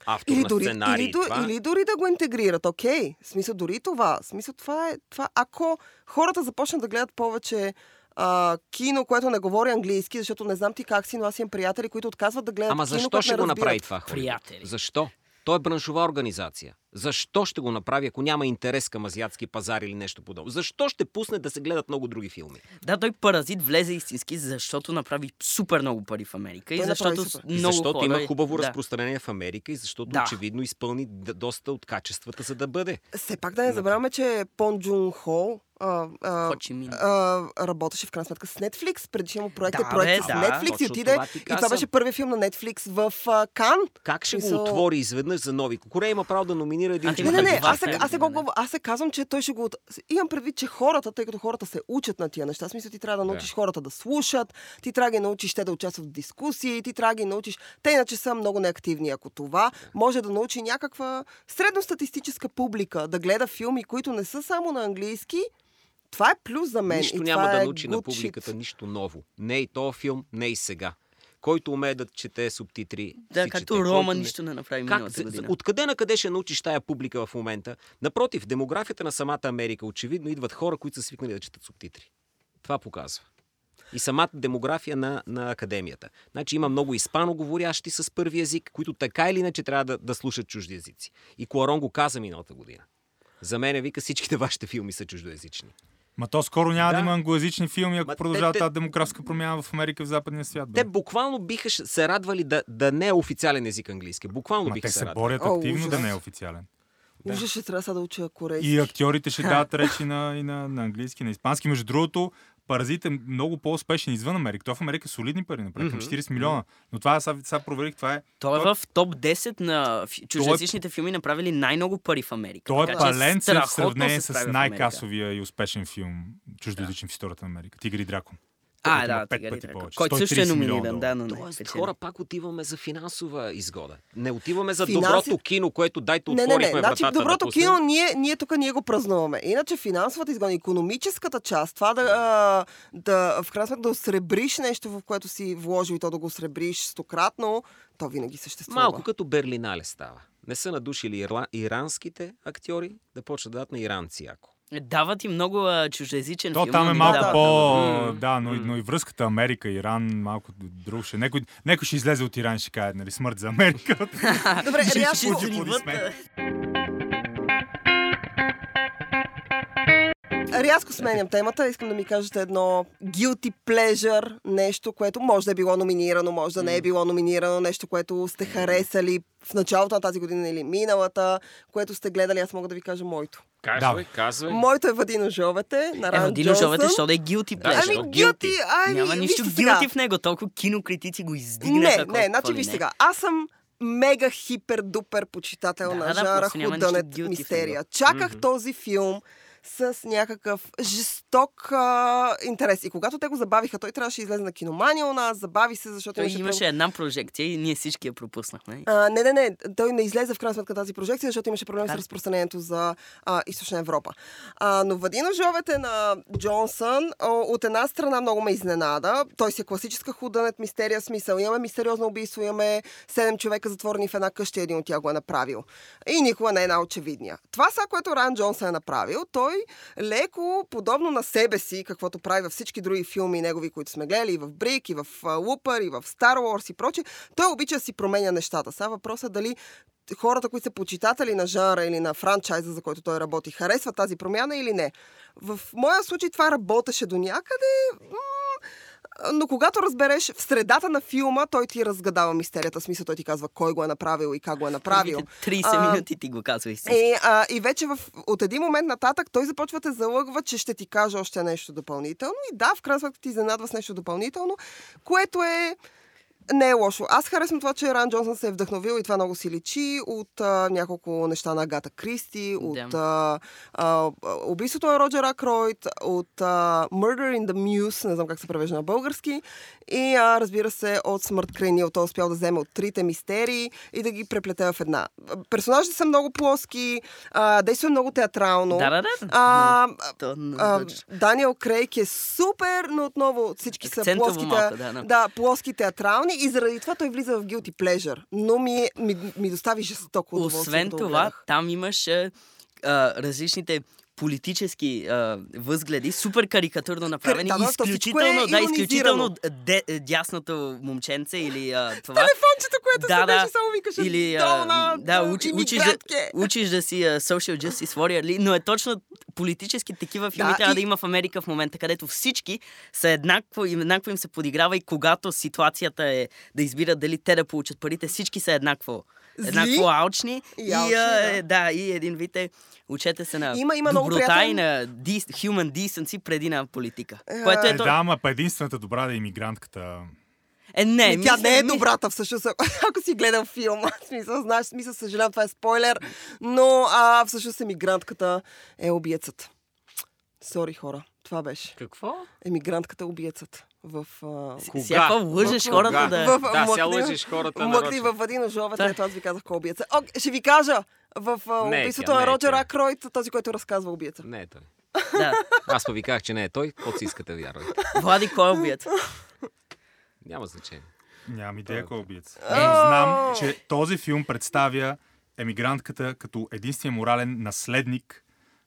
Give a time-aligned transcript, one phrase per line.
[0.05, 1.03] автор Или на дори, сценарий?
[1.05, 1.43] или, това?
[1.43, 3.15] или дори да го интегрират, окей.
[3.21, 4.19] В смисъл, дори това.
[4.21, 4.97] В смисъл, това е...
[5.09, 7.73] Това, ако хората започнат да гледат повече
[8.15, 11.49] а, кино, което не говори английски, защото не знам ти как си, но аз имам
[11.49, 13.57] приятели, които отказват да гледат Ама кино, защо ще го разбират.
[13.57, 14.11] направи това хора?
[14.13, 14.65] Приятели.
[14.65, 15.09] Защо?
[15.43, 16.75] Той е браншова организация.
[16.97, 20.49] Защо ще го направи, ако няма интерес към азиатски пазар или нещо подобно?
[20.49, 22.59] Защо ще пусне да се гледат много други филми?
[22.83, 27.15] Да, той паразит влезе истински, защото направи супер много пари в Америка и Той направи
[27.15, 28.05] защото с- И много защото хора...
[28.07, 28.63] има хубаво да.
[28.63, 30.23] разпространение в Америка и защото Да.
[30.23, 32.97] очевидно изпълни доста от качествата, за да бъде.
[33.17, 36.53] Все пак да не забравяме, че Пон Джун Хо а, а,
[36.91, 40.23] а, работеше в крайна сметка с Netflix, преди че има проект, Да, е проект бе,
[40.23, 40.33] с да.
[40.33, 41.11] Netflix и отиде.
[41.13, 43.77] това И това беше първият филм на Netflix в а, Кан.
[44.03, 45.77] Как ще го Мисъл- отвори изведнъж за нови?
[45.79, 47.43] Корея има право да номинира един А, ти Не, човек.
[47.43, 49.51] не, не, Това аз, се, аз, се, да, го, аз се казвам, че той ще
[49.51, 49.69] го...
[50.09, 53.17] Имам предвид, че хората, тъй като хората се учат на тия неща, смисъл ти трябва
[53.17, 53.33] да Да.
[53.33, 56.93] научиш хората да слушат, ти трябва да ги научиш те да участват в дискусии, ти
[56.93, 57.57] трябва да ги научиш...
[57.83, 59.09] Те иначе са много неактивни.
[59.09, 64.71] Ако това може да научи някаква средностатистическа публика да гледа филми, които не са само
[64.71, 65.39] на английски,
[66.11, 66.97] това е плюс за мен.
[66.97, 68.55] Нищо и няма това да е научи на публиката, shit.
[68.55, 69.23] нищо ново.
[69.39, 70.93] Не и този филм, не и сега.
[71.47, 73.89] Който умее да чете субтитри, Да, си както чете.
[73.89, 75.47] Рома Който нищо не направи Как, година.
[75.49, 77.75] откъде на къде ще научиш тая публика в момента?
[78.01, 82.11] Напротив, демографията на самата Америка очевидно идват хора, които са свикнали да четат субтитри.
[82.63, 83.23] Това показва.
[83.93, 86.09] И самата демография на, на академията.
[86.31, 90.47] Значи има много испаноговорящи с първи език, които така или иначе трябва да, да слушат
[90.47, 91.11] чужди езици.
[91.37, 92.83] И Куарон го каза миналата година.
[93.41, 95.69] За мен, вика, всичките вашите филми са чуждоязични.
[96.17, 97.01] Ма то скоро няма да, Да.
[97.01, 100.45] има англоязични филми, ако Ма продължава те- тази демографска промяна в Америка и в западния
[100.45, 100.69] свят.
[100.69, 100.73] бе.
[100.73, 104.27] Те буквално биха се радвали да, да не е официален език английски.
[104.27, 105.89] Буквално Ма биха те се се борят О, активно ужас.
[105.89, 106.65] да не е официален.
[107.25, 108.67] Ужас, ще трябва да уча корейски.
[108.67, 111.67] И актьорите ще дават речи на, и на, на английски, на испански.
[111.67, 112.31] Между другото,
[112.67, 114.63] Паразит е много по-успешен извън Америка.
[114.63, 116.63] Той в Америка е солидни пари, направи към 40 милиона.
[116.93, 118.21] Но това сега, сега проверих, това е.
[118.39, 122.63] Той е в топ 10 на фи- чуждоязичните филми, направили най-много пари в Америка.
[122.65, 126.25] Той е паленце в сравнение с най-касовия и успешен филм,
[126.61, 127.79] чуждоязичен в историята на Америка.
[127.79, 128.37] Тигър и дракон.
[128.89, 129.95] А, да, пет пъти повече.
[129.95, 131.41] Който също е 130 милиона номиниран, да, но не.
[131.41, 131.79] Тоест, печели.
[131.79, 133.97] хора, пак отиваме за финансова изгода.
[134.15, 136.79] Не отиваме за Финанси- доброто кино, което дайте Не, не, отворихме не.
[136.79, 137.63] Значи вратата доброто да пуснем.
[137.63, 139.41] кино, ние, ние тук ние го празнуваме.
[139.43, 144.89] Иначе финансовата изгода, економическата част, това да, а, да в крайна сметка да осребриш нещо,
[144.89, 147.63] в което си вложил и то да го осребриш стократно,
[147.97, 148.81] то винаги съществува.
[148.81, 150.21] Малко като Берлинале става.
[150.47, 151.47] Не са надушили ирла...
[151.53, 154.56] иранските актьори да почнат да дадат на иранци, ако.
[154.73, 156.71] Дават и много а, чуждоязичен То филм.
[156.71, 158.11] там е малко дават по...
[158.13, 161.17] Да, но, и- но и връзката Америка, Иран, малко друг ще.
[161.17, 163.95] Некой, некой ще излезе от Иран и ще каже, нали, смърт за Америка.
[164.65, 165.41] Добре, Ще- рязко,
[170.53, 171.67] рязко сменям темата.
[171.67, 176.53] Искам да ми кажете едно guilty pleasure, нещо, което може да е било номинирано, може
[176.53, 180.63] да не е било номинирано, нещо, което сте харесали в началото на тази година или
[180.63, 181.39] миналата,
[181.71, 182.39] което сте гледали.
[182.39, 183.43] Аз мога да ви кажа моето.
[183.61, 184.51] Казвай, казвай.
[184.51, 186.65] Моето е Вадино Жовете на Е, Вадино Джонсън.
[186.65, 187.99] Жовете, защото е guilty Да, pleasure.
[187.99, 188.51] Ами, guilty, guilty?
[188.87, 190.17] ами, Няма нищо guilty в него.
[190.17, 191.97] Толкова кинокритици го Не, издигнаха.
[191.97, 192.71] не, колко значи виж не.
[192.73, 192.91] сега.
[192.99, 193.47] Аз съм
[193.81, 197.83] мега хипер-дупер почитател Да, на да, guilty в мистерия.
[197.91, 199.21] Чаках този филм
[199.67, 202.83] с някакъв жесток а, интерес.
[202.83, 205.89] И когато те го забавиха, той трябваше да излезе на киномания у нас, забави се,
[205.89, 206.39] защото Той имаше...
[206.39, 208.83] имаше една прожекция и ние всички я пропуснахме.
[208.85, 209.57] А, не, не, не.
[209.75, 211.97] Той не излезе в крайна сметка тази прожекция, защото имаше проблем с Как?
[211.97, 212.95] разпространението за
[213.25, 214.11] а, Източна Европа.
[214.55, 219.25] А, но Вадино Жовете на Джонсън от една страна много ме изненада.
[219.37, 221.37] Той си е класическа худънет, мистерия смисъл.
[221.37, 225.13] Имаме мистериозно убийство, имаме седем човека затворени в една къща, един от тях го е
[225.13, 225.63] направил.
[226.07, 227.37] И никога не е най-очевидния.
[227.51, 229.56] Това са, което Ран Джонсън е направил, той
[230.01, 234.33] леко, подобно на себе си, каквото прави във всички други филми негови, които сме гледали,
[234.33, 237.03] и в Брик, и в Лупър, и в Star Wars и прочее,
[237.35, 238.71] той обича да си променя нещата.
[238.71, 239.55] Сега въпросът е дали
[240.15, 244.15] хората, които са почитатели на жанра или на франчайза, за който той работи, харесват тази
[244.15, 244.91] промяна или не.
[245.41, 248.05] В моя случай това работеше до някъде,
[249.33, 252.79] но когато разбереш в средата на филма, той ти разгадава мистерията.
[252.79, 255.19] В смисъл, той ти казва кой го е направил и как го е направил.
[255.45, 256.77] Първите 30 А, минути ти го казва и.
[256.91, 260.57] И, а, и вече в, от един момент нататък той започва да те залъгва, че
[260.57, 262.35] ще ти каже още нещо допълнително.
[262.53, 264.57] И да, в крайна сметка ти изненадва с нещо допълнително,
[265.03, 265.75] което е
[266.53, 267.05] не е лошо.
[267.09, 270.41] Аз харесвам това, че Ран Джонсън се е вдъхновил и това много си личи от
[270.41, 273.39] а, няколко неща на Агата Кристи, от а,
[273.73, 274.11] а,
[274.45, 278.75] убийството на Роджер Акройд, от а, Murder in the Muse, не знам как се превежда
[278.75, 279.41] на български,
[279.91, 281.89] и а, разбира се от Смърт край Нил.
[281.89, 285.07] Той е успял да вземе от трите мистерии и да ги преплете в една.
[285.49, 288.77] Персонажите са много плоски, а, действа много театрално.
[288.77, 289.07] Да, да, да.
[289.31, 289.87] А.
[291.11, 295.03] Даниел Крейг е супер, но отново всички са плоски, малко, да, да.
[295.03, 298.23] да, плоски театрални и заради това той влиза в guilty pleasure.
[298.31, 300.61] Но ми, ми, ми достави жестоко удоволствие.
[300.61, 301.43] Освен това, гледах.
[301.47, 302.31] там имаше
[302.83, 303.81] а, различните
[304.15, 309.35] политически а, възгледи, супер карикатурно направени, да, всичко изключително, е да, изключително
[309.65, 312.15] де, дясното момченце или а, това.
[312.15, 315.95] Телефончето, което Да, се беше, само викаше Или долна, а, да, учи, учиш, да,
[316.33, 319.01] учиш да си social justice warrior, но е точно
[319.37, 322.59] политически такива филми Да, трябва и- да има в Америка в момента, където всички
[322.93, 327.35] са еднакво, им- еднакво им се подиграва и когато ситуацията е да избират дали те
[327.35, 329.03] да получат парите, всички са еднакво.
[329.39, 330.41] Зли Еднакво алчни.
[330.57, 331.43] и И, алчни, а, да.
[331.43, 332.49] да, и един вид е,
[332.89, 336.65] учете се на Има- има много доброта и приятен- на dis, human decency преди на
[336.67, 337.19] политика.
[337.29, 337.83] Е, Което е, Е, то...
[337.83, 339.97] да, ама единствената добра да е иммигрантката.
[340.77, 343.87] Е не, Ми, тя мисля- не е ми- добрата, всъщност, ако- ако си гледал филма.
[344.03, 345.99] В смисъл, знаеш, в смисъл, съжалявам, това е спойлер,
[346.41, 348.41] но а, всъщност емигрантката
[348.79, 349.49] е убиецът.
[350.43, 351.75] Сори, хора, това беше.
[351.75, 352.15] Какво?
[352.45, 353.63] Емигрантката е убиецът.
[353.83, 354.05] В...
[354.15, 354.25] А...
[354.65, 354.83] Кога?
[354.83, 356.07] Всяка лъжеш В- хората Кога?
[356.07, 356.25] да...
[356.29, 358.89] В, Да, сега Мъкни- лъжеш хората Мъкни във Вадино Жовете, Да.
[358.89, 359.85] ето аз ви казах кой е убиеца.
[359.91, 360.83] О, ще ви кажа,
[361.15, 362.59] в е убийството тя, на е Роджер тя.
[362.59, 364.23] Акройд, този, който разказва убиеца.
[364.25, 364.61] Не е той.
[365.13, 365.33] да.
[365.67, 366.67] Аз па ви казах, че не е той.
[366.67, 367.71] Какво си искате, вярвайте.
[367.95, 368.87] Влади, кой е убият?
[370.29, 370.85] Няма значение.
[371.29, 372.37] Нямам идея кой е убиец.
[372.49, 374.97] Знам, че този филм представя
[375.37, 378.23] емигрантката като единствения морален наследник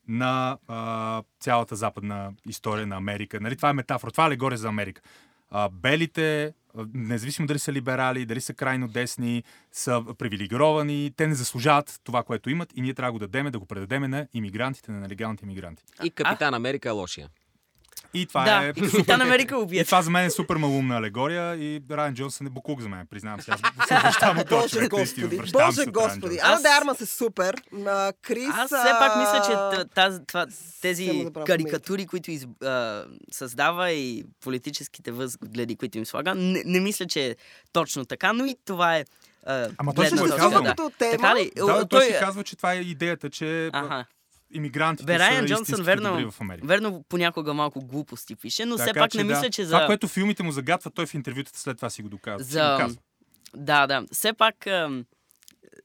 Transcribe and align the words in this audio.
на 0.09 0.59
а, 0.69 1.23
цялата 1.41 1.77
западна 1.77 2.33
история 2.49 2.87
на 2.87 2.97
Америка. 2.97 3.41
Нали, 3.41 3.57
това 3.57 3.71
е 3.71 3.73
метафора, 3.73 4.11
това 4.11 4.25
е 4.25 4.27
алегория 4.27 4.59
за 4.59 4.69
Америка. 4.69 5.03
А, 5.51 5.69
белите, 5.69 6.45
а, 6.45 6.53
независимо 6.95 7.49
дали 7.49 7.59
са 7.59 7.73
либерали, 7.73 8.27
дали 8.27 8.41
са 8.41 8.55
крайно 8.55 8.89
десни, 8.89 9.45
са 9.73 10.05
привилегировани, 10.19 11.13
те 11.17 11.27
не 11.27 11.35
заслужават 11.35 12.01
това, 12.05 12.23
което 12.23 12.51
имат 12.51 12.73
и 12.77 12.83
ние 12.83 12.95
трябва 12.95 13.09
да 13.09 13.13
го 13.13 13.19
дадеме, 13.19 13.51
да 13.51 13.59
го 13.59 13.67
предадеме 13.67 14.09
на 14.09 14.27
иммигрантите, 14.35 14.93
на 14.93 15.01
нелегалните 15.01 15.45
иммигранти. 15.45 15.83
И 16.05 16.11
Капитан 16.11 16.55
Америка 16.55 16.89
е 16.89 16.93
лошия. 16.93 17.29
И 18.15 18.27
това 18.27 18.45
да, 18.45 18.67
е... 18.67 18.69
и 18.69 18.91
Капитан 18.91 19.23
Америка 19.23 19.55
И 19.55 19.59
убият. 19.59 19.87
това 19.87 20.03
за 20.03 20.11
мен 20.11 20.27
е 20.27 20.31
супер 20.31 20.57
малумна 20.57 20.97
алегория 20.97 21.57
и 21.57 21.83
Райан 21.91 22.15
Джонсън 22.15 22.47
е 22.47 22.51
буклук 22.51 22.81
за 22.81 22.89
мен, 22.89 23.07
признавам 23.11 23.41
се. 23.41 23.51
Аз 23.51 23.61
съм 23.89 24.03
баща 24.03 24.33
му 24.33 24.45
точно. 24.45 24.81
Боже 24.81 24.89
господи, 24.89 25.41
боже 25.53 25.73
се 25.73 25.83
от 25.83 25.91
господи. 25.91 26.39
Ана 26.43 26.63
де 26.63 26.69
Армас 26.69 27.01
е 27.01 27.07
супер. 27.07 27.57
А, 27.87 28.13
Крис... 28.23 28.49
Аз 28.53 28.67
все 28.67 28.93
пак 28.99 29.17
мисля, 29.17 29.43
че 29.47 29.85
тази, 29.95 30.19
това, 30.27 30.47
тези 30.83 31.27
карикатури, 31.47 32.07
които 32.07 32.31
из, 32.31 32.47
а, 32.65 33.05
създава 33.33 33.91
и 33.91 34.25
политическите 34.41 35.13
възгледи, 35.13 35.77
които 35.77 35.99
им 35.99 36.07
слага, 36.07 36.35
не, 36.35 36.63
не 36.67 36.81
мисля, 36.81 37.07
че 37.07 37.27
е 37.27 37.37
точно 37.73 38.05
така, 38.05 38.33
но 38.33 38.45
и 38.45 38.57
това 38.65 38.97
е 38.97 39.05
а, 39.47 39.69
Ама 39.79 39.95
той 39.95 40.11
го 40.11 40.27
е 40.27 40.29
казал. 40.29 40.63
да. 40.63 40.69
Като 40.69 40.91
тема? 40.99 41.35
Да, 41.57 41.65
О, 41.65 41.87
той, 41.87 42.05
си 42.05 42.15
казва, 42.21 42.45
че 42.45 42.57
това 42.57 42.73
е 42.73 42.77
идеята, 42.77 43.31
че 43.31 43.71
Аха. 43.73 44.05
Иммигрантите 44.53 45.07
Бе, 45.07 45.19
са 45.19 45.45
Джонсън, 45.47 45.83
верно, 45.85 46.31
в 46.31 46.41
Америка. 46.41 46.67
верно 46.67 47.05
понякога 47.09 47.55
малко 47.55 47.81
глупости 47.81 48.37
пише, 48.37 48.65
но 48.67 48.77
все 48.77 48.87
Така 48.87 49.01
пак 49.01 49.15
не 49.15 49.25
да. 49.25 49.35
мисля, 49.35 49.51
че 49.51 49.65
за... 49.65 49.75
Това, 49.77 49.87
което 49.87 50.09
филмите 50.09 50.43
му 50.43 50.53
загатва, 50.53 50.91
той 50.91 51.07
в 51.07 51.15
интервютата 51.15 51.59
след 51.59 51.77
това 51.77 51.91
си 51.91 52.03
го 52.03 52.09
доказва. 52.09 52.45
си 52.45 52.51
За- 52.53 52.73
го 52.73 52.79
казва. 52.83 53.01
Да, 53.57 53.87
да. 53.87 54.05
Все 54.13 54.33
пак, 54.33 54.67
ам, 54.67 55.05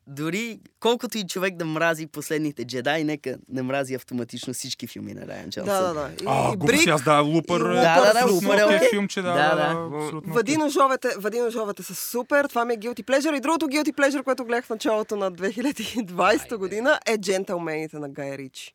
дори 0.07 0.59
колкото 0.79 1.17
и 1.17 1.23
човек 1.23 1.55
да 1.55 1.65
мрази 1.65 2.07
последните 2.07 2.65
джедаи, 2.65 3.03
нека 3.03 3.35
не 3.49 3.61
мрази 3.61 3.95
автоматично 3.95 4.53
всички 4.53 4.87
филми 4.87 5.13
на 5.13 5.27
Райан 5.27 5.49
Джонсън. 5.49 5.65
Да, 5.65 5.81
да, 5.83 5.93
да. 5.93 6.09
И, 6.13 6.25
А, 6.27 6.53
и 6.53 6.57
Брик, 6.57 6.87
аз 6.87 7.03
да, 7.03 7.19
Лупър. 7.19 7.59
и 7.61 7.77
е 7.77 7.81
Да, 7.81 8.13
да, 8.13 8.25
да, 8.25 8.33
Лупър 8.33 8.57
е 8.57 8.65
окей. 8.65 8.89
филмче, 8.89 9.21
да, 9.21 9.27
Да, 9.29 9.49
да, 9.49 9.55
да. 9.55 9.95
абсолютно 9.97 10.33
Въди 10.33 10.51
окей. 10.51 10.57
ножовете, 10.57 11.09
въди 11.17 11.39
ножовете 11.39 11.83
са 11.83 11.95
супер. 11.95 12.45
Това 12.45 12.65
ми 12.65 12.73
е 12.73 12.77
Guilty 12.77 13.03
Pleasure. 13.03 13.37
И 13.37 13.41
другото 13.41 13.67
Guilty 13.67 13.91
Pleasure, 13.91 14.23
което 14.23 14.45
гледах 14.45 14.65
в 14.65 14.69
началото 14.69 15.15
на 15.15 15.31
2020 15.31 16.19
Айде. 16.41 16.55
година 16.55 16.99
е 17.05 17.17
Джентълмените 17.17 17.99
на 17.99 18.09
Гай 18.09 18.37
Ричи. 18.37 18.73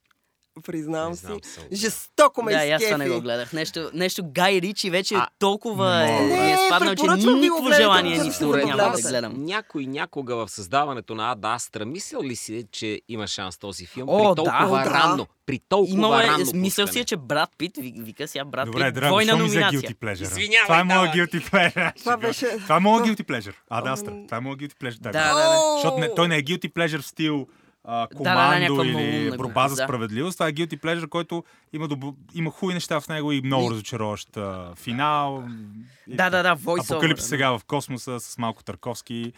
Признавам 0.62 1.10
Не 1.10 1.16
си. 1.16 1.22
съм. 1.22 1.38
Жестоко 1.72 2.42
ме 2.42 2.52
Да, 2.52 2.64
и 2.64 2.70
аз 2.70 2.84
това 2.84 2.98
не 2.98 3.08
го 3.08 3.20
гледах. 3.20 3.52
Нещо, 3.52 3.90
нещо 3.94 4.22
Гай 4.24 4.60
Ричи 4.60 4.90
вече 4.90 5.14
А, 5.14 5.26
толкова 5.38 5.98
не 5.98 6.10
е, 6.10 6.50
е 6.50 6.50
Не, 6.50 6.56
спаднал, 6.66 6.94
че 6.94 7.02
никакво 7.26 7.72
желание 7.72 8.18
да 8.18 8.24
ни 8.24 8.32
се 8.32 8.46
няма 8.46 8.92
да 8.92 9.02
гледам. 9.02 9.34
Някой 9.36 9.86
някога 9.86 10.36
в 10.36 10.48
създаването 10.48 11.14
на 11.14 11.32
Ада 11.32 11.48
Астра 11.48 11.84
мислил 11.84 12.22
ли 12.22 12.36
си, 12.36 12.66
че 12.72 13.00
има 13.08 13.26
шанс 13.26 13.58
този 13.58 13.86
филм 13.86 14.08
О, 14.08 14.18
при 14.18 14.28
да. 14.28 14.34
толкова 14.34 14.78
да. 14.78 14.90
ранно? 14.90 15.26
При 15.46 15.60
толкова 15.68 15.94
Имал 15.94 16.12
е, 16.14 16.26
ранно 16.26 16.44
мислял 16.54 16.86
си, 16.86 16.98
е, 17.00 17.04
че 17.04 17.16
Брат 17.16 17.50
Пит, 17.58 17.76
ви- 17.76 17.94
вика 17.96 18.28
сега 18.28 18.44
Брат 18.44 18.66
Добре, 18.66 18.84
Пит, 18.84 18.94
Драм, 18.94 19.08
двойна 19.08 19.32
за 19.32 19.38
номинация. 19.38 19.80
guilty 19.82 19.94
pleasure? 19.94 20.22
Извинявай, 20.22 20.64
Това 20.64 20.80
е 20.80 20.84
моя 20.84 21.00
давай. 21.02 21.12
guilty 21.16 21.50
pleasure. 21.50 21.94
Това 21.98 22.16
беше... 22.16 22.46
Това 22.48 22.76
е 22.76 22.80
моя 22.80 23.04
guilty 23.04 23.22
pleasure. 23.22 23.54
А, 23.70 23.80
да, 23.82 23.88
Ам. 23.88 23.94
Астра. 23.94 24.12
Това 24.26 24.36
е 24.36 24.40
моя 24.40 24.56
guilty 24.56 24.74
pleasure. 24.74 24.98
Да, 25.00 25.12
да, 25.12 25.34
да. 25.34 25.72
Защото 25.74 25.98
не, 25.98 26.14
той 26.14 26.28
не 26.28 26.36
е 26.36 26.42
guilty 26.42 26.72
pleasure 26.72 27.00
в 27.00 27.06
стил 27.06 27.46
а, 27.84 28.00
да, 28.00 28.08
командо 28.08 28.58
някаква 28.60 28.84
или 28.86 28.92
малумна 28.92 29.36
борба 29.36 29.68
за 29.68 29.76
да. 29.76 29.82
справедливост. 29.84 30.36
Това 30.36 30.48
е 30.48 30.52
guilty 30.52 30.76
pleasure, 30.76 31.08
който 31.08 31.44
има, 31.72 31.88
добро, 31.88 32.14
има 32.34 32.50
хубави 32.50 32.74
неща 32.74 33.00
в 33.00 33.08
него 33.08 33.32
и 33.32 33.42
много 33.42 33.66
И- 33.66 33.70
разочароващ 33.70 34.36
а, 34.36 34.72
финал. 34.76 35.44
И- 36.08 36.16
Да, 36.16 36.30
да, 36.30 36.42
да, 36.42 36.56
voice 36.56 36.90
Апокалипс 36.90 37.24
сега 37.24 37.50
в 37.50 37.64
космоса 37.64 38.20
с 38.20 38.38
малко 38.38 38.62
Търковски. 38.64 39.32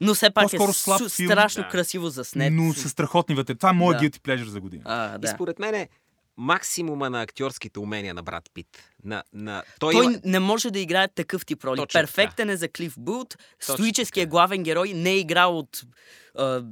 Но 0.00 0.14
все 0.14 0.30
пак 0.30 0.52
е 0.52 0.58
слаб 0.58 0.98
филм. 1.00 1.30
страшно 1.30 1.62
Да. 1.62 1.68
красиво 1.68 2.08
заснет. 2.08 2.52
Но 2.52 2.72
са 2.74 2.88
страхотни 2.88 3.34
вътре. 3.34 3.54
Това 3.54 3.70
е 3.70 3.74
моят 3.74 4.00
Да. 4.00 4.06
guilty 4.06 4.18
pleasure 4.18 4.44
за 4.44 4.60
година. 4.60 4.82
А, 4.86 5.14
И 5.14 5.18
да. 5.18 5.28
според 5.28 5.58
мен 5.58 5.74
е 5.74 5.88
максимума 6.36 7.10
на 7.10 7.22
актьорските 7.22 7.78
умения 7.78 8.14
на 8.14 8.22
брат 8.22 8.44
Пит. 8.54 8.66
На, 9.04 9.22
на... 9.32 9.62
Той, 9.80 9.92
Той 9.92 10.04
има... 10.04 10.20
не 10.24 10.40
може 10.40 10.70
да 10.70 10.78
играе 10.78 11.08
такъв 11.08 11.46
тип 11.46 11.64
роли. 11.64 11.76
Точно 11.76 12.00
Перфектен 12.00 12.50
е 12.50 12.56
за 12.56 12.68
Клиф 12.68 12.94
Бут. 12.98 13.36
Стоическия 13.60 14.22
така. 14.22 14.30
главен 14.30 14.62
герой 14.62 14.88
не 14.88 15.10
е 15.10 15.18
играл 15.18 15.58
от 15.58 15.82
а, 16.38 16.64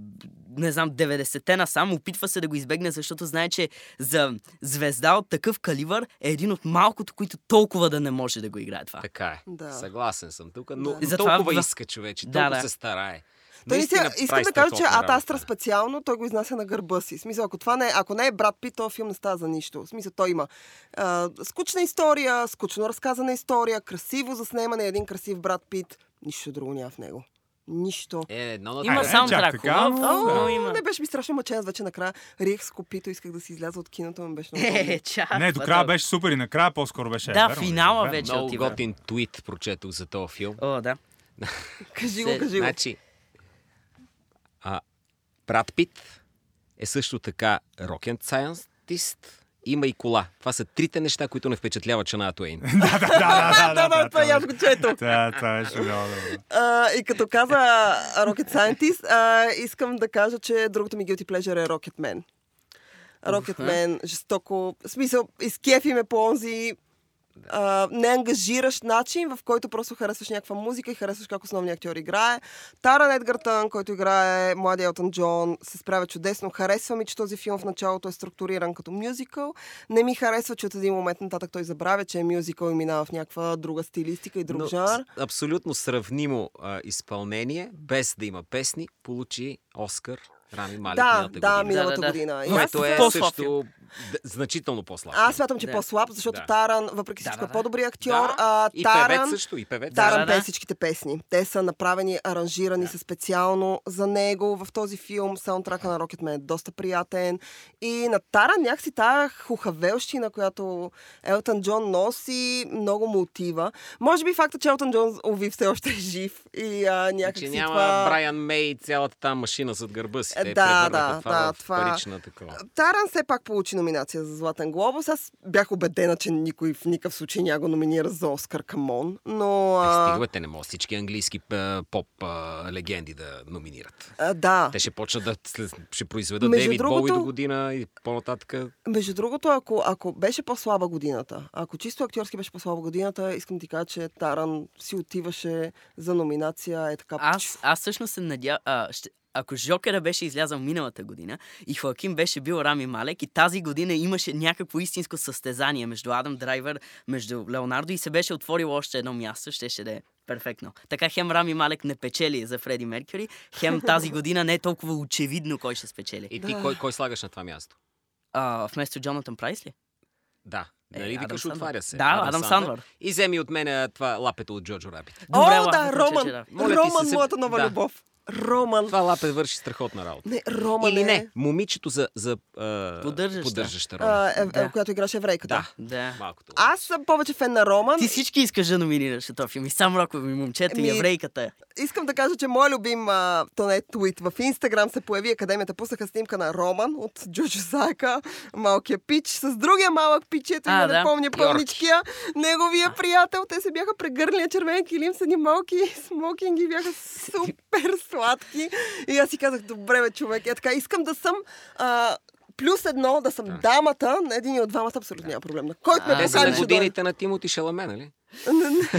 не 0.49 0.73
знам, 0.73 0.91
90-те 0.91 1.57
насам. 1.57 1.93
Опитва 1.93 2.29
се 2.29 2.41
да 2.41 2.49
го 2.49 2.55
избегне, 2.55 2.91
защото 2.91 3.27
знае, 3.27 3.49
че 3.49 3.69
за 3.99 4.35
звезда 4.62 5.15
от 5.15 5.29
такъв 5.29 5.61
калибър 5.61 6.07
е 6.21 6.31
един 6.31 6.53
от 6.53 6.65
малкото, 6.65 7.15
които 7.15 7.37
толкова 7.39 7.91
да 7.91 8.01
не 8.01 8.11
може 8.11 8.41
да 8.41 8.51
го 8.51 8.59
играе 8.59 8.85
това. 8.85 9.01
Така 9.01 9.27
е. 9.27 9.43
Да. 9.47 9.73
Съгласен 9.73 10.33
съм 10.33 10.51
тук, 10.51 10.71
но, 10.71 10.91
Да. 10.91 10.99
но 11.03 11.09
Затова 11.09 11.37
толкова 11.37 11.62
в- 11.62 11.67
иска 11.67 11.85
човече, 11.85 12.27
Да, 12.27 12.33
толкова 12.33 12.57
да. 12.57 12.62
се 12.62 12.69
старае. 12.69 13.23
Той 13.69 13.77
Наистина 13.77 14.03
наистина, 14.03 14.25
искам 14.25 14.43
да 14.45 14.53
кажа, 14.53 14.77
че 14.77 14.83
Ад 14.85 15.11
Астра 15.11 15.39
специално 15.39 16.03
той 16.03 16.17
го 16.17 16.25
изнася 16.27 16.57
на 16.57 16.65
гърба 16.65 17.01
си. 17.01 17.19
В 17.19 17.21
смисъл, 17.21 17.45
ако, 17.45 17.59
това 17.59 17.77
не, 17.77 17.87
е- 17.87 17.93
ако 17.95 18.15
не 18.15 18.27
е 18.27 18.33
Брат 18.33 18.55
Пит, 18.61 18.75
този 18.77 18.95
филм 18.95 19.09
не 19.09 19.15
става 19.15 19.37
за 19.37 19.49
нищо. 19.49 19.83
В 19.83 19.89
смисъл, 19.89 20.12
той 20.12 20.31
има 20.31 20.49
а, 20.93 21.31
скучна 21.43 21.83
история, 21.83 22.49
скучно 22.49 22.89
разказана 22.89 23.33
история, 23.33 23.81
красиво 23.81 24.35
заснемане, 24.35 24.87
един 24.87 25.07
красив 25.07 25.39
Брат 25.39 25.62
Пит. 25.71 25.99
Нищо 26.23 26.53
друго 26.53 26.75
няма 26.75 26.91
в 26.91 26.99
него. 26.99 27.25
Нищо. 27.69 28.23
Е, 28.29 28.43
едно 28.43 28.75
на 28.75 28.87
Има 28.87 29.05
саундтрак 29.05 29.41
чак 29.43 29.53
така, 29.53 29.89
но- 29.89 30.35
но 30.35 30.49
има. 30.49 30.73
не 30.73 30.83
беше 30.83 31.03
ми 31.03 31.07
страшно 31.07 31.35
мъчен, 31.35 31.62
вече 31.62 31.83
накрая 31.83 32.12
риех 32.41 32.65
с 32.65 32.71
копито, 32.71 33.11
исках 33.11 33.33
да 33.33 33.41
си 33.41 33.53
изляза 33.53 33.81
от 33.81 33.89
киното, 33.89 34.23
ми 34.23 34.35
беше 34.35 34.51
много. 34.53 34.77
Е, 34.77 35.01
чак. 35.01 35.39
Не, 35.39 35.53
до 35.53 35.61
края 35.61 35.79
да- 35.79 35.87
беше 35.87 36.07
супер 36.07 36.31
и 36.31 36.37
накрая 36.37 36.71
по-скоро 36.71 37.11
беше. 37.11 37.33
Да, 37.33 37.47
верно, 37.49 37.62
финала 37.62 38.03
верно. 38.03 38.12
вече. 38.12 38.33
Много 38.33 38.57
готин 38.57 38.95
твит 39.07 39.43
прочетох 39.45 39.91
за 39.91 40.07
този 40.07 40.35
филм. 40.35 40.55
О, 40.61 40.81
да. 40.81 40.97
Кажи 41.95 42.25
го, 42.25 42.31
кажи 42.31 42.51
го. 42.51 42.57
Значи, 42.57 42.97
Брат 45.47 45.72
Пит 45.76 46.22
е 46.78 46.86
също 46.86 47.18
така 47.18 47.61
rocket 47.80 48.24
scientist, 48.24 49.18
има 49.66 49.86
и 49.86 49.92
кола. 49.92 50.26
Това 50.38 50.53
са 50.53 50.64
трите 50.64 51.01
неща, 51.01 51.28
които 51.28 51.49
не 51.49 51.57
впечатляват 51.57 52.09
Шана 52.09 52.32
Туейн. 52.32 52.61
да, 52.80 52.99
да, 52.99 53.09
да, 53.09 53.74
Да, 53.74 53.88
да, 53.88 54.09
това 54.11 54.22
аз 54.22 54.47
го 54.47 54.53
четох. 54.53 54.95
Да, 54.99 55.32
това 55.32 55.61
беше 55.61 55.80
много 55.80 56.09
и 56.99 57.05
като 57.05 57.28
каза 57.28 57.55
Rocket 58.16 58.55
Scientist, 58.55 59.64
искам 59.64 59.97
да 59.97 60.09
кажа, 60.09 60.38
че 60.38 60.66
другото 60.70 60.97
ми 60.97 61.07
guilty 61.07 61.24
pleasure 61.24 61.64
е 61.64 61.68
Rocket 61.68 62.01
Man. 62.01 62.22
Rocket 63.26 63.59
Man, 63.59 64.07
жестоко, 64.07 64.76
в 64.86 64.88
смисъл, 64.90 65.28
изкефи 65.40 65.95
ме 65.95 66.05
по 66.05 66.16
онзи 66.26 66.72
а, 67.49 67.89
неангажиращ 67.91 68.85
начин, 68.85 69.28
в 69.28 69.39
който 69.45 69.68
просто 69.68 69.95
харесваш 69.95 70.28
някаква 70.28 70.57
музика 70.57 70.91
и 70.91 70.95
харесваш 70.95 71.26
как 71.26 71.45
основният 71.45 71.76
актьор 71.76 71.97
играе. 71.97 72.41
Таран 72.82 73.12
Едгартън, 73.12 73.70
който 73.70 73.93
играе 73.93 74.55
младия 74.55 74.85
Елтон 74.85 75.11
Джон, 75.11 75.59
се 75.62 75.78
справя 75.78 76.07
чудесно. 76.07 76.51
Харесва 76.51 76.97
ми, 76.97 77.05
че 77.05 77.16
този 77.16 77.37
филм 77.37 77.59
в 77.59 77.64
началото 77.64 78.09
е 78.09 78.12
структуриран 78.12 78.74
като 78.74 78.91
мюзикъл. 78.91 79.55
Не 79.91 80.03
ми 80.03 80.14
харесва, 80.14 80.57
че 80.57 80.66
от 80.66 80.74
един 80.74 80.95
момент 80.95 81.20
нататък 81.20 81.51
той 81.53 81.64
забравя, 81.64 82.05
че 82.05 82.18
е 82.18 82.24
мюзикъл 82.24 82.70
и 82.70 82.74
минава 82.74 83.05
в 83.05 83.12
някаква 83.12 83.57
друга 83.57 83.82
стилистика 83.82 84.41
и 84.41 84.45
друг 84.45 84.61
Но 84.61 84.66
жанр. 84.66 85.05
абсолютно 85.20 85.74
сравнимо 85.74 86.51
а, 86.62 86.80
изпълнение, 86.85 87.70
без 87.74 88.14
да 88.18 88.26
има 88.26 88.43
песни, 88.43 88.89
получи 89.03 89.59
Оскар 89.76 90.18
Рами 90.55 90.78
Малек 90.78 90.97
Да, 90.97 91.05
миналата 91.05 91.41
да, 91.41 91.41
година. 91.41 91.64
миналата 91.64 91.95
Да, 91.95 92.01
да, 92.01 92.07
да. 92.07 92.12
година. 92.12 92.45
Което 92.49 92.85
е 92.85 92.99
също 93.11 93.64
значително 94.24 94.82
по-слаб. 94.82 95.14
Аз 95.18 95.37
смятам, 95.37 95.59
че 95.59 95.66
Да. 95.66 95.72
е 95.72 95.74
по-слаб, 95.74 96.11
защото 96.11 96.41
Да. 96.41 96.47
Таран, 96.47 96.89
въпреки 96.93 97.22
Да, 97.22 97.30
всичко, 97.30 97.41
да, 97.41 97.45
е 97.45 97.49
да. 97.49 97.53
по-добри 97.53 97.82
актьор. 97.82 98.11
Да, 98.28 98.35
а, 98.39 98.70
и 98.74 98.82
Таран, 98.82 99.09
певец 99.09 99.30
също, 99.30 99.57
и 99.57 99.64
певец. 99.64 99.95
Таран 99.95 100.11
Да, 100.11 100.18
да, 100.18 100.26
пее 100.26 100.37
да. 100.37 100.43
всичките 100.43 100.74
песни. 100.74 101.20
Те 101.30 101.45
са 101.45 101.62
направени, 101.62 102.18
аранжирани 102.24 102.87
са 102.87 102.99
специално 102.99 103.80
за 103.87 104.07
него 104.07 104.57
в 104.57 104.72
този 104.72 104.97
филм. 104.97 105.37
Саундтрака 105.37 105.89
на 105.89 105.99
Rocketman 105.99 106.35
е 106.35 106.39
доста 106.39 106.72
приятен. 106.72 107.39
И 107.80 108.09
на 108.09 108.20
Таран 108.32 108.61
някакси 108.61 108.93
тая 108.93 109.28
хухавелщина, 109.30 110.30
която 110.30 110.91
Елтън 111.22 111.62
Джон 111.62 111.91
носи, 111.91 112.45
много 112.72 113.07
му 113.07 113.20
отива. 113.20 113.72
Може 114.01 114.24
би 114.24 114.35
факта, 114.35 114.59
че 114.59 114.68
Елтън 114.68 114.93
Джон, 114.93 115.18
уви, 115.24 115.51
все 115.51 115.66
още 115.66 115.91
е 115.91 115.95
жив. 115.95 116.43
И 116.55 116.87
а, 116.87 117.11
някакси 117.12 117.45
Че 117.45 117.51
няма 117.51 117.66
това... 117.68 118.05
Брайан 118.07 118.37
Мей 118.37 118.62
и 118.62 118.74
цялата 118.76 119.16
тази 119.16 119.35
машина 119.35 119.74
зад 119.74 119.93
гърба 119.93 120.22
си. 120.22 120.35
Те 120.35 120.41
Е, 120.41 120.55
да, 120.55 120.89
да, 120.91 121.20
това 121.20 121.32
да, 121.37 121.53
това- 121.53 121.76
парична 121.78 122.20
такова. 122.20 122.57
Таран 122.74 123.09
все 123.09 123.24
пак 123.24 123.45
получи 123.45 123.74
номинация 123.77 124.25
за 124.25 124.37
Златен 124.37 124.72
глобус. 124.72 125.09
Аз 125.09 125.33
бях 125.47 125.72
убедена, 125.72 126.16
че 126.16 126.31
никой 126.31 126.75
в 126.75 126.85
никакъв 126.85 127.14
случай 127.14 127.43
няма 127.43 127.61
го 127.61 127.68
номинира 127.68 128.09
за 128.09 128.29
Оскар 128.29 128.62
Камон, 128.62 129.18
но... 129.27 129.77
А... 129.77 130.16
А, 130.20 130.27
те 130.27 130.41
не 130.41 130.47
могат 130.47 130.66
всички 130.66 130.95
английски 130.95 131.41
поп 131.91 132.07
а, 132.22 132.72
легенди 132.72 133.14
да 133.14 133.43
номинират. 133.47 134.14
а, 134.18 134.35
да. 134.35 134.68
Те 134.72 134.79
ще 134.79 134.91
почнат 134.91 135.25
да 135.25 135.37
ще 135.91 136.05
произведат 136.05 136.51
Между 136.51 136.62
Дейвид 136.62 136.79
другото- 136.79 137.01
Боуи 137.01 137.11
до 137.11 137.25
година 137.25 137.75
и 137.75 137.87
по-нататък. 138.05 138.55
Между 138.89 139.14
другото, 139.14 139.49
ако, 139.49 139.83
ако 139.87 140.12
беше 140.12 140.43
по-слаба 140.43 140.89
годината, 140.89 141.49
ако 141.53 141.79
чисто 141.79 142.05
актьорски 142.05 142.37
беше 142.37 142.51
по-слаба 142.53 142.81
годината, 142.81 143.35
искам 143.35 143.57
да 143.57 143.61
ти 143.61 143.68
кажа, 143.68 143.85
че 143.85 144.09
Таран 144.09 144.66
си 144.81 144.97
отиваше 144.97 145.72
за 145.97 146.14
номинация. 146.14 146.93
Е 146.93 146.97
така. 146.97 147.16
Аз, 147.20 147.59
аз 147.62 147.81
всъщност 147.81 148.12
се 148.14 148.20
надя... 148.20 148.59
Ако 149.35 149.57
Жокера 149.57 150.01
беше 150.01 150.24
излязъл 150.24 150.59
миналата 150.59 151.05
година 151.05 151.39
и 151.66 151.74
Хоаким 151.74 152.14
беше 152.14 152.41
бил 152.41 152.61
Рами 152.61 152.87
Малек 152.87 153.22
и 153.22 153.26
тази 153.26 153.62
година 153.62 153.95
имаше 153.95 154.32
някакво 154.32 154.80
истинско 154.80 155.16
състезание 155.16 155.87
между 155.87 156.12
Адам 156.12 156.37
Драйвер, 156.37 156.80
между 157.09 157.45
Леонардо 157.51 157.93
и 157.93 157.99
се 157.99 158.11
беше 158.11 158.35
отворило 158.35 158.74
още 158.74 158.99
едно 158.99 159.12
място, 159.12 159.53
щеше 159.53 159.85
да 159.85 159.93
е 159.93 160.03
перфектно. 160.26 160.72
Така 160.89 161.09
хем 161.09 161.30
Рами 161.30 161.55
Малек 161.55 161.85
не 161.85 161.95
печели 161.95 162.47
за 162.47 162.59
Фреди 162.59 162.87
Меркюри, 162.87 163.28
хем 163.57 163.80
тази 163.80 164.11
година 164.11 164.45
не 164.45 164.55
е 164.55 164.59
толкова 164.59 164.95
очевидно 164.95 165.59
кой 165.59 165.74
ще 165.74 165.87
спечели. 165.87 166.28
И 166.30 166.41
ти 166.41 166.53
Да. 166.55 166.62
кой, 166.62 166.74
кой 166.74 166.93
слагаш 166.93 167.22
на 167.22 167.28
това 167.28 167.45
място? 167.45 167.76
А, 168.32 168.68
вместо 168.74 169.01
Джонатан 169.01 169.37
Прайс 169.37 169.66
ли? 169.66 169.72
Да. 170.45 170.68
Е, 170.95 170.99
Нали 170.99 171.14
Адам 171.14 171.24
викаш, 171.24 171.45
отваря 171.45 171.82
се. 171.82 171.97
Да, 171.97 172.20
Адам 172.24 172.45
Сандър. 172.45 172.82
И 173.01 173.11
вземи 173.11 173.41
от 173.41 173.51
мен 173.51 173.91
това 173.91 174.16
лапето 174.16 174.57
от 174.57 174.64
Джоджо 174.64 174.93
Рабит. 174.93 175.26
О, 175.32 175.41
Добре, 175.41 175.70
да, 175.72 175.93
Роман. 175.93 176.45
Роман, 176.76 177.11
моята 177.12 177.37
нова 177.37 177.59
да. 177.59 177.66
любов. 177.66 178.05
Роман. 178.33 178.87
Това 178.87 179.01
лапе 179.01 179.33
върши 179.33 179.57
страхотна 179.57 180.05
работа. 180.05 180.29
Не, 180.29 180.43
Роман 180.51 180.93
Или 180.93 181.01
е... 181.01 181.05
не, 181.05 181.29
момичето 181.37 181.89
за, 181.89 182.09
за 182.14 182.37
а, 182.59 183.01
Поддържаща. 183.03 183.43
поддържаща 183.45 183.99
роля. 183.99 184.09
А, 184.09 184.29
е, 184.31 184.43
е, 184.43 184.47
Да. 184.47 184.70
която 184.70 184.91
играше 184.91 185.16
еврейката. 185.16 185.72
да, 185.79 185.97
Да. 185.97 186.14
малко 186.20 186.45
това. 186.45 186.55
Аз 186.59 186.81
съм 186.81 187.05
повече 187.05 187.33
фен 187.33 187.53
на 187.53 187.66
Роман. 187.66 187.99
Ти 187.99 188.09
всички 188.09 188.41
искаш 188.41 188.66
да 188.66 188.79
номинираш 188.79 189.29
този 189.37 189.49
филм. 189.49 189.66
И 189.66 189.70
сам 189.70 189.97
Рокови 189.97 190.27
ми 190.27 190.35
момчето 190.35 190.77
и 190.77 190.89
Еми, 190.89 190.99
еврейката. 190.99 191.51
Искам 191.77 192.07
да 192.07 192.14
кажа, 192.14 192.37
че 192.37 192.47
мой 192.49 192.70
любим, 192.70 193.09
а, 193.09 193.47
то 193.57 193.66
не 193.66 193.77
е 193.77 193.83
твит, 193.83 194.20
в 194.20 194.33
Инстаграм 194.39 194.91
се 194.91 195.01
появи 195.01 195.31
Академията, 195.31 195.75
пуснаха 195.75 196.07
снимка 196.07 196.39
на 196.39 196.55
Роман 196.55 196.95
от 196.99 197.12
Джоджо 197.31 197.59
Зака, 197.61 198.20
малкия 198.57 198.99
пич, 198.99 199.29
с 199.29 199.57
другия 199.57 199.91
малък 199.91 200.22
пич, 200.31 200.51
ето 200.51 200.62
А, 200.66 200.87
да. 200.87 200.99
не 200.99 201.05
помня 201.05 201.31
пълничкия, 201.31 202.03
неговия 202.37 202.95
приятел, 202.95 203.45
те 203.49 203.61
се 203.61 203.70
бяха 203.70 203.97
прегърли 203.99 204.37
на 204.37 204.49
червен 204.49 204.85
килим 204.85 205.14
с 205.14 205.20
едни 205.20 205.37
малки 205.37 205.77
смокинги, 206.07 206.68
бяха 206.68 206.89
супер 207.31 207.91
сладки. 208.15 208.71
И 209.09 209.19
аз 209.19 209.31
си 209.31 209.39
казах, 209.39 209.61
добре, 209.61 210.01
бе, 210.01 210.11
човек, 210.11 210.47
е 210.47 210.55
така, 210.55 210.73
искам 210.73 211.03
да 211.03 211.15
съм 211.15 211.35
а, 211.77 212.17
плюс 212.57 212.85
едно, 212.85 213.21
да 213.21 213.31
съм 213.31 213.47
дамата 213.62 214.19
на 214.29 214.37
един 214.37 214.61
от 214.61 214.69
двамата, 214.69 214.93
абсолютно 214.97 215.29
няма 215.29 215.41
проблем. 215.41 215.67
На 215.67 215.75
който 215.75 216.09
ме 216.09 216.15
А, 216.15 216.27
покани, 216.27 216.57
годините 216.57 217.03
на 217.03 217.12
Тимоти 217.12 217.49
Шаламе, 217.49 217.87
нали? 217.87 218.11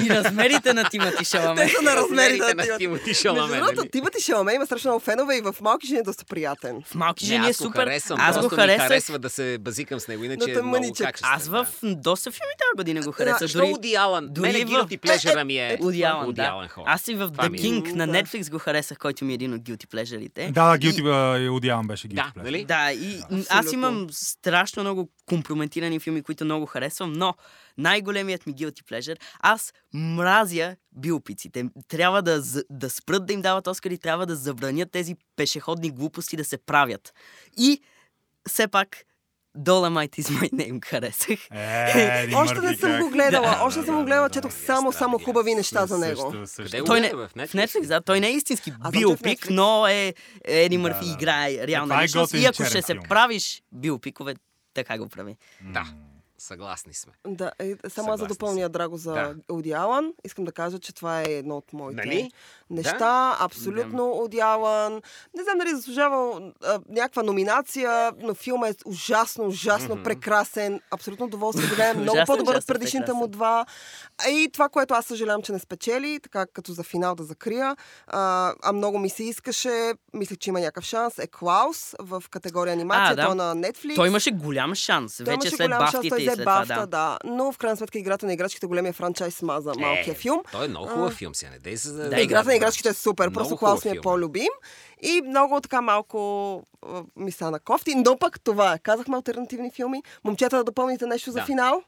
И 0.06 0.10
размерите 0.10 0.74
на 0.74 0.90
Тимати 0.90 1.26
Шаламе. 1.26 1.66
Те 1.68 1.74
са 1.74 1.82
на 1.82 1.96
размерите 1.96 2.38
на 2.40 2.54
на 2.54 2.64
Тимати. 2.64 2.78
Тимоти 2.78 3.04
Между 3.10 3.22
Шаламе, 3.22 3.58
другото, 3.58 3.76
нали? 3.76 3.90
Тимати 3.90 4.22
Шаламе 4.22 4.54
има 4.54 4.66
страшно 4.66 4.90
много 4.90 5.00
фенове 5.04 5.38
и 5.38 5.42
в 5.42 5.56
малки 5.62 5.88
жени 5.88 6.00
е 6.00 6.04
доста 6.04 6.26
приятен. 6.26 6.82
В 6.86 6.96
малки 6.96 7.26
жени 7.26 7.50
е 7.50 7.54
супер. 7.54 7.80
харесвам. 7.80 8.20
Аз 8.22 8.40
го 8.42 8.50
харесах. 8.50 8.88
харесва 8.88 9.20
да 9.20 9.30
се 9.30 9.58
базикам 9.58 10.00
с 10.00 10.08
него, 10.08 10.24
иначе 10.24 10.52
е 10.52 10.62
много 10.62 10.94
качествен. 10.98 11.30
Аз 11.34 11.48
в 11.48 11.68
доста 11.84 12.32
филми 12.32 12.54
тази 12.60 12.78
година 12.78 13.02
го 13.02 13.12
харесах. 13.12 13.50
Що 13.50 13.58
Дори 13.58 13.74
Уди 13.74 13.96
Алън? 13.96 14.28
дори 14.32 14.66
guilty 14.66 15.00
pleasure 15.00 15.44
ми 15.44 15.58
е 15.58 15.78
Уди 15.82 16.04
Алън, 16.04 16.30
Уди. 16.30 16.42
Алън. 16.42 16.68
Аз 16.86 17.08
и 17.08 17.14
в 17.16 17.30
The 17.30 17.46
е. 17.46 17.50
King 17.50 17.94
на. 17.94 18.08
Netflix 18.08 18.52
го 18.52 18.60
харесах, 18.60 18.98
който 18.98 19.26
ми 19.26 19.34
е 19.34 19.36
един 19.36 19.54
от 19.54 19.62
guilty 19.62 19.86
pleasure-ите. 19.88 20.52
Да, 20.52 20.78
Guilty 20.78 21.50
Одиаван 21.50 21.88
беше 21.88 22.08
Guilty 22.08 22.14
Да, 22.16 22.32
Pleasure. 22.36 22.44
нали? 22.44 22.66
Да, 22.66 22.92
и 22.92 23.22
аз 23.50 23.72
имам 23.74 24.08
страшно 24.12 24.84
много 24.84 25.10
компрометирани 25.26 26.00
филми, 26.00 26.22
които 26.24 26.46
много 26.46 26.66
харесвам, 26.66 27.14
но 27.14 27.34
най-големият 27.78 28.46
ми 28.46 28.56
guilty 28.56 28.84
pleasure, 28.84 29.18
аз 29.40 29.74
мразя 29.94 30.76
биопиците. 30.92 31.66
Трябва 31.88 32.22
да, 32.22 32.42
да 32.70 32.90
спрат 32.90 33.26
да 33.26 33.34
им 33.34 33.42
дават 33.42 33.68
Оскари, 33.68 33.98
трябва 33.98 34.26
да 34.26 34.36
забранят 34.36 34.92
тези 34.92 35.16
пешеходни 35.36 35.90
глупости 35.90 36.38
да 36.38 36.46
се 36.46 36.58
правят. 36.58 37.14
И 37.58 37.82
все 38.48 38.68
пак 38.68 39.06
Dolomite 39.58 40.22
is 40.22 40.30
my 40.30 40.52
name 40.54 40.86
харесах. 40.86 41.40
Е, 41.52 42.30
Още 42.36 42.62
не 42.62 42.76
съм 42.76 43.00
го 43.00 43.10
гледала, 43.10 43.48
Да, 43.48 43.60
още 43.64 43.80
да, 43.80 43.86
съм 43.86 43.96
го 43.96 44.02
да, 44.02 44.06
гледала, 44.06 44.28
да, 44.28 44.34
четох 44.34 44.52
да. 44.52 44.58
само, 44.58 44.92
само 44.92 45.20
хубави 45.20 45.56
неща 45.56 45.86
за 45.86 45.98
него. 45.98 46.34
Той 46.86 47.02
не? 47.02 47.10
В 47.10 47.30
Netflix? 47.36 47.88
Да, 47.88 48.02
той 48.02 48.20
не 48.20 48.28
е 48.28 48.32
истински 48.32 48.74
А, 48.82 48.90
в 48.90 48.92
биопик, 48.92 49.48
но 49.50 49.88
е 49.88 50.14
Еди 50.46 50.78
Мърфи 50.78 51.00
да, 51.00 51.06
да. 51.06 51.14
играе 51.14 51.68
реална 51.68 52.02
е 52.02 52.04
личност. 52.04 52.34
И 52.34 52.46
ако 52.46 52.66
ще 52.66 52.82
се 52.82 52.96
правиш 53.10 53.62
биопикове, 53.72 54.36
така 54.74 54.98
го 54.98 55.10
прави. 55.10 55.36
Да, 55.62 55.86
съгласни 56.38 56.94
сме. 56.94 57.14
Да, 57.28 57.52
е, 57.60 57.66
само 57.66 57.78
аз 57.78 57.86
да 57.86 57.90
Съгласна 57.90 58.28
допълня 58.28 58.70
Драго 58.70 58.98
за 58.98 59.14
Да. 59.14 59.36
Оди 59.50 59.72
Алън. 59.72 60.14
Искам 60.24 60.46
да 60.46 60.52
кажа, 60.52 60.80
че 60.80 60.94
това 60.94 61.22
е 61.22 61.26
едно 61.26 61.58
от 61.58 61.74
моите 61.74 62.06
Нали? 62.06 62.32
неща. 62.70 63.38
Абсолютно 63.40 64.12
Оди 64.12 64.40
Алън. 64.40 64.94
Не 65.38 65.44
знам 65.44 65.58
дали 65.58 65.70
заслужава 65.76 66.42
а, 66.64 66.80
някаква 66.90 67.24
номинация, 67.24 68.12
но 68.22 68.34
филмът 68.34 68.70
е 68.72 68.76
ужасно, 68.86 69.46
ужасно 69.48 70.04
прекрасен. 70.04 70.82
Абсолютно 70.92 71.26
удоволствие 71.26 71.68
да 71.70 71.76
гледам. 71.76 71.98
Много 72.02 72.18
Ужасно, 72.18 72.34
по-добър 72.34 72.52
от 72.52 72.58
ужасно 72.58 72.74
предишните 72.74 73.14
му 73.14 73.28
два. 73.28 73.66
И 74.30 74.50
това, 74.54 74.70
което 74.70 74.94
аз 74.94 75.06
съжалявам, 75.06 75.42
че 75.42 75.52
не 75.52 75.60
спечели, 75.60 76.20
така 76.24 76.46
като 76.46 76.72
за 76.74 76.84
финал 76.84 77.16
да 77.16 77.24
закрия, 77.24 77.76
а, 78.08 78.54
а 78.64 78.74
много 78.74 79.00
ми 79.00 79.10
се 79.10 79.24
искаше, 79.24 79.94
мисля, 80.14 80.36
че 80.36 80.50
има 80.50 80.60
някакъв 80.60 80.84
шанс, 80.84 81.20
е 81.20 81.28
Клаус 81.28 81.96
в 82.00 82.24
категория 82.32 82.74
анимация, 82.74 83.14
А, 83.14 83.16
да. 83.16 83.26
то 83.26 83.32
е 83.32 83.36
на 83.36 83.56
Netflix. 83.56 83.96
Той 83.96 84.08
имаше 84.08 84.32
голям 84.32 84.76
шанс. 84.76 85.18
Той 85.18 85.26
Вече 85.26 85.50
след 85.50 85.70
бафтите 85.70 86.25
взе 86.34 86.44
бафта, 86.44 86.76
да. 86.76 86.86
да. 86.86 87.18
Но 87.24 87.52
в 87.52 87.58
крайна 87.58 87.78
сметка 87.78 88.00
играта 88.00 88.26
на 88.26 88.34
играчките 88.34 88.68
големия 88.68 88.94
франчайз 88.94 89.36
смаза 89.36 89.72
малкия 89.78 90.16
филм. 90.16 90.42
Той 90.52 90.66
е 90.66 90.68
много 90.68 90.88
хубав 90.88 91.14
филм, 91.14 91.36
сега 91.36 91.52
не 91.52 91.60
дей 91.60 91.78
се 91.78 91.90
за... 91.90 92.10
Да, 92.10 92.22
Играта 92.22 92.48
на 92.48 92.56
играчките 92.56 92.90
е 92.90 92.94
супер, 92.94 93.34
просто 93.34 93.58
Клаус 93.58 93.86
ми 93.86 93.92
е 93.92 94.02
по-любим. 94.02 94.48
И 95.02 95.22
много 95.22 95.62
така 95.62 95.82
малко 95.82 96.58
а, 96.88 97.04
ми 97.16 97.32
стана 97.32 97.60
кофти, 97.60 97.96
но 97.96 98.18
пък 98.18 98.42
това 98.42 98.74
е. 98.74 98.80
Казахме 98.80 99.18
альтернативни 99.18 99.72
филми. 99.72 100.04
Момчета 100.24 100.58
да 100.58 100.64
допълните 100.64 101.06
нещо 101.06 101.32
за 101.32 101.40
Да. 101.40 101.46
финал. 101.46 101.84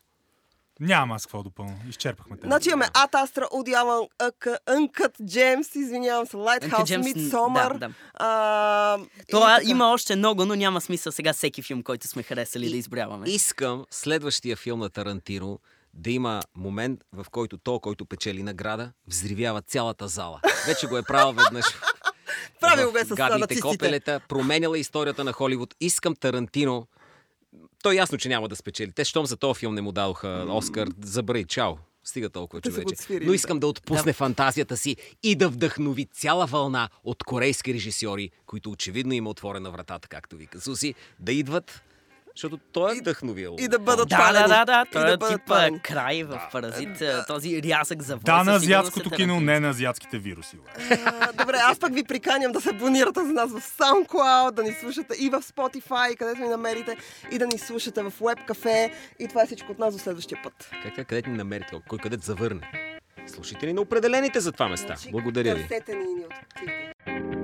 Няма 0.79 1.15
аз 1.15 1.25
какво 1.25 1.43
допълня. 1.43 1.75
Изчерпахме 1.89 2.37
те. 2.37 2.47
Значи 2.47 2.69
имаме 2.69 2.87
Ад 2.93 3.15
Астра, 3.15 3.47
Уди 3.51 3.73
Алън, 3.73 4.07
Uncut 4.69 5.21
Gems, 5.21 5.77
извинявам 5.77 6.25
се, 6.25 6.37
Lighthouse, 6.37 7.01
Midsommar. 7.01 7.73
да, 7.73 7.79
да. 7.79 7.93
а, 8.13 8.97
и 8.97 9.31
Това 9.31 9.55
така. 9.57 9.69
има 9.69 9.91
още 9.91 10.15
много, 10.15 10.45
но 10.45 10.55
няма 10.55 10.81
смисъл 10.81 11.11
сега 11.11 11.33
всеки 11.33 11.61
филм, 11.61 11.83
който 11.83 12.07
сме 12.07 12.23
харесали 12.23 12.69
да 12.69 12.77
изброяваме. 12.77 13.29
Искам 13.29 13.85
следващия 13.91 14.55
филм 14.55 14.79
на 14.79 14.89
Тарантино 14.89 15.59
да 15.93 16.11
има 16.11 16.41
момент, 16.55 16.99
в 17.13 17.25
който 17.31 17.57
то, 17.57 17.79
който 17.79 18.05
печели 18.05 18.43
награда, 18.43 18.91
взривява 19.07 19.61
цялата 19.61 20.07
зала. 20.07 20.41
Вече 20.67 20.87
го 20.87 20.97
е 20.97 21.03
правил 21.03 21.33
веднъж. 21.33 21.65
Правил 22.61 22.89
в 22.89 22.91
го 22.91 22.97
е 22.97 23.05
с 23.05 23.15
гадните 23.15 23.59
копелета, 23.59 24.21
променяла 24.27 24.79
историята 24.79 25.23
на 25.23 25.33
Холивуд. 25.33 25.75
Искам 25.81 26.15
Тарантино. 26.15 26.87
То 27.83 27.91
е 27.91 27.95
ясно, 27.95 28.17
че 28.17 28.29
няма 28.29 28.47
да 28.47 28.55
спечели. 28.55 28.91
Те, 28.91 29.05
щом 29.05 29.25
за 29.25 29.37
този 29.37 29.59
филм 29.59 29.75
не 29.75 29.81
му 29.81 29.91
дадоха 29.91 30.45
Оскар, 30.49 30.87
забрави, 31.01 31.45
чао. 31.45 31.73
Стига 32.03 32.29
толкова 32.29 32.61
го 32.61 32.69
човече. 32.69 32.95
Но 33.09 33.29
да. 33.29 33.35
искам 33.35 33.59
да 33.59 33.67
отпусне 33.67 34.13
фантазията 34.13 34.77
си 34.77 34.95
и 35.23 35.35
да 35.35 35.49
вдъхнови 35.49 36.05
цяла 36.05 36.45
вълна 36.45 36.89
от 37.03 37.23
корейски 37.23 37.73
режисьори, 37.73 38.31
които 38.45 38.71
очевидно 38.71 39.13
има 39.13 39.29
отворена 39.29 39.71
вратата, 39.71 40.07
както 40.07 40.35
вика 40.35 40.61
Суси, 40.61 40.93
да 41.19 41.33
идват, 41.33 41.81
защото 42.37 42.57
той 42.57 42.91
е 42.91 42.95
вдъхновил. 42.95 43.55
и 43.59 43.67
да 43.67 43.79
бъдат 43.79 44.09
Да, 44.09 44.31
да, 44.33 44.47
да, 44.47 44.65
да. 44.65 44.85
И 44.89 44.91
Той 44.91 45.01
да 45.01 45.11
е 45.13 45.17
бъдат 45.17 45.31
тип 45.31 45.41
а, 45.41 45.45
палени. 45.47 45.79
край 45.79 46.23
в 46.23 46.41
Паразит. 46.51 47.01
а, 47.01 47.25
Този 47.25 47.63
рязък 47.63 48.01
за 48.01 48.15
Да, 48.15 48.31
на 48.33 48.39
сигурност 48.39 48.63
азиатското 48.63 49.09
е 49.13 49.15
кино, 49.15 49.39
не 49.39 49.59
на 49.59 49.69
азиатските 49.69 50.17
вируси. 50.17 50.57
А, 51.05 51.33
Добре, 51.33 51.57
аз 51.57 51.79
пък 51.79 51.93
ви 51.93 52.03
приканям 52.03 52.51
да 52.51 52.61
се 52.61 52.69
абонирате 52.69 53.19
за 53.19 53.33
нас 53.33 53.51
в 53.51 53.77
SoundCloud, 53.77 54.51
да 54.51 54.63
ни 54.63 54.71
слушате 54.73 55.15
и 55.15 55.29
в 55.29 55.41
Spotify, 55.41 56.17
където 56.17 56.41
ни 56.41 56.49
намерите, 56.49 56.97
и 57.31 57.37
да 57.37 57.47
ни 57.47 57.57
слушате 57.57 58.03
в 58.03 58.11
Web 58.11 58.47
Cafe. 58.47 58.91
И 59.19 59.27
това 59.27 59.41
е 59.41 59.45
всичко 59.45 59.71
от 59.71 59.79
нас 59.79 59.93
до 59.93 59.99
следващия 59.99 60.39
път. 60.43 60.69
Как, 60.83 60.95
как, 60.95 61.07
къде 61.07 61.29
ни 61.29 61.37
намерите? 61.37 61.71
Кой 61.87 61.99
къде 61.99 62.17
завърне? 62.21 62.71
Слушайте 63.27 63.65
ни 63.65 63.73
на 63.73 63.81
определените 63.81 64.39
за 64.39 64.51
това 64.51 64.67
места. 64.67 64.87
Значи, 64.87 65.11
Благодаря 65.11 65.55
ви. 65.55 65.61
Търсете 65.61 65.95
ни 65.95 66.03
и 66.03 66.15
ни. 66.15 67.36